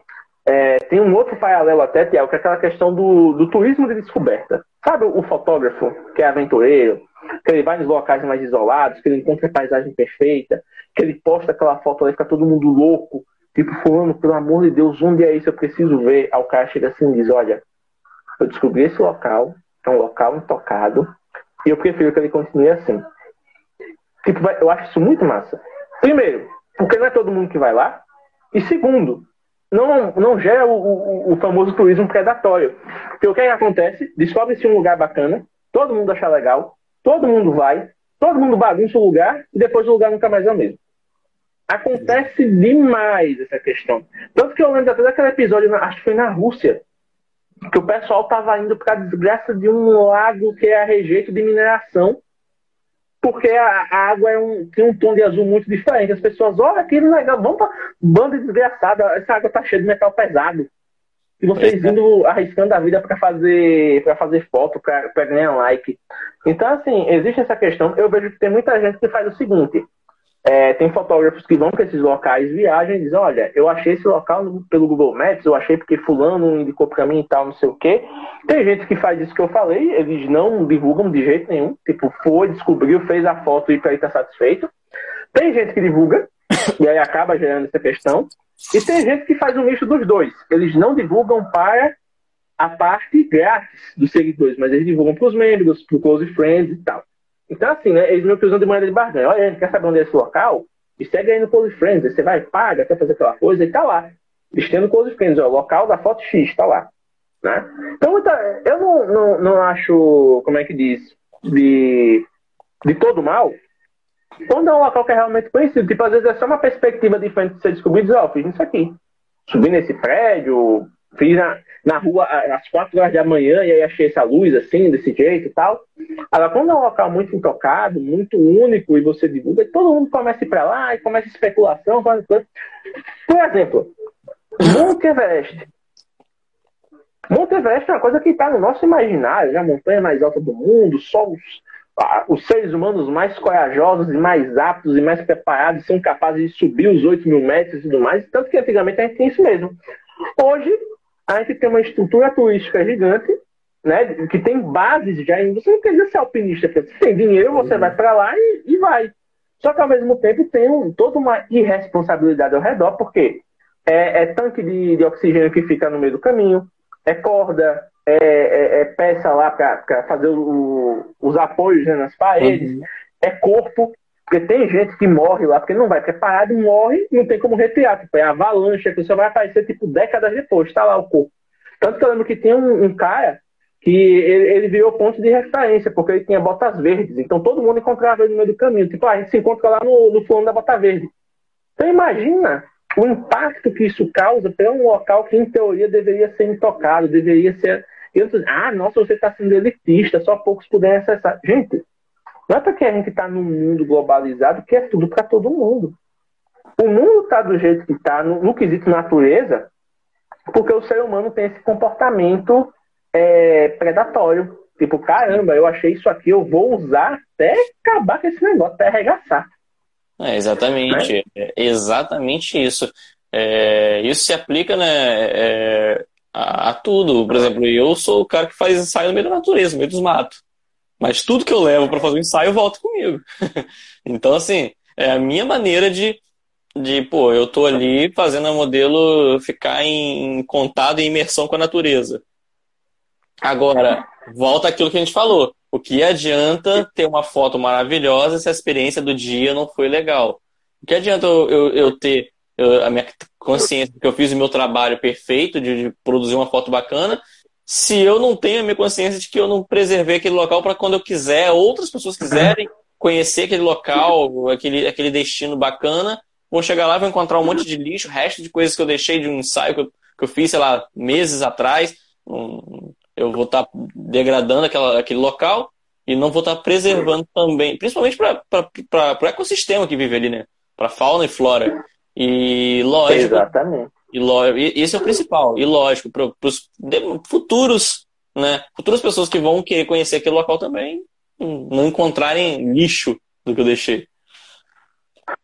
é, 0.46 0.76
tem 0.76 1.00
um 1.00 1.14
outro 1.14 1.36
paralelo 1.36 1.80
até, 1.80 2.04
Tiago, 2.04 2.28
que 2.28 2.36
é 2.36 2.38
aquela 2.38 2.58
questão 2.58 2.94
do, 2.94 3.32
do 3.32 3.48
turismo 3.48 3.88
de 3.88 3.94
descoberta. 3.94 4.64
Sabe 4.84 5.04
o 5.06 5.22
fotógrafo 5.22 5.90
que 6.14 6.22
é 6.22 6.26
aventureiro, 6.26 7.00
que 7.44 7.52
ele 7.52 7.62
vai 7.62 7.78
nos 7.78 7.86
locais 7.86 8.22
mais 8.22 8.42
isolados, 8.42 9.00
que 9.00 9.08
ele 9.08 9.20
encontra 9.20 9.46
a 9.46 9.52
paisagem 9.52 9.94
perfeita, 9.94 10.62
que 10.94 11.02
ele 11.02 11.14
posta 11.24 11.52
aquela 11.52 11.78
foto 11.78 12.06
e 12.06 12.12
fica 12.12 12.26
todo 12.26 12.44
mundo 12.44 12.68
louco, 12.68 13.24
tipo, 13.54 13.72
fulano, 13.82 14.14
pelo 14.14 14.34
amor 14.34 14.64
de 14.64 14.70
Deus, 14.70 15.00
onde 15.00 15.24
é 15.24 15.34
isso? 15.34 15.48
Eu 15.48 15.54
preciso 15.54 15.98
ver. 15.98 16.28
Aí 16.30 16.40
o 16.40 16.44
cara 16.44 16.66
chega 16.68 16.88
assim 16.88 17.10
e 17.10 17.14
diz, 17.14 17.30
olha, 17.30 17.62
eu 18.38 18.46
descobri 18.46 18.82
esse 18.82 19.00
local, 19.00 19.54
é 19.86 19.90
um 19.90 19.98
local 19.98 20.36
intocado, 20.36 21.08
e 21.66 21.70
eu 21.70 21.76
prefiro 21.78 22.12
que 22.12 22.18
ele 22.18 22.28
continue 22.28 22.68
assim. 22.68 23.02
Tipo, 24.24 24.46
eu 24.60 24.70
acho 24.70 24.90
isso 24.90 25.00
muito 25.00 25.24
massa. 25.24 25.58
Primeiro, 26.02 26.46
porque 26.76 26.98
não 26.98 27.06
é 27.06 27.10
todo 27.10 27.32
mundo 27.32 27.50
que 27.50 27.58
vai 27.58 27.72
lá. 27.72 28.02
E 28.52 28.60
segundo, 28.62 29.22
não, 29.74 30.12
não 30.12 30.38
gera 30.38 30.64
o, 30.64 30.72
o, 30.72 31.32
o 31.32 31.36
famoso 31.36 31.72
turismo 31.72 32.06
predatório. 32.06 32.76
Porque 33.10 33.26
o 33.26 33.34
que, 33.34 33.40
é 33.40 33.46
que 33.46 33.50
acontece? 33.50 34.14
Descobre-se 34.16 34.66
um 34.66 34.76
lugar 34.76 34.96
bacana, 34.96 35.44
todo 35.72 35.94
mundo 35.94 36.12
acha 36.12 36.28
legal, 36.28 36.76
todo 37.02 37.26
mundo 37.26 37.52
vai, 37.52 37.90
todo 38.20 38.38
mundo 38.38 38.56
bagunça 38.56 38.96
o 38.96 39.04
lugar 39.04 39.44
e 39.52 39.58
depois 39.58 39.86
o 39.88 39.92
lugar 39.92 40.12
nunca 40.12 40.28
mais 40.28 40.46
é 40.46 40.52
o 40.52 40.56
mesmo. 40.56 40.78
Acontece 41.66 42.48
demais 42.48 43.40
essa 43.40 43.58
questão. 43.58 44.06
Tanto 44.34 44.54
que 44.54 44.62
eu 44.62 44.70
lembro 44.70 44.92
até 44.92 45.02
daquele 45.02 45.28
episódio, 45.28 45.74
acho 45.74 45.96
que 45.98 46.04
foi 46.04 46.14
na 46.14 46.30
Rússia, 46.30 46.82
que 47.72 47.78
o 47.78 47.86
pessoal 47.86 48.22
estava 48.22 48.58
indo 48.58 48.76
para 48.76 48.92
a 48.92 48.96
desgraça 48.96 49.54
de 49.54 49.68
um 49.68 50.06
lago 50.06 50.54
que 50.54 50.66
é 50.66 50.82
a 50.82 50.86
rejeito 50.86 51.32
de 51.32 51.42
mineração, 51.42 52.18
porque 53.24 53.48
a, 53.48 53.88
água 53.90 54.30
é 54.30 54.38
um, 54.38 54.66
tem 54.66 54.84
um 54.84 54.94
tom 54.94 55.14
de 55.14 55.22
azul 55.22 55.46
muito 55.46 55.66
diferente. 55.66 56.12
As 56.12 56.20
pessoas, 56.20 56.58
olha 56.58 56.82
aquilo 56.82 57.10
legal, 57.10 57.40
vamos 57.40 57.56
para 57.56 57.70
banda 57.98 58.36
desgraçada, 58.36 59.02
essa 59.16 59.32
água 59.32 59.48
tá 59.48 59.64
cheia 59.64 59.80
de 59.80 59.88
metal 59.88 60.12
pesado. 60.12 60.68
E 61.40 61.46
vocês 61.46 61.82
é. 61.82 61.88
indo 61.88 62.26
arriscando 62.26 62.74
a 62.74 62.80
vida 62.80 63.00
para 63.00 63.16
fazer 63.16 64.04
para 64.04 64.14
fazer 64.14 64.46
foto, 64.50 64.78
para 64.78 65.24
ganhar 65.24 65.56
like. 65.56 65.98
Então, 66.46 66.68
assim, 66.68 67.08
existe 67.08 67.40
essa 67.40 67.56
questão. 67.56 67.94
Eu 67.96 68.10
vejo 68.10 68.30
que 68.30 68.38
tem 68.38 68.50
muita 68.50 68.78
gente 68.78 68.98
que 68.98 69.08
faz 69.08 69.26
o 69.26 69.36
seguinte: 69.38 69.82
é, 70.46 70.74
tem 70.74 70.92
fotógrafos 70.92 71.46
que 71.46 71.56
vão 71.56 71.70
para 71.70 71.84
esses 71.84 72.00
locais, 72.00 72.50
viajam 72.50 72.94
e 72.94 73.00
dizem: 73.00 73.18
Olha, 73.18 73.50
eu 73.54 73.66
achei 73.66 73.94
esse 73.94 74.06
local 74.06 74.44
pelo 74.68 74.86
Google 74.86 75.14
Maps, 75.14 75.46
eu 75.46 75.54
achei 75.54 75.78
porque 75.78 75.96
Fulano 75.96 76.60
indicou 76.60 76.86
para 76.86 77.06
mim 77.06 77.20
e 77.20 77.26
tal, 77.26 77.46
não 77.46 77.54
sei 77.54 77.68
o 77.68 77.74
quê. 77.74 78.04
Tem 78.46 78.62
gente 78.62 78.86
que 78.86 78.94
faz 78.94 79.18
isso 79.18 79.34
que 79.34 79.40
eu 79.40 79.48
falei, 79.48 79.94
eles 79.94 80.28
não 80.28 80.66
divulgam 80.66 81.10
de 81.10 81.24
jeito 81.24 81.50
nenhum. 81.50 81.74
Tipo, 81.86 82.12
foi, 82.22 82.48
descobriu, 82.48 83.00
fez 83.06 83.24
a 83.24 83.42
foto 83.42 83.72
e 83.72 83.80
para 83.80 83.96
tá 83.96 84.10
satisfeito. 84.10 84.68
Tem 85.32 85.54
gente 85.54 85.72
que 85.72 85.80
divulga, 85.80 86.28
e 86.78 86.86
aí 86.86 86.98
acaba 86.98 87.38
gerando 87.38 87.64
essa 87.64 87.80
questão. 87.80 88.28
E 88.74 88.80
tem 88.82 89.00
gente 89.00 89.24
que 89.24 89.36
faz 89.36 89.56
um 89.56 89.64
misto 89.64 89.86
dos 89.86 90.06
dois. 90.06 90.32
Eles 90.50 90.74
não 90.76 90.94
divulgam 90.94 91.42
para 91.50 91.94
a 92.58 92.68
parte 92.68 93.24
grátis 93.24 93.94
dos 93.96 94.10
seguidores, 94.10 94.58
mas 94.58 94.70
eles 94.72 94.84
divulgam 94.84 95.14
para 95.14 95.26
os 95.26 95.34
membros, 95.34 95.82
para 95.84 95.96
o 95.96 96.00
close 96.00 96.26
friends 96.34 96.70
e 96.70 96.82
tal. 96.84 97.02
Então, 97.54 97.70
assim, 97.70 97.92
né, 97.92 98.12
eles 98.12 98.24
meio 98.24 98.36
que 98.36 98.46
usam 98.46 98.58
de 98.58 98.66
maneira 98.66 98.86
de 98.86 98.92
barganha. 98.92 99.28
Olha, 99.28 99.46
a 99.46 99.48
gente 99.48 99.60
quer 99.60 99.70
saber 99.70 99.86
onde 99.86 100.00
é 100.00 100.02
esse 100.02 100.16
local? 100.16 100.64
E 100.98 101.04
segue 101.04 101.30
aí 101.30 101.40
no 101.40 101.48
Close 101.48 101.74
Friends. 101.76 102.12
Você 102.12 102.22
vai, 102.22 102.40
paga, 102.40 102.84
quer 102.84 102.98
fazer 102.98 103.12
aquela 103.12 103.34
coisa 103.34 103.64
e 103.64 103.70
tá 103.70 103.82
lá. 103.82 104.10
Eles 104.52 104.70
no 104.72 104.88
Close 104.88 105.14
Friends, 105.14 105.38
ó, 105.38 105.46
local 105.46 105.86
da 105.86 105.98
foto 105.98 106.22
X, 106.24 106.54
tá 106.56 106.66
lá. 106.66 106.88
Né? 107.42 107.64
Então, 107.94 108.22
eu 108.64 108.80
não, 108.80 109.06
não, 109.06 109.40
não 109.40 109.62
acho, 109.62 110.42
como 110.44 110.58
é 110.58 110.64
que 110.64 110.74
diz, 110.74 111.00
de, 111.44 112.26
de 112.84 112.94
todo 112.94 113.22
mal, 113.22 113.52
quando 114.48 114.68
é 114.68 114.74
um 114.74 114.78
local 114.78 115.04
que 115.04 115.12
é 115.12 115.14
realmente 115.14 115.50
conhecido. 115.50 115.86
Tipo, 115.86 116.02
às 116.04 116.10
vezes 116.10 116.26
é 116.26 116.34
só 116.34 116.46
uma 116.46 116.58
perspectiva 116.58 117.18
diferente 117.18 117.54
de 117.54 117.62
você 117.62 117.72
descobrir 117.72 118.04
e 118.04 118.12
ó, 118.12 118.24
oh, 118.24 118.28
fiz 118.30 118.46
isso 118.46 118.62
aqui. 118.62 118.92
Subi 119.48 119.68
nesse 119.68 119.94
prédio, 119.94 120.86
fiz 121.16 121.36
na, 121.36 121.58
na 121.84 121.98
rua 121.98 122.24
às 122.24 122.68
quatro 122.68 122.98
horas 122.98 123.12
da 123.12 123.24
manhã 123.24 123.62
e 123.64 123.72
aí 123.72 123.82
achei 123.82 124.06
essa 124.06 124.22
luz 124.22 124.54
assim, 124.54 124.90
desse 124.90 125.12
jeito 125.12 125.48
e 125.48 125.50
tal. 125.50 125.80
Agora, 126.32 126.50
quando 126.50 126.70
é 126.70 126.74
um 126.74 126.82
local 126.82 127.10
muito 127.10 127.36
intocado, 127.36 128.00
muito 128.00 128.38
único 128.38 128.96
e 128.96 129.02
você 129.02 129.28
divulga, 129.28 129.68
todo 129.70 129.94
mundo 129.94 130.10
começa 130.10 130.42
a 130.42 130.46
ir 130.46 130.48
pra 130.48 130.64
lá 130.64 130.94
e 130.94 130.98
começa 130.98 131.28
especulação, 131.28 132.02
coisa. 132.02 132.24
Por 133.26 133.44
exemplo, 133.44 133.92
Monte 134.60 135.06
Everest. 135.06 135.68
Monte 137.30 137.54
Everest 137.54 137.90
é 137.90 137.94
uma 137.94 138.00
coisa 138.00 138.20
que 138.20 138.30
está 138.30 138.50
no 138.50 138.58
nosso 138.58 138.84
imaginário, 138.84 139.52
né? 139.52 139.58
a 139.58 139.64
montanha 139.64 140.00
mais 140.00 140.22
alta 140.22 140.40
do 140.40 140.52
mundo, 140.52 140.98
só 140.98 141.28
os, 141.28 141.40
os 142.28 142.46
seres 142.46 142.72
humanos 142.72 143.08
mais 143.08 143.38
corajosos 143.38 144.08
e 144.08 144.16
mais 144.16 144.56
aptos 144.56 144.96
e 144.96 145.00
mais 145.00 145.20
preparados 145.22 145.86
são 145.86 146.00
capazes 146.00 146.50
de 146.50 146.56
subir 146.56 146.88
os 146.88 147.04
8 147.04 147.28
mil 147.28 147.40
metros 147.40 147.80
e 147.80 147.82
tudo 147.82 148.00
mais. 148.00 148.28
Tanto 148.30 148.50
que 148.50 148.58
antigamente 148.58 149.00
a 149.00 149.06
gente 149.06 149.16
tem 149.16 149.28
isso 149.28 149.42
mesmo. 149.42 149.70
Hoje, 150.40 150.70
a 151.26 151.42
gente 151.42 151.54
tem 151.54 151.68
uma 151.68 151.80
estrutura 151.80 152.30
turística 152.30 152.84
gigante, 152.84 153.32
né? 153.84 154.26
Que 154.26 154.38
tem 154.38 154.60
bases 154.60 155.24
já. 155.26 155.36
Você 155.52 155.70
não 155.70 155.80
precisa 155.80 156.08
ser 156.08 156.18
alpinista, 156.18 156.68
você 156.68 156.82
tem 157.00 157.16
dinheiro, 157.16 157.52
você 157.52 157.76
vai 157.78 157.94
para 157.94 158.12
lá 158.12 158.32
e, 158.36 158.62
e, 158.66 158.78
vai. 158.78 159.10
Só 159.58 159.72
que 159.72 159.80
ao 159.80 159.88
mesmo 159.88 160.16
tempo 160.16 160.44
tem 160.44 160.70
um, 160.70 160.92
toda 160.92 161.18
uma 161.18 161.44
irresponsabilidade 161.50 162.54
ao 162.54 162.60
redor, 162.60 162.92
porque 162.96 163.40
é, 163.86 164.22
é 164.22 164.26
tanque 164.26 164.62
de, 164.62 164.96
de, 164.96 165.04
oxigênio 165.04 165.50
que 165.50 165.62
fica 165.62 165.88
no 165.88 165.98
meio 165.98 166.12
do 166.12 166.18
caminho, 166.18 166.66
é 167.04 167.14
corda, 167.14 167.82
é, 168.06 168.16
é, 168.16 168.80
é 168.80 168.84
peça 168.84 169.32
lá 169.32 169.50
para 169.50 170.04
fazer 170.08 170.28
o, 170.28 171.14
os 171.20 171.36
apoios 171.36 171.86
né, 171.86 171.94
nas 171.94 172.14
paredes, 172.16 172.72
uhum. 172.72 172.82
é 173.22 173.30
corpo, 173.30 173.92
porque 174.24 174.40
tem 174.40 174.68
gente 174.68 174.96
que 174.96 175.06
morre 175.06 175.46
lá 175.46 175.60
porque 175.60 175.74
não 175.74 175.86
vai 175.86 176.00
preparado, 176.00 176.54
morre, 176.54 177.06
não 177.12 177.26
tem 177.26 177.38
como 177.38 177.56
retirar. 177.56 178.00
Tipo, 178.00 178.16
é 178.16 178.22
avalanche, 178.22 178.92
que 178.94 179.04
só 179.04 179.14
vai 179.14 179.26
aparecer 179.26 179.66
tipo 179.66 179.86
décadas 179.86 180.32
depois, 180.32 180.72
tá 180.72 180.84
lá 180.84 180.96
o 180.96 181.08
corpo. 181.08 181.30
Tanto 181.78 181.98
que 181.98 182.04
eu 182.04 182.10
lembro 182.10 182.24
que 182.24 182.36
tinha 182.36 182.56
um, 182.56 182.84
um 182.84 182.94
cara 182.96 183.38
que 183.82 183.94
ele, 183.94 184.50
ele, 184.50 184.68
virou 184.68 184.92
ponto 184.92 185.20
de 185.20 185.28
referência, 185.28 185.90
porque 185.90 186.12
ele 186.12 186.24
tinha 186.24 186.40
botas 186.40 186.80
verdes. 186.80 187.18
Então 187.18 187.42
todo 187.42 187.62
mundo 187.62 187.78
encontrava 187.78 188.22
ele 188.22 188.30
no 188.30 188.38
meio 188.38 188.48
do 188.48 188.56
caminho. 188.56 188.88
Tipo, 188.88 189.06
ah, 189.06 189.10
a 189.10 189.18
gente 189.18 189.30
se 189.30 189.36
encontra 189.36 189.68
lá 189.68 189.80
no, 189.84 190.10
no 190.10 190.44
da 190.44 190.52
bota 190.52 190.78
verde. 190.78 191.06
Então 191.74 191.86
imagina 191.86 192.64
o 192.96 193.06
impacto 193.06 193.72
que 193.72 193.84
isso 193.84 194.10
causa 194.10 194.50
para 194.50 194.72
um 194.72 194.84
local 194.84 195.24
que, 195.24 195.36
em 195.36 195.44
teoria, 195.44 195.88
deveria 195.88 196.34
ser 196.34 196.44
intocado, 196.44 197.08
deveria 197.08 197.52
ser. 197.58 197.84
Ah, 198.46 198.72
nossa, 198.72 199.00
você 199.00 199.14
está 199.14 199.32
sendo 199.32 199.52
elitista, 199.52 200.20
só 200.20 200.36
poucos 200.36 200.66
puderem 200.68 200.98
acessar. 200.98 201.38
Gente, 201.44 201.84
não 202.48 202.58
é 202.58 202.60
porque 202.60 202.84
a 202.84 202.92
gente 202.92 203.08
está 203.08 203.28
num 203.28 203.42
mundo 203.42 203.86
globalizado 203.86 204.64
que 204.66 204.76
é 204.76 204.82
tudo 204.82 205.08
para 205.08 205.24
todo 205.24 205.50
mundo. 205.50 205.94
O 206.80 206.88
mundo 206.88 207.22
está 207.22 207.42
do 207.42 207.58
jeito 207.58 207.86
que 207.86 207.92
está, 207.92 208.22
no, 208.22 208.42
no, 208.42 208.54
quesito 208.54 208.90
natureza, 208.90 209.68
porque 210.52 210.72
o 210.72 210.82
ser 210.82 211.00
humano 211.02 211.30
tem 211.30 211.46
esse 211.46 211.60
comportamento 211.60 212.72
é, 213.12 213.68
predatório. 213.70 214.58
Tipo, 214.76 214.98
caramba, 214.98 215.54
eu 215.54 215.66
achei 215.66 215.92
isso 215.92 216.08
aqui, 216.08 216.30
eu 216.30 216.44
vou 216.44 216.74
usar 216.74 217.18
até 217.34 217.54
acabar 217.80 218.20
com 218.20 218.26
esse 218.26 218.42
negócio, 218.42 218.74
até 218.74 218.88
arregaçar. 218.88 219.46
É, 220.20 220.36
exatamente, 220.36 221.24
né? 221.34 221.48
é 221.56 221.64
exatamente 221.64 222.62
isso. 222.62 222.92
É, 223.32 224.00
isso 224.02 224.24
se 224.24 224.32
aplica 224.32 224.76
né, 224.76 224.86
é, 224.86 226.04
a, 226.32 226.70
a, 226.70 226.74
tudo. 226.74 227.26
Por 227.26 227.36
exemplo, 227.36 227.66
eu 227.66 227.94
sou 227.96 228.22
o 228.22 228.26
cara 228.26 228.46
que 228.46 228.56
faz 228.56 228.76
ensaio 228.76 229.08
no 229.08 229.14
meio 229.14 229.28
da 229.28 229.36
natureza, 229.36 229.74
no 229.74 229.78
meio 229.78 229.90
dos 229.90 230.00
matos. 230.00 230.43
Mas 231.04 231.22
tudo 231.22 231.44
que 231.44 231.52
eu 231.52 231.60
levo 231.60 231.86
para 231.86 232.00
fazer 232.00 232.14
o 232.14 232.18
ensaio 232.18 232.54
volta 232.54 232.80
comigo. 232.80 233.20
então, 234.06 234.32
assim, 234.32 234.70
é 234.96 235.10
a 235.10 235.18
minha 235.18 235.44
maneira 235.44 235.90
de, 235.90 236.18
de, 236.74 237.02
pô, 237.02 237.30
eu 237.30 237.46
tô 237.46 237.66
ali 237.66 238.10
fazendo 238.14 238.48
o 238.48 238.54
modelo 238.54 239.38
ficar 239.40 239.84
em, 239.84 240.38
em 240.38 240.42
contato 240.42 241.00
e 241.00 241.04
imersão 241.04 241.46
com 241.46 241.56
a 241.56 241.58
natureza. 241.58 242.22
Agora, 243.38 244.02
volta 244.34 244.68
aquilo 244.68 244.90
que 244.90 244.96
a 244.96 245.00
gente 245.00 245.12
falou. 245.12 245.54
O 245.70 245.78
que 245.78 246.02
adianta 246.02 246.90
ter 246.94 247.04
uma 247.04 247.22
foto 247.22 247.58
maravilhosa 247.58 248.38
se 248.38 248.48
a 248.48 248.52
experiência 248.52 249.02
do 249.02 249.14
dia 249.14 249.52
não 249.52 249.68
foi 249.68 249.90
legal? 249.90 250.40
O 250.82 250.86
que 250.86 250.94
adianta 250.94 251.26
eu, 251.26 251.50
eu, 251.50 251.68
eu 251.74 251.98
ter 251.98 252.32
eu, 252.56 252.82
a 252.82 252.88
minha 252.88 253.06
consciência 253.38 253.92
que 254.00 254.06
eu 254.06 254.12
fiz 254.14 254.32
o 254.32 254.36
meu 254.36 254.48
trabalho 254.48 254.98
perfeito 254.98 255.60
de, 255.60 255.82
de, 255.82 255.96
produzir 256.02 256.34
uma 256.34 256.46
foto 256.46 256.70
bacana, 256.70 257.20
se 257.66 257.98
eu 257.98 258.18
não 258.18 258.36
tenho 258.36 258.60
a 258.60 258.62
minha 258.62 258.76
consciência 258.76 259.18
de 259.18 259.28
que 259.28 259.40
eu 259.40 259.48
não 259.48 259.62
preservei 259.62 260.16
aquele 260.16 260.34
local 260.34 260.62
para 260.62 260.74
quando 260.74 260.94
eu 260.94 261.00
quiser, 261.00 261.50
outras 261.50 261.90
pessoas 261.90 262.16
quiserem 262.16 262.68
conhecer 262.98 263.44
aquele 263.44 263.62
local, 263.62 264.48
aquele, 264.48 264.86
aquele 264.86 265.10
destino 265.10 265.56
bacana, 265.56 266.20
vão 266.50 266.62
chegar 266.62 266.86
lá, 266.86 266.98
vão 266.98 267.08
encontrar 267.08 267.38
um 267.38 267.44
monte 267.44 267.64
de 267.64 267.76
lixo, 267.76 268.08
resto 268.08 268.42
de 268.42 268.48
coisas 268.48 268.76
que 268.76 268.82
eu 268.82 268.86
deixei 268.86 269.20
de 269.20 269.28
um 269.28 269.38
ensaio 269.38 269.74
que 269.74 269.80
eu, 269.80 269.86
que 269.86 270.24
eu 270.24 270.28
fiz, 270.28 270.50
sei 270.50 270.60
lá, 270.60 270.86
meses 270.94 271.42
atrás. 271.42 271.94
Eu 273.16 273.32
vou 273.32 273.44
estar 273.44 273.64
tá 273.64 273.70
degradando 273.94 274.66
aquela, 274.66 274.98
aquele 274.98 275.20
local 275.20 275.70
e 276.06 276.14
não 276.14 276.30
vou 276.30 276.40
estar 276.40 276.56
tá 276.56 276.62
preservando 276.62 277.26
também, 277.34 277.78
principalmente 277.78 278.16
para 278.16 279.18
o 279.22 279.26
ecossistema 279.26 279.86
que 279.86 279.96
vive 279.96 280.16
ali, 280.16 280.30
né? 280.30 280.44
Para 280.76 280.88
fauna 280.88 281.24
e 281.24 281.28
flora. 281.28 281.84
E 282.16 282.82
lógico. 282.84 283.34
Exatamente. 283.34 283.93
E, 284.14 284.78
e 284.78 284.82
esse 284.82 284.96
é 284.96 284.98
o 284.98 285.02
principal. 285.02 285.58
E 285.58 285.64
lógico, 285.64 286.10
para 286.10 286.32
os 286.42 286.70
futuros, 287.26 288.06
né? 288.34 288.62
Futuras 288.76 289.00
pessoas 289.00 289.28
que 289.28 289.38
vão 289.38 289.62
querer 289.62 289.84
conhecer 289.84 290.16
aquele 290.16 290.34
local 290.34 290.58
também 290.58 291.02
não 291.38 291.86
encontrarem 291.86 292.72
lixo 292.72 293.18
do 293.44 293.54
que 293.54 293.60
eu 293.60 293.64
deixei. 293.64 294.06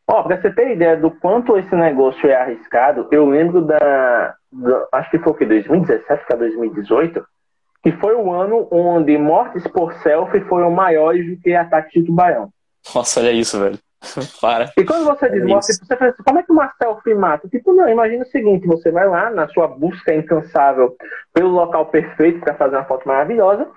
Ó, 0.07 0.21
oh, 0.21 0.25
pra 0.25 0.41
você 0.41 0.51
ter 0.53 0.73
ideia 0.73 0.97
do 0.97 1.11
quanto 1.11 1.57
esse 1.57 1.75
negócio 1.75 2.29
é 2.29 2.35
arriscado, 2.35 3.09
eu 3.11 3.29
lembro 3.29 3.63
da. 3.63 4.35
da 4.53 4.89
acho 4.93 5.11
que 5.11 5.19
foi 5.19 5.33
o 5.33 5.35
que? 5.35 5.47
2017 5.47 6.27
para 6.27 6.37
2018 6.37 7.25
que 7.83 7.93
foi 7.93 8.15
o 8.15 8.31
ano 8.31 8.69
onde 8.71 9.17
mortes 9.17 9.67
por 9.67 9.93
selfie 9.95 10.41
foram 10.43 10.71
maiores 10.71 11.27
do 11.27 11.41
que 11.41 11.55
ataques 11.55 11.93
de 11.93 12.05
tubarão. 12.05 12.53
Nossa, 12.95 13.21
olha 13.21 13.33
isso, 13.33 13.59
velho. 13.59 13.79
Para. 14.41 14.73
E 14.77 14.85
quando 14.85 15.05
você 15.05 15.29
diz 15.29 15.45
morte, 15.45 15.67
você 15.67 15.97
pensa, 15.97 16.07
assim, 16.07 16.23
como 16.23 16.39
é 16.39 16.43
que 16.43 16.53
uma 16.53 16.73
selfie 16.81 17.15
mata? 17.15 17.49
Tipo, 17.49 17.75
não, 17.75 17.89
imagina 17.89 18.25
o 18.25 18.29
seguinte, 18.29 18.67
você 18.67 18.91
vai 18.91 19.07
lá 19.07 19.31
na 19.31 19.47
sua 19.49 19.69
busca 19.69 20.15
incansável 20.15 20.97
pelo 21.35 21.51
local 21.51 21.87
perfeito 21.87 22.41
para 22.41 22.55
fazer 22.55 22.77
uma 22.77 22.85
foto 22.85 23.07
maravilhosa, 23.07 23.69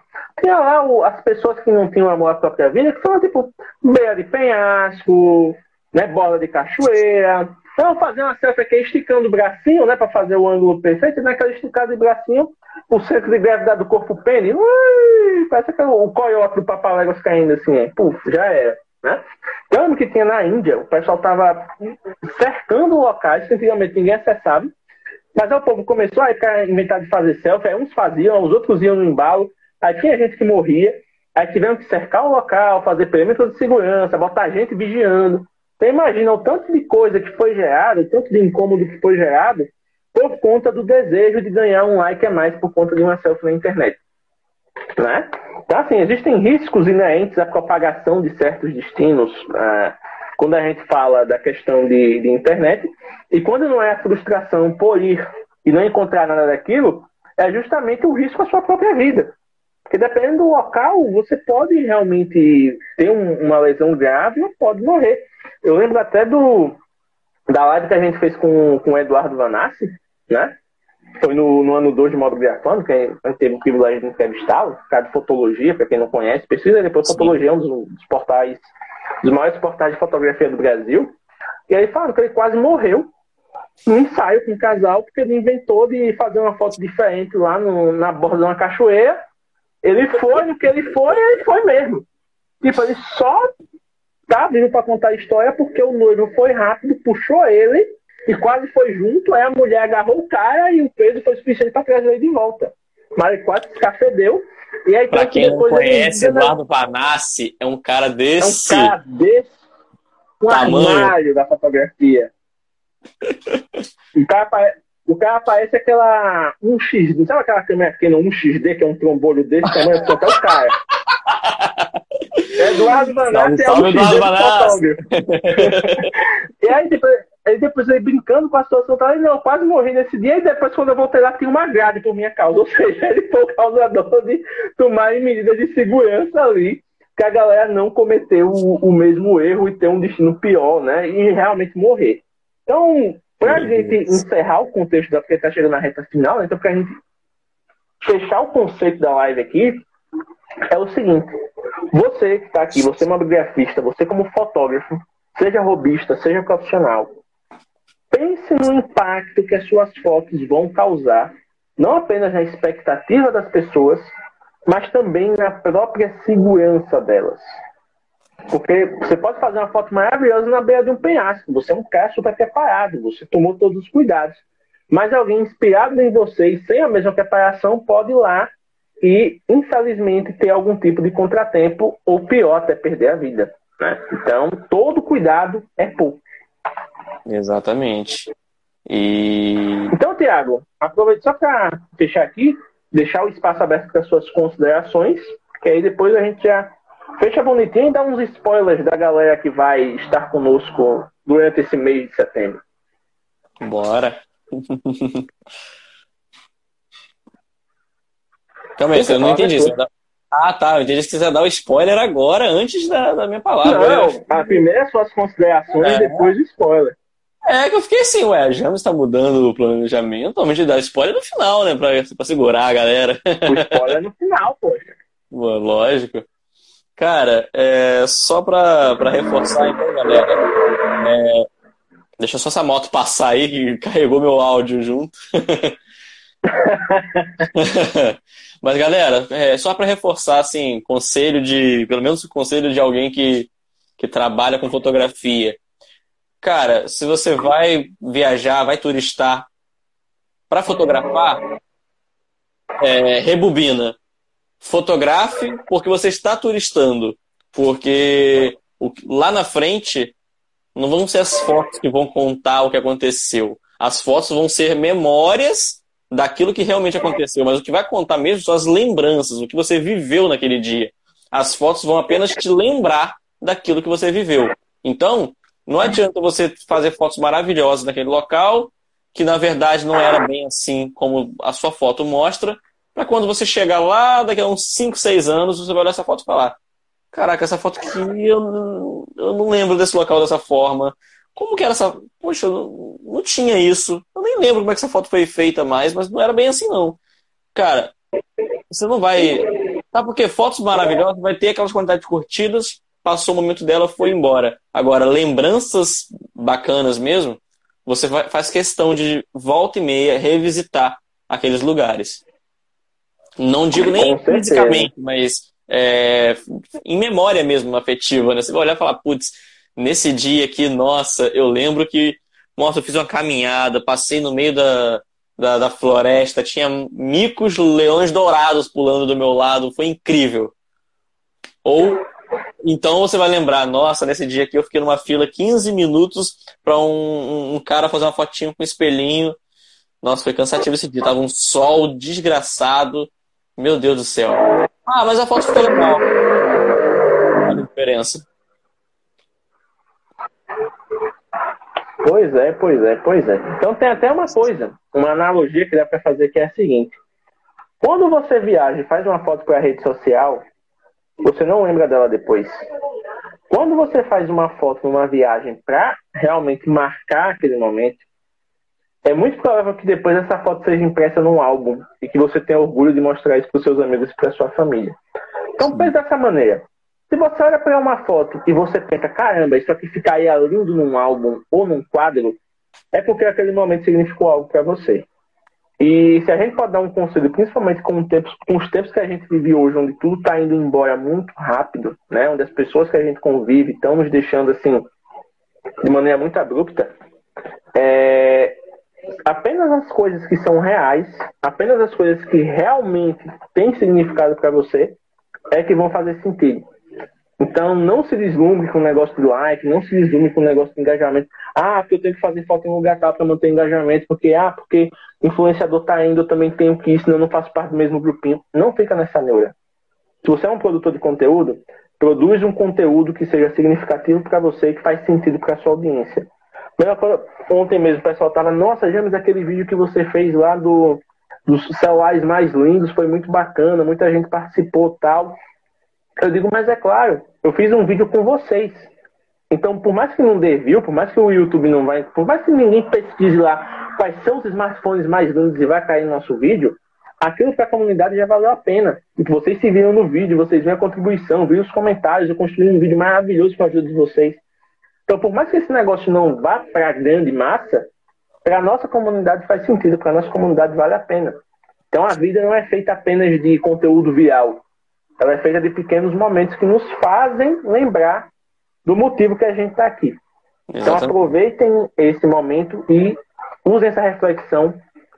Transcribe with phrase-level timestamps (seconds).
[0.42, 3.54] tem lá o, as pessoas que não tinham amor à própria vida, que são tipo
[3.84, 5.56] beira de penhasco,
[5.94, 10.36] né, bola de cachoeira, então, fazer uma selfie aqui esticando o bracinho, né, para fazer
[10.36, 12.50] o ângulo perfeito, e naquela esticada de bracinho,
[12.88, 17.54] o centro de gravidade do corpo pene, ui, parece que o coiote do Papaléguas caindo
[17.54, 19.22] assim, é, puf, já era, né?
[19.70, 21.68] Tanto que tinha na Índia, o pessoal tava
[22.38, 24.66] cercando locais que antigamente ninguém acessava,
[25.36, 26.32] mas aí o povo começou a
[26.66, 29.50] inventar de fazer selfie, aí uns faziam, os outros iam no embalo,
[29.82, 30.94] aí tinha gente que morria,
[31.36, 35.46] aí tiveram que cercar o local, fazer perímetro de segurança, botar gente vigiando,
[35.78, 39.18] você imagina o tanto de coisa que foi gerado, o tanto de incômodo que foi
[39.18, 39.68] gerado,
[40.14, 43.46] por conta do desejo de ganhar um like a mais por conta de uma selfie
[43.46, 43.98] na internet.
[44.98, 45.30] Né?
[45.70, 49.94] Assim, existem riscos inerentes à propagação de certos destinos uh,
[50.38, 52.88] quando a gente fala da questão de, de internet.
[53.32, 55.26] E quando não é a frustração por ir
[55.66, 57.04] e não encontrar nada daquilo,
[57.38, 59.34] é justamente o risco à sua própria vida.
[59.84, 65.20] Porque dependendo do local, você pode realmente ter um, uma lesão grave ou pode morrer.
[65.64, 66.76] Eu lembro até do
[67.50, 69.90] da live que a gente fez com, com o Eduardo Vanassi,
[70.30, 70.56] né?
[71.22, 74.08] Foi no, no ano 2 de modo grafando, que a gente teve o privilégio de
[74.08, 77.14] entrevistá-lo, cara de fotologia, para quem não conhece, pesquisa depois Sim.
[77.14, 78.60] fotologia é um dos, dos, portais,
[79.24, 81.14] dos maiores portais de fotografia do Brasil.
[81.70, 83.10] E aí falaram que ele quase morreu
[83.88, 87.92] no ensaio com o casal, porque ele inventou de fazer uma foto diferente lá no,
[87.92, 89.20] na borda de uma cachoeira.
[89.82, 92.06] Ele foi no que ele foi, ele foi mesmo.
[92.62, 93.42] Tipo, ele só
[94.28, 97.86] tá vindo para contar a história porque o noivo foi rápido, puxou ele
[98.28, 99.34] e quase foi junto.
[99.34, 102.30] Aí a mulher agarrou o cara e o peso foi suficiente para trazer ele de
[102.30, 102.74] volta.
[103.18, 104.44] Mas ele quase se cafedeu.
[104.88, 108.74] E aí, pra quem não conhece, Eduardo Vanassi é um cara desse.
[108.74, 109.64] É um cara desse.
[110.42, 112.32] Um armário da fotografia.
[114.16, 114.74] o, cara,
[115.08, 119.72] o cara parece aquela 1x, sabe aquela câmera pequena 1xD, que é um trombolho desse
[119.74, 119.98] tamanho?
[119.98, 120.68] Até o cara.
[122.74, 124.80] Eduardo Banassi é um fotógrafo.
[126.62, 130.18] e aí depois, aí depois ele brincando com a situação, tá, não, quase morri nesse
[130.18, 132.60] dia, e depois quando eu voltei lá tinha uma grade por minha causa.
[132.60, 134.44] Ou seja, ele foi o causador de
[134.78, 136.82] tomar medidas de segurança ali,
[137.16, 141.08] que a galera não cometeu o, o mesmo erro e ter um destino pior, né?
[141.08, 142.22] E realmente morrer.
[142.64, 146.46] Então, para a gente encerrar o contexto da porque está chegando na reta final, né?
[146.46, 146.90] então para a gente
[148.02, 149.82] fechar o conceito da live aqui,
[150.72, 151.28] é o seguinte:
[151.92, 154.98] você que está aqui, você é uma bibliografista, você como fotógrafo,
[155.38, 157.10] seja robista, seja profissional,
[158.24, 161.34] pense no impacto que as suas fotos vão causar,
[161.78, 164.00] não apenas na expectativa das pessoas,
[164.66, 167.42] mas também na própria segurança delas.
[168.50, 171.52] Porque você pode fazer uma foto maravilhosa na beira de um penhasco.
[171.54, 174.38] Você é um cara super preparado, você tomou todos os cuidados.
[174.90, 178.50] Mas alguém inspirado em você e sem a mesma preparação pode ir lá
[179.02, 183.54] e, infelizmente, ter algum tipo de contratempo ou pior, até perder a vida.
[183.80, 184.02] Né?
[184.14, 186.23] Então, todo cuidado é pouco.
[187.26, 188.34] Exatamente.
[188.90, 189.88] E...
[189.94, 192.58] Então, Tiago, aproveite só para fechar aqui,
[192.92, 195.22] deixar o espaço aberto para suas considerações,
[195.62, 196.70] que aí depois a gente já
[197.20, 202.10] Fecha bonitinho e dá uns spoilers da galera que vai estar conosco durante esse mês
[202.10, 202.62] de setembro.
[203.62, 204.20] Bora.
[208.78, 209.60] Calma aí, eu não entendi.
[210.32, 210.78] Ah, tá.
[210.78, 213.88] Eu entendi que você ia dar o spoiler agora, antes da, da minha palavra.
[213.88, 215.96] Não, a primeira é suas considerações é.
[215.96, 216.98] e depois o spoiler.
[217.46, 221.14] É que eu fiquei assim, ué, a James tá mudando o planejamento, normalmente dá spoiler
[221.14, 221.76] no final, né?
[221.76, 223.20] Pra, pra segurar a galera.
[223.26, 224.96] O spoiler é no final, poxa.
[225.30, 226.24] Lógico.
[226.96, 230.26] Cara, é, só pra, pra reforçar então, galera.
[231.06, 231.46] É,
[232.20, 235.18] deixa só essa moto passar aí que carregou meu áudio junto.
[238.62, 241.86] Mas, galera, é, só para reforçar, assim, conselho de.
[241.88, 243.50] Pelo menos o conselho de alguém que,
[243.98, 245.58] que trabalha com fotografia.
[246.44, 249.48] Cara, se você vai viajar, vai turistar
[250.50, 251.40] para fotografar,
[252.84, 253.96] é, rebobina
[254.60, 257.18] fotografe porque você está turistando.
[257.50, 258.58] Porque
[259.06, 260.14] lá na frente
[260.76, 263.58] não vão ser as fotos que vão contar o que aconteceu.
[263.80, 267.46] As fotos vão ser memórias daquilo que realmente aconteceu.
[267.46, 270.92] Mas o que vai contar mesmo são as lembranças, o que você viveu naquele dia.
[271.32, 274.54] As fotos vão apenas te lembrar daquilo que você viveu.
[274.84, 275.34] Então,
[275.66, 278.72] não adianta você fazer fotos maravilhosas naquele local,
[279.14, 282.58] que na verdade não era bem assim como a sua foto mostra,
[282.94, 286.04] para quando você chegar lá, daqui a uns 5, 6 anos, você vai olhar essa
[286.04, 286.56] foto e falar:
[287.12, 290.96] Caraca, essa foto aqui eu não, eu não lembro desse local dessa forma.
[291.34, 291.96] Como que era essa.
[292.20, 294.04] Poxa, não, não tinha isso.
[294.16, 296.48] Eu nem lembro como é que essa foto foi feita mais, mas não era bem
[296.48, 296.98] assim, não.
[297.54, 297.94] Cara,
[298.70, 299.40] você não vai.
[299.92, 304.12] Tá porque fotos maravilhosas vai ter aquelas quantidades de curtidas, passou o momento dela, foi
[304.12, 304.58] embora.
[304.74, 307.40] Agora, lembranças bacanas mesmo,
[307.86, 310.98] você faz questão de volta e meia revisitar
[311.28, 312.24] aqueles lugares.
[313.38, 316.38] Não digo nem fisicamente, mas é,
[316.86, 318.34] em memória mesmo, afetiva.
[318.34, 318.42] Né?
[318.42, 319.32] Você vai olhar e falar, putz,
[319.76, 322.16] nesse dia aqui, nossa, eu lembro que,
[322.56, 325.02] nossa, eu fiz uma caminhada, passei no meio da,
[325.38, 330.54] da, da floresta, tinha micos leões dourados pulando do meu lado, foi incrível.
[331.64, 331.98] Ou
[332.66, 336.78] então você vai lembrar, nossa, nesse dia aqui eu fiquei numa fila 15 minutos para
[336.78, 339.36] um, um, cara fazer uma fotinho com um espelhinho.
[340.02, 341.04] Nossa, foi cansativo esse dia.
[341.04, 343.10] Tava um sol desgraçado.
[343.58, 344.32] Meu Deus do céu.
[344.86, 345.98] Ah, mas a foto ficou legal.
[345.98, 348.26] Olha a diferença.
[352.06, 353.36] Pois é, pois é, pois é.
[353.58, 356.96] Então tem até uma coisa, uma analogia que dá para fazer que é a seguinte:
[357.80, 360.44] quando você viaja e faz uma foto para a rede social,
[361.18, 362.48] você não lembra dela depois.
[363.50, 367.98] Quando você faz uma foto numa viagem para realmente marcar aquele momento,
[369.06, 372.60] é muito provável que depois essa foto seja impressa num álbum e que você tenha
[372.60, 374.96] orgulho de mostrar isso para os seus amigos e para sua família.
[375.50, 376.64] Então pense dessa maneira.
[377.10, 380.98] Se você olha para uma foto e você pensa, caramba, isso aqui ficaria lindo num
[380.98, 382.34] álbum ou num quadro,
[382.92, 385.06] é porque aquele momento significou algo para você.
[385.80, 389.00] E se a gente pode dar um conselho, principalmente com, tempos, com os tempos que
[389.00, 392.30] a gente vive hoje, onde tudo está indo embora muito rápido, né?
[392.30, 394.84] onde as pessoas que a gente convive estão nos deixando assim
[395.84, 396.90] de maneira muito abrupta,
[397.76, 398.56] é,
[399.26, 401.08] apenas as coisas que são reais,
[401.42, 403.24] apenas as coisas que realmente
[403.54, 404.96] têm significado para você,
[405.52, 406.66] é que vão fazer sentido.
[407.44, 410.74] Então, não se deslumbre com o negócio do like, não se deslumbre com o negócio
[410.74, 411.28] do engajamento.
[411.56, 414.34] Ah, porque eu tenho que fazer foto em um lugar tal para manter engajamento, porque,
[414.34, 414.90] ah, porque
[415.22, 418.00] influenciador tá indo, eu também tenho que ir, senão eu não faço parte do mesmo
[418.00, 418.42] grupinho.
[418.54, 419.54] Não fica nessa neura.
[420.24, 421.58] Se você é um produtor de conteúdo,
[422.00, 426.26] produz um conteúdo que seja significativo para você e que faz sentido para sua audiência.
[427.52, 431.00] Ontem mesmo o pessoal tava, nossa, James, aquele vídeo que você fez lá do,
[431.46, 435.36] dos celulares mais lindos foi muito bacana, muita gente participou tal.
[436.22, 438.72] Eu digo, mas é claro, eu fiz um vídeo com vocês.
[439.52, 442.26] Então, por mais que não dê view, por mais que o YouTube não vai, por
[442.26, 446.12] mais que ninguém pesquise lá quais são os smartphones mais lindos e vai cair no
[446.12, 446.76] nosso vídeo,
[447.22, 448.98] aquilo para a comunidade já valeu a pena.
[449.18, 452.70] E vocês se viram no vídeo, vocês viram a contribuição, viram os comentários, eu construí
[452.70, 454.36] um vídeo maravilhoso com a ajuda de vocês.
[455.04, 457.86] Então, por mais que esse negócio não vá para a grande massa,
[458.44, 461.34] para a nossa comunidade faz sentido, para a nossa comunidade vale a pena.
[461.88, 464.63] Então, a vida não é feita apenas de conteúdo viral.
[465.20, 468.30] Ela é feita de pequenos momentos que nos fazem lembrar
[468.86, 470.16] do motivo que a gente está aqui.
[470.70, 471.06] Então, Exatamente.
[471.06, 473.18] Aproveitem esse momento e
[473.66, 474.74] usem essa reflexão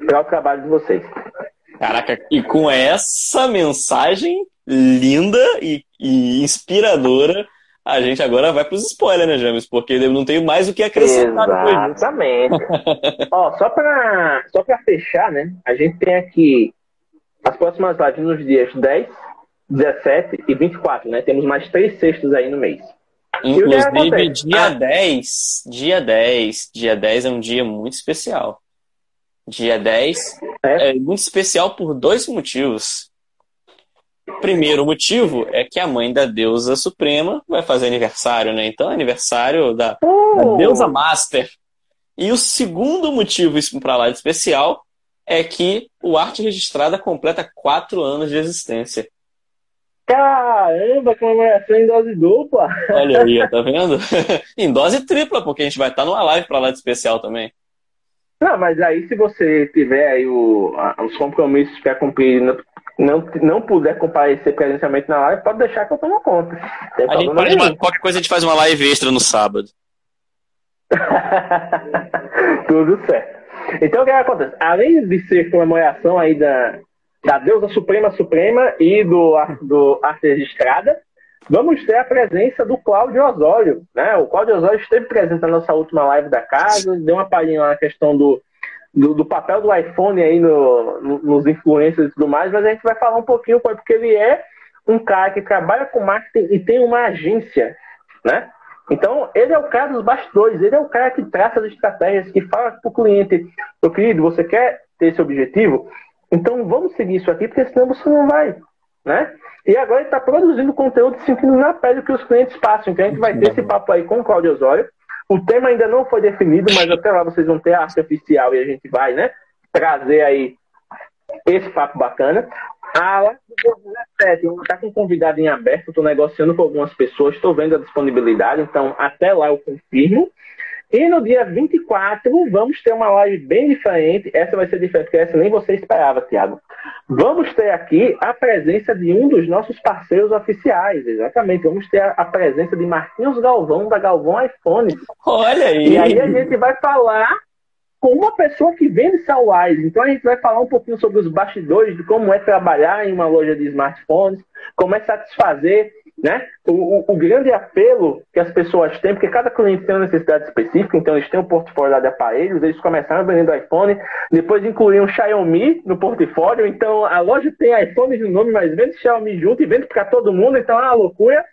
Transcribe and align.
para 0.06 0.22
o 0.22 0.26
trabalho 0.26 0.64
de 0.64 0.68
vocês. 0.68 1.04
Caraca, 1.80 2.20
e 2.32 2.42
com 2.42 2.70
essa 2.70 3.48
mensagem 3.48 4.46
linda 4.68 5.40
e, 5.62 5.84
e 6.00 6.44
inspiradora, 6.44 7.46
a 7.84 8.02
gente 8.02 8.22
agora 8.24 8.52
vai 8.52 8.66
para 8.66 8.76
os 8.76 8.86
spoilers, 8.92 9.28
né, 9.28 9.38
James? 9.38 9.68
Porque 9.68 9.94
eu 9.94 10.12
não 10.12 10.26
tenho 10.26 10.44
mais 10.44 10.68
o 10.68 10.74
que 10.74 10.82
acrescentar. 10.82 11.68
Exatamente. 11.68 12.58
Ó, 13.32 13.52
só 13.58 13.70
para 13.70 14.44
só 14.48 14.66
fechar, 14.84 15.32
né? 15.32 15.54
A 15.66 15.76
gente 15.76 15.98
tem 16.00 16.16
aqui 16.16 16.74
as 17.44 17.56
próximas 17.56 17.96
lives 18.00 18.24
nos 18.24 18.44
dias 18.44 18.74
10, 18.74 19.08
17 19.70 20.44
e 20.48 20.56
24, 20.56 21.10
né? 21.10 21.22
Temos 21.22 21.46
mais 21.46 21.70
três 21.70 22.00
sextos 22.00 22.34
aí 22.34 22.50
no 22.50 22.58
mês. 22.58 22.82
Inclusive, 23.44 24.30
dia 24.30 24.66
ah. 24.66 24.70
10, 24.70 25.64
dia 25.68 26.02
10, 26.02 26.70
dia 26.74 26.96
10 26.96 27.26
é 27.26 27.30
um 27.30 27.40
dia 27.40 27.64
muito 27.64 27.94
especial. 27.94 28.62
Dia 29.48 29.78
10 29.78 30.40
é, 30.64 30.90
é 30.90 30.94
muito 30.94 31.20
especial 31.20 31.76
por 31.76 31.94
dois 31.94 32.28
motivos. 32.28 33.12
Primeiro 34.42 34.86
motivo 34.86 35.46
é 35.52 35.64
que 35.64 35.80
a 35.80 35.86
mãe 35.86 36.12
da 36.12 36.26
deusa 36.26 36.76
suprema 36.76 37.44
vai 37.48 37.62
fazer 37.62 37.88
aniversário, 37.88 38.54
né? 38.54 38.66
Então, 38.66 38.90
aniversário 38.90 39.74
da, 39.74 39.98
uh. 40.04 40.36
da 40.38 40.58
deusa 40.58 40.88
master. 40.88 41.50
E 42.18 42.32
o 42.32 42.38
segundo 42.38 43.12
motivo 43.12 43.60
para 43.80 43.98
lá 43.98 44.10
de 44.10 44.16
especial 44.16 44.84
é 45.28 45.44
que 45.44 45.90
o 46.02 46.18
Arte 46.18 46.42
Registrada 46.42 46.98
completa 46.98 47.50
quatro 47.54 48.02
anos 48.02 48.30
de 48.30 48.38
existência. 48.38 49.08
Caramba, 50.06 51.16
comemoração 51.16 51.76
em 51.76 51.88
dose 51.88 52.16
dupla. 52.16 52.70
Olha 52.92 53.24
aí, 53.24 53.50
tá 53.50 53.62
vendo? 53.64 53.98
em 54.58 54.72
dose 54.72 55.06
tripla, 55.06 55.44
porque 55.44 55.64
a 55.64 55.66
gente 55.66 55.80
vai 55.80 55.90
estar 55.90 56.06
numa 56.06 56.22
live 56.22 56.48
para 56.48 56.60
lá 56.60 56.70
de 56.70 56.78
especial 56.78 57.20
também. 57.20 57.52
Não, 58.40 58.58
mas 58.58 58.80
aí 58.82 59.08
se 59.08 59.16
você 59.16 59.66
tiver 59.68 60.08
aí 60.12 60.28
o, 60.28 60.76
os 61.04 61.18
compromissos 61.18 61.80
para 61.80 61.96
cumprir, 61.96 62.42
não, 62.42 62.58
não, 63.00 63.30
não 63.42 63.62
puder 63.62 63.98
comparecer 63.98 64.54
presencialmente 64.54 65.10
na 65.10 65.20
live, 65.20 65.44
pode 65.44 65.58
deixar 65.58 65.86
que 65.86 65.94
eu 65.94 65.98
tomo 65.98 66.22
conta. 66.22 66.56
A 67.10 67.18
gente 67.18 67.34
pode, 67.34 67.56
uma, 67.56 67.76
qualquer 67.76 68.00
coisa 68.00 68.20
a 68.20 68.22
gente 68.22 68.30
faz 68.30 68.44
uma 68.44 68.54
live 68.54 68.92
extra 68.92 69.10
no 69.10 69.20
sábado. 69.20 69.68
Tudo 72.68 73.04
certo. 73.08 73.36
Então 73.82 74.04
o 74.04 74.06
que 74.06 74.12
acontece? 74.12 74.56
Além 74.60 75.08
de 75.08 75.20
ser 75.28 75.50
comemoração 75.50 76.20
aí 76.20 76.36
da, 76.36 76.78
da 77.26 77.40
deusa 77.40 77.68
suprema 77.70 78.12
suprema 78.12 78.74
e 78.80 79.04
do, 79.04 79.36
do 79.62 80.00
arte 80.04 80.28
registrada, 80.28 81.00
vamos 81.50 81.84
ter 81.86 81.96
a 81.96 82.04
presença 82.04 82.64
do 82.64 82.78
Cláudio 82.78 83.24
Osório. 83.26 83.82
Né? 83.94 84.16
O 84.18 84.28
Cláudio 84.28 84.56
Osório 84.56 84.80
esteve 84.80 85.08
presente 85.08 85.42
na 85.42 85.48
nossa 85.48 85.74
última 85.74 86.04
live 86.06 86.30
da 86.30 86.42
casa, 86.42 86.96
deu 86.98 87.16
uma 87.16 87.30
palhinha 87.30 87.68
na 87.68 87.76
questão 87.76 88.16
do, 88.16 88.42
do, 88.94 89.14
do, 89.16 89.26
papel 89.26 89.62
do 89.62 89.76
iPhone 89.76 90.22
aí 90.22 90.40
no, 90.40 91.02
no, 91.02 91.20
nos 91.20 91.46
influencers 91.48 92.10
e 92.10 92.14
tudo 92.14 92.28
mais, 92.28 92.52
mas 92.52 92.64
a 92.64 92.70
gente 92.70 92.84
vai 92.84 92.96
falar 92.96 93.18
um 93.18 93.24
pouquinho, 93.24 93.60
porque 93.60 93.94
ele 93.94 94.16
é 94.16 94.44
um 94.88 95.00
cara 95.00 95.32
que 95.32 95.42
trabalha 95.42 95.86
com 95.86 96.02
marketing 96.02 96.54
e 96.54 96.60
tem 96.60 96.80
uma 96.80 97.06
agência, 97.06 97.76
né? 98.24 98.50
Então, 98.92 99.32
ele 99.34 99.52
é 99.52 99.58
o 99.58 99.68
cara 99.68 99.94
dos 99.94 100.04
bastidores, 100.04 100.62
ele 100.62 100.76
é 100.76 100.80
o 100.80 100.88
cara 100.88 101.10
que 101.10 101.26
traça 101.26 101.60
as 101.60 101.66
estratégias, 101.66 102.32
que 102.32 102.42
fala 102.42 102.70
para 102.70 102.88
o 102.88 102.94
cliente, 102.94 103.44
meu 103.82 103.92
querido, 103.92 104.22
você 104.22 104.44
quer 104.44 104.80
ter 105.00 105.08
esse 105.08 105.20
objetivo? 105.20 105.90
Então 106.32 106.68
vamos 106.68 106.94
seguir 106.96 107.18
isso 107.18 107.32
aqui, 107.32 107.48
porque 107.48 107.66
senão 107.66 107.88
você 107.88 108.10
não 108.10 108.28
vai. 108.28 108.56
Né? 109.04 109.34
E 109.66 109.78
agora 109.78 110.02
ele 110.02 110.08
está 110.08 110.20
produzindo 110.20 110.74
conteúdo 110.74 111.20
sentindo 111.22 111.56
na 111.56 111.74
pele 111.74 112.02
que 112.02 112.12
os 112.12 112.24
clientes 112.24 112.58
passam. 112.58 112.94
Então 112.94 113.06
a 113.06 113.10
gente 113.10 113.20
vai 113.20 113.38
ter 113.38 113.52
esse 113.52 113.64
papo 113.64 113.92
aí 113.92 114.04
com 114.04 114.20
o 114.20 114.24
Claudio 114.24 114.54
Osório. 114.54 114.88
O 115.28 115.44
tema 115.44 115.70
ainda 115.70 115.88
não 115.88 116.06
foi 116.06 116.22
definido, 116.22 116.72
mas 116.76 116.90
até 116.90 117.12
lá 117.12 117.24
vocês 117.24 117.48
vão 117.48 117.60
ter 117.60 117.74
a 117.74 117.82
arte 117.82 118.00
oficial 118.00 118.54
e 118.54 118.60
a 118.60 118.66
gente 118.66 118.88
vai 118.90 119.14
né, 119.14 119.32
trazer 119.72 120.22
aí 120.22 120.56
esse 121.48 121.70
papo 121.70 121.98
bacana. 121.98 122.48
A 122.96 123.22
live 123.22 123.40
do 123.64 123.94
17, 124.20 124.62
está 124.62 124.78
com 124.78 124.92
convidado 124.94 125.40
em 125.40 125.48
aberto, 125.48 125.90
estou 125.90 126.04
negociando 126.04 126.56
com 126.56 126.62
algumas 126.62 126.94
pessoas, 126.94 127.36
estou 127.36 127.54
vendo 127.54 127.76
a 127.76 127.80
disponibilidade, 127.80 128.62
então 128.62 128.96
até 128.98 129.34
lá 129.34 129.48
eu 129.48 129.58
confirmo. 129.58 130.30
E 130.96 131.10
no 131.10 131.22
dia 131.22 131.44
24, 131.44 132.32
vamos 132.50 132.82
ter 132.82 132.94
uma 132.94 133.10
live 133.10 133.46
bem 133.46 133.68
diferente. 133.68 134.32
Essa 134.34 134.56
vai 134.56 134.66
ser 134.66 134.80
diferente, 134.80 135.08
porque 135.08 135.18
essa 135.18 135.36
nem 135.36 135.50
você 135.50 135.74
esperava, 135.74 136.22
Tiago. 136.22 136.58
Vamos 137.10 137.54
ter 137.54 137.70
aqui 137.72 138.16
a 138.22 138.34
presença 138.34 138.96
de 138.96 139.12
um 139.12 139.28
dos 139.28 139.46
nossos 139.46 139.78
parceiros 139.82 140.32
oficiais. 140.32 141.06
Exatamente. 141.06 141.66
Vamos 141.66 141.86
ter 141.90 142.02
a 142.02 142.24
presença 142.24 142.78
de 142.78 142.86
Marquinhos 142.86 143.38
Galvão, 143.42 143.90
da 143.90 144.00
Galvão 144.00 144.46
iPhone. 144.46 144.96
Olha 145.26 145.68
aí! 145.68 145.90
E 145.90 145.98
aí 145.98 146.18
a 146.18 146.32
gente 146.32 146.56
vai 146.56 146.74
falar 146.78 147.30
com 148.00 148.14
uma 148.14 148.34
pessoa 148.34 148.74
que 148.74 148.88
vende 148.88 149.18
celulares. 149.26 149.84
Então 149.84 150.02
a 150.02 150.08
gente 150.08 150.24
vai 150.24 150.38
falar 150.38 150.62
um 150.62 150.68
pouquinho 150.68 150.98
sobre 150.98 151.20
os 151.20 151.28
bastidores 151.28 151.98
de 151.98 152.04
como 152.04 152.34
é 152.34 152.40
trabalhar 152.40 153.06
em 153.06 153.12
uma 153.12 153.28
loja 153.28 153.54
de 153.54 153.68
smartphones, 153.68 154.42
como 154.78 154.96
é 154.96 155.02
satisfazer 155.02 155.92
né? 156.22 156.46
O, 156.66 156.72
o, 156.72 157.06
o, 157.08 157.18
grande 157.18 157.52
apelo 157.52 158.22
que 158.34 158.40
as 158.40 158.52
pessoas 158.52 158.98
têm, 159.00 159.14
porque 159.14 159.28
cada 159.28 159.50
cliente 159.50 159.86
tem 159.86 159.96
uma 159.96 160.06
necessidade 160.06 160.46
específica, 160.46 160.98
então 160.98 161.16
eles 161.16 161.30
têm 161.30 161.40
um 161.40 161.46
portfólio 161.46 162.00
de 162.00 162.08
aparelhos, 162.08 162.64
eles 162.64 162.80
começaram 162.80 163.26
vendendo 163.26 163.54
iPhone, 163.54 163.98
depois 164.32 164.64
incluíram 164.64 165.08
Xiaomi 165.08 165.82
no 165.86 165.98
portfólio, 165.98 166.66
então 166.66 167.06
a 167.06 167.20
loja 167.20 167.54
tem 167.58 167.84
iPhone 167.84 168.18
no 168.18 168.30
nome, 168.30 168.52
mas 168.52 168.76
vende 168.76 168.98
Xiaomi 168.98 169.38
junto 169.40 169.62
e 169.62 169.66
vende 169.66 169.88
para 169.88 170.06
todo 170.06 170.34
mundo, 170.34 170.58
então 170.58 170.80
é 170.80 170.84
uma 170.84 170.94
loucura. 170.94 171.44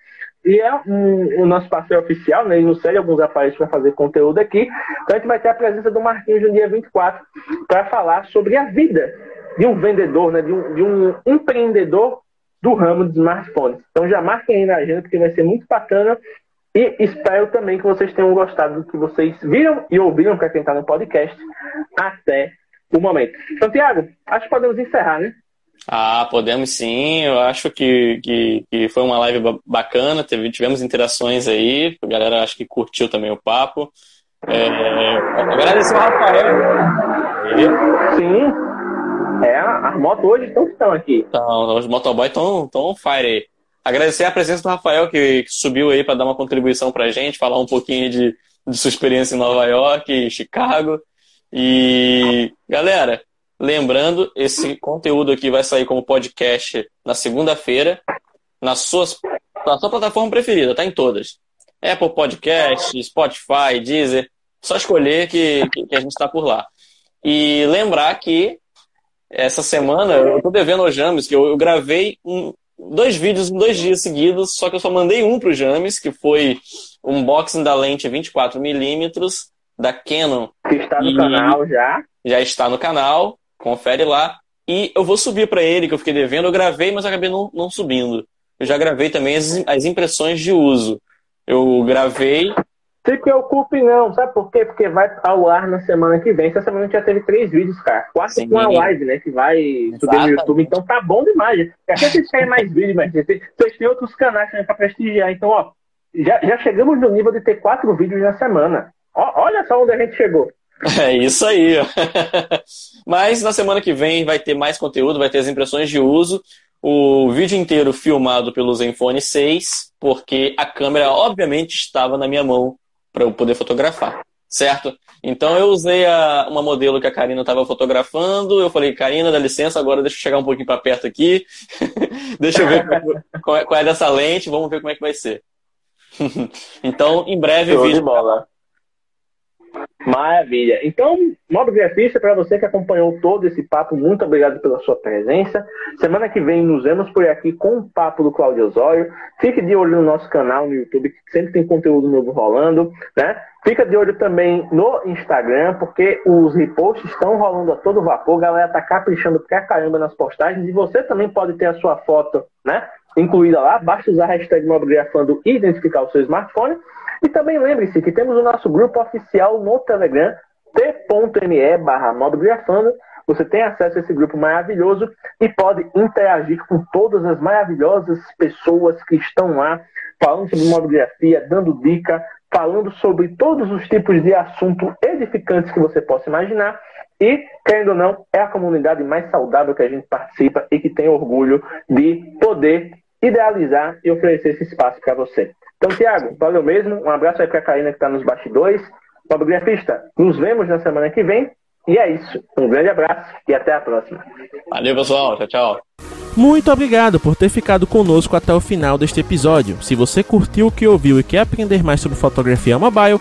E 0.45 0.61
é 0.61 0.75
um, 0.89 1.43
o 1.43 1.47
nosso 1.47 1.69
parceiro 1.69 2.03
oficial, 2.03 2.49
né? 2.49 2.57
Ele 2.57 2.67
nos 2.67 2.83
cede 2.83 2.99
alguns 2.99 3.21
aparelhos 3.21 3.57
para 3.57 3.69
fazer 3.69 3.93
conteúdo 3.93 4.41
aqui. 4.41 4.63
Então 4.63 5.15
a 5.15 5.15
gente 5.15 5.29
vai 5.29 5.39
ter 5.39 5.51
a 5.51 5.55
presença 5.55 5.89
do 5.89 6.01
Marquinhos 6.01 6.43
no 6.43 6.53
dia 6.53 6.69
24 6.69 7.25
para 7.69 7.85
falar 7.85 8.25
sobre 8.27 8.57
a 8.57 8.65
vida 8.65 9.15
de 9.57 9.67
um 9.67 9.79
vendedor, 9.79 10.33
né? 10.33 10.43
de, 10.43 10.53
um, 10.53 10.75
de 10.75 10.83
um 10.83 11.15
empreendedor 11.27 12.23
do 12.63 12.75
ramo 12.75 13.05
de 13.05 13.19
smartphones. 13.19 13.81
Então 13.91 14.09
já 14.09 14.23
marquem 14.23 14.57
aí 14.57 14.67
na 14.67 14.77
agenda, 14.77 15.03
porque 15.03 15.19
vai 15.19 15.31
ser 15.33 15.43
muito 15.43 15.67
bacana. 15.69 16.17
E 16.75 16.97
espero 17.01 17.49
também 17.49 17.77
que 17.77 17.85
vocês 17.85 18.15
tenham 18.15 18.33
gostado 18.33 18.81
do 18.81 18.91
que 18.91 18.97
vocês 18.97 19.37
viram 19.43 19.85
e 19.91 19.99
ouviram 19.99 20.39
para 20.39 20.49
quem 20.49 20.61
está 20.61 20.73
no 20.73 20.85
podcast 20.85 21.37
até 21.99 22.53
o 22.91 23.01
momento. 23.01 23.37
Santiago, 23.59 24.09
acho 24.27 24.45
que 24.45 24.51
podemos 24.51 24.79
encerrar, 24.79 25.19
né? 25.19 25.35
Ah, 25.87 26.27
podemos 26.31 26.71
sim. 26.71 27.25
Eu 27.25 27.41
acho 27.41 27.71
que, 27.71 28.21
que, 28.23 28.65
que 28.71 28.89
foi 28.89 29.03
uma 29.03 29.19
live 29.19 29.61
bacana. 29.67 30.25
Teve, 30.25 30.51
tivemos 30.51 30.81
interações 30.81 31.49
aí. 31.49 31.99
A 32.01 32.07
galera 32.07 32.43
acho 32.43 32.57
que 32.57 32.65
curtiu 32.65 33.09
também 33.09 33.31
o 33.31 33.37
papo. 33.37 33.93
É, 34.47 34.69
agradecer 35.39 35.95
ao 35.95 36.01
Rafael. 36.01 36.57
Sim. 38.17 38.72
É, 39.43 39.59
as 39.59 39.99
motos 39.99 40.25
hoje 40.25 40.47
estão, 40.47 40.69
estão 40.69 40.93
aqui. 40.93 41.25
Então, 41.29 41.77
os 41.77 41.87
motoboys 41.87 42.29
estão 42.29 42.71
on 42.75 42.95
fire 42.95 43.27
aí. 43.27 43.47
Agradecer 43.85 44.25
a 44.25 44.31
presença 44.31 44.63
do 44.63 44.69
Rafael, 44.69 45.11
que, 45.11 45.43
que 45.43 45.53
subiu 45.53 45.91
aí 45.91 46.05
para 46.05 46.15
dar 46.15 46.25
uma 46.25 46.37
contribuição 46.37 46.93
para 46.93 47.07
a 47.07 47.11
gente, 47.11 47.39
falar 47.39 47.59
um 47.59 47.67
pouquinho 47.67 48.09
de, 48.09 48.37
de 48.67 48.79
sua 48.79 48.89
experiência 48.89 49.35
em 49.35 49.39
Nova 49.39 49.67
York, 49.67 50.31
Chicago. 50.31 51.01
E, 51.53 52.53
galera, 52.69 53.21
lembrando, 53.59 54.31
esse 54.37 54.77
conteúdo 54.77 55.33
aqui 55.33 55.51
vai 55.51 55.65
sair 55.65 55.85
como 55.85 56.05
podcast 56.05 56.89
na 57.05 57.15
segunda-feira, 57.15 58.01
nas 58.61 58.81
suas, 58.81 59.19
na 59.67 59.77
sua 59.79 59.91
plataforma 59.91 60.31
preferida, 60.31 60.75
tá 60.75 60.85
em 60.85 60.93
todas. 60.93 61.41
Apple 61.83 62.15
Podcast, 62.15 63.03
Spotify, 63.03 63.81
Deezer, 63.83 64.31
só 64.63 64.77
escolher 64.77 65.27
que, 65.29 65.69
que 65.69 65.97
a 65.97 66.01
gente 66.01 66.13
está 66.13 66.29
por 66.29 66.45
lá. 66.45 66.65
E 67.25 67.67
lembrar 67.67 68.15
que 68.21 68.61
essa 69.33 69.63
semana 69.63 70.15
eu 70.15 70.43
tô 70.43 70.51
devendo 70.51 70.83
ao 70.83 70.91
James, 70.91 71.27
que 71.27 71.35
eu, 71.35 71.47
eu 71.47 71.57
gravei 71.57 72.19
um, 72.25 72.53
dois 72.79 73.17
vídeos 73.17 73.51
em 73.51 73.57
dois 73.57 73.79
dias 73.79 74.03
seguidos, 74.03 74.55
só 74.55 74.69
que 74.69 74.77
eu 74.77 74.81
só 74.81 74.91
mandei 74.91 75.23
um 75.23 75.39
pro 75.39 75.55
James, 75.55 75.99
que 75.99 76.13
foi 76.13 76.61
um 77.03 77.19
unboxing 77.19 77.63
da 77.63 77.75
lente 77.75 78.09
24mm 78.09 79.33
da 79.79 79.93
Canon. 79.93 80.49
Que 80.69 80.77
está 80.77 81.01
no 81.01 81.17
canal 81.17 81.67
já. 81.67 82.05
Já 82.25 82.41
está 82.41 82.69
no 82.69 82.79
canal, 82.79 83.39
confere 83.59 84.05
lá. 84.05 84.39
E 84.69 84.93
eu 84.95 85.03
vou 85.03 85.17
subir 85.17 85.49
para 85.49 85.63
ele, 85.63 85.89
que 85.89 85.95
eu 85.95 85.99
fiquei 85.99 86.15
devendo. 86.15 86.47
Eu 86.47 86.53
gravei, 86.53 86.93
mas 86.93 87.05
acabei 87.05 87.29
não, 87.29 87.51
não 87.53 87.69
subindo. 87.69 88.27
Eu 88.61 88.67
já 88.67 88.79
gravei 88.79 89.11
também 89.11 89.37
as, 89.37 89.63
as 89.67 89.85
impressões 89.85 90.39
de 90.39 90.53
uso. 90.53 91.01
Eu 91.47 91.83
gravei 91.85 92.55
se 93.05 93.17
preocupe 93.17 93.83
não, 93.83 94.15
sabe 94.15 94.33
por 94.33 94.51
quê? 94.51 94.65
Porque 94.65 94.89
vai 94.89 95.11
ao 95.25 95.49
ar 95.49 95.67
na 95.67 95.81
semana 95.81 96.21
que 96.21 96.33
vem. 96.33 96.51
Essa 96.51 96.63
semana 96.63 96.85
a 96.85 96.87
gente 96.87 96.93
já 96.93 97.03
teve 97.03 97.21
três 97.21 97.51
vídeos, 97.51 97.81
cara. 97.81 98.07
Quatro 98.13 98.35
Sim. 98.35 98.49
com 98.49 98.59
a 98.59 98.69
live, 98.69 99.05
né? 99.05 99.19
Que 99.19 99.31
vai 99.31 99.57
subir 99.99 100.19
no 100.19 100.29
YouTube. 100.29 100.63
Então 100.63 100.83
tá 100.83 101.01
bom 101.01 101.25
demais. 101.25 101.69
Até 101.89 101.97
vocês 101.97 102.31
querem 102.31 102.47
mais 102.47 102.73
vídeos, 102.73 102.95
mas 102.95 103.13
vocês 103.13 103.77
têm 103.77 103.89
outros 103.89 104.15
canais 104.15 104.51
também 104.51 104.65
pra 104.65 104.77
prestigiar. 104.77 105.33
Então, 105.33 105.49
ó, 105.49 105.73
já, 106.15 106.39
já 106.45 106.59
chegamos 106.59 107.01
no 107.01 107.09
nível 107.09 107.33
de 107.33 107.41
ter 107.41 107.57
quatro 107.57 107.93
vídeos 107.97 108.23
na 108.23 108.35
semana. 108.35 108.95
Ó, 109.15 109.43
olha 109.43 109.67
só 109.67 109.83
onde 109.83 109.93
a 109.93 109.99
gente 109.99 110.15
chegou. 110.15 110.49
É 111.01 111.13
isso 111.13 111.45
aí. 111.45 111.77
Mas 113.05 113.43
na 113.43 113.53
semana 113.53 113.81
que 113.81 113.93
vem 113.93 114.25
vai 114.25 114.39
ter 114.39 114.55
mais 114.55 114.79
conteúdo, 114.79 115.19
vai 115.19 115.29
ter 115.29 115.39
as 115.39 115.49
impressões 115.49 115.91
de 115.91 115.99
uso. 115.99 116.41
O 116.81 117.31
vídeo 117.31 117.59
inteiro 117.59 117.93
filmado 117.93 118.53
pelo 118.53 118.75
Zenfone 118.75 119.21
6, 119.21 119.93
porque 119.99 120.55
a 120.57 120.67
câmera 120.67 121.11
obviamente 121.11 121.75
estava 121.75 122.17
na 122.17 122.27
minha 122.27 122.43
mão 122.43 122.77
para 123.13 123.25
eu 123.25 123.33
poder 123.33 123.55
fotografar, 123.55 124.23
certo? 124.49 124.97
Então 125.23 125.57
eu 125.57 125.67
usei 125.67 126.05
a, 126.07 126.49
uma 126.51 126.63
modelo 126.63 127.01
que 127.01 127.07
a 127.07 127.13
Karina 127.13 127.41
estava 127.43 127.65
fotografando, 127.65 128.61
eu 128.61 128.71
falei, 128.71 128.95
Karina, 128.95 129.31
dá 129.31 129.39
licença, 129.39 129.79
agora 129.79 130.03
deixa 130.03 130.17
eu 130.17 130.21
chegar 130.21 130.39
um 130.39 130.45
pouquinho 130.45 130.67
para 130.67 130.81
perto 130.81 131.07
aqui, 131.07 131.47
deixa 132.41 132.63
eu 132.63 132.69
ver 132.69 132.87
qual 133.43 133.57
é, 133.57 133.65
qual 133.65 133.81
é, 133.81 133.85
dessa 133.85 134.09
lente, 134.09 134.51
vamos 134.51 134.69
ver 134.69 134.81
como 134.81 134.91
é 134.91 134.95
que 134.95 135.01
vai 135.01 135.15
ser. 135.15 135.43
então, 136.83 137.25
em 137.27 137.39
breve, 137.39 137.73
Show 137.73 137.83
vídeo. 137.83 137.99
De 137.99 138.05
bola. 138.05 138.47
Maravilha. 140.07 140.81
Então, 140.83 141.17
modo 141.51 141.71
grafista, 141.71 142.19
para 142.19 142.35
você 142.35 142.59
que 142.59 142.65
acompanhou 142.65 143.19
todo 143.21 143.47
esse 143.47 143.63
papo, 143.63 143.97
muito 143.97 144.25
obrigado 144.25 144.61
pela 144.61 144.81
sua 144.81 144.97
presença. 144.97 145.65
Semana 145.99 146.29
que 146.29 146.41
vem 146.41 146.65
nos 146.65 146.83
vemos 146.83 147.09
por 147.11 147.27
aqui 147.27 147.53
com 147.53 147.79
o 147.79 147.89
papo 147.89 148.23
do 148.23 148.33
Claudio 148.33 148.67
Osório. 148.67 149.13
Fique 149.41 149.63
de 149.63 149.77
olho 149.77 149.97
no 149.97 150.03
nosso 150.03 150.29
canal 150.29 150.67
no 150.67 150.75
YouTube, 150.75 151.11
que 151.11 151.31
sempre 151.31 151.53
tem 151.53 151.67
conteúdo 151.67 152.09
novo 152.09 152.33
rolando, 152.33 152.91
né? 153.17 153.41
Fica 153.65 153.87
de 153.87 153.97
olho 153.97 154.19
também 154.19 154.69
no 154.73 155.03
Instagram, 155.07 155.75
porque 155.79 156.21
os 156.27 156.53
reposts 156.55 157.09
estão 157.09 157.37
rolando 157.37 157.73
a 157.73 157.77
todo 157.77 158.03
vapor. 158.03 158.39
A 158.39 158.47
galera 158.49 158.69
tá 158.69 158.83
caprichando 158.83 159.39
pra 159.39 159.61
caramba 159.61 160.01
nas 160.01 160.15
postagens 160.15 160.69
e 160.69 160.73
você 160.73 161.03
também 161.05 161.29
pode 161.29 161.53
ter 161.55 161.67
a 161.67 161.75
sua 161.75 161.97
foto, 161.99 162.45
né? 162.65 162.85
Incluída 163.17 163.61
lá. 163.61 163.79
Basta 163.79 164.11
usar 164.11 164.25
a 164.25 164.29
hashtag 164.29 164.67
Mobgrafando 164.67 165.41
e 165.47 165.55
identificar 165.55 166.03
o 166.03 166.11
seu 166.11 166.23
smartphone. 166.23 166.77
E 167.23 167.29
também 167.29 167.59
lembre-se 167.59 168.03
que 168.03 168.13
temos 168.13 168.37
o 168.37 168.43
nosso 168.43 168.69
grupo 168.69 169.01
oficial 169.01 169.61
no 169.61 169.79
Telegram, 169.81 170.35
t.me 170.75 171.79
barra 171.79 172.13
Você 173.27 173.45
tem 173.45 173.63
acesso 173.63 173.99
a 173.99 174.01
esse 174.01 174.13
grupo 174.13 174.37
maravilhoso 174.37 175.09
e 175.41 175.49
pode 175.49 175.87
interagir 175.95 176.65
com 176.67 176.85
todas 176.93 177.25
as 177.25 177.41
maravilhosas 177.41 178.19
pessoas 178.37 179.03
que 179.05 179.17
estão 179.17 179.57
lá 179.57 179.81
falando 180.23 180.51
sobre 180.51 180.69
mobigrafia, 180.69 181.47
dando 181.49 181.81
dica, 181.81 182.25
falando 182.53 182.91
sobre 182.93 183.29
todos 183.37 183.71
os 183.71 183.89
tipos 183.89 184.23
de 184.23 184.35
assunto 184.35 184.95
edificantes 185.03 185.73
que 185.73 185.81
você 185.81 186.01
possa 186.01 186.29
imaginar. 186.29 186.81
E, 187.21 187.45
querendo 187.65 187.89
ou 187.91 187.95
não, 187.95 188.27
é 188.33 188.41
a 188.41 188.49
comunidade 188.49 189.03
mais 189.05 189.31
saudável 189.31 189.75
que 189.75 189.83
a 189.83 189.89
gente 189.89 190.07
participa 190.09 190.67
e 190.71 190.81
que 190.81 190.91
tem 190.91 191.09
orgulho 191.09 191.63
de 191.89 192.37
poder 192.41 192.91
idealizar 193.23 193.99
e 194.05 194.11
oferecer 194.11 194.51
esse 194.51 194.65
espaço 194.65 195.01
para 195.01 195.15
você. 195.15 195.53
Então, 195.77 195.97
Tiago, 195.97 196.37
valeu 196.39 196.63
mesmo. 196.63 196.97
Um 196.97 197.11
abraço 197.11 197.43
aí 197.43 197.49
para 197.49 197.59
a 197.59 197.63
Karina 197.63 197.91
que 197.91 197.97
está 197.97 198.09
nos 198.09 198.25
bastidores. 198.25 198.83
Bob 199.29 199.45
Grafista, 199.45 200.03
nos 200.19 200.39
vemos 200.39 200.69
na 200.69 200.79
semana 200.81 201.11
que 201.11 201.23
vem. 201.23 201.51
E 201.89 201.99
é 201.99 202.13
isso. 202.13 202.43
Um 202.57 202.69
grande 202.69 202.91
abraço 202.91 203.35
e 203.49 203.55
até 203.55 203.73
a 203.73 203.81
próxima. 203.81 204.25
Valeu, 204.71 204.95
pessoal. 204.95 205.37
Tchau, 205.37 205.49
tchau. 205.49 205.81
Muito 206.37 206.73
obrigado 206.73 207.21
por 207.21 207.37
ter 207.37 207.51
ficado 207.51 207.87
conosco 207.87 208.35
até 208.35 208.55
o 208.55 208.61
final 208.61 208.97
deste 208.97 209.21
episódio. 209.21 209.83
Se 209.83 209.95
você 209.95 210.23
curtiu 210.23 210.69
o 210.69 210.73
que 210.73 210.87
ouviu 210.87 211.21
e 211.21 211.23
quer 211.23 211.41
aprender 211.41 211.83
mais 211.83 212.01
sobre 212.01 212.17
fotografia 212.17 212.79
mobile, 212.79 213.21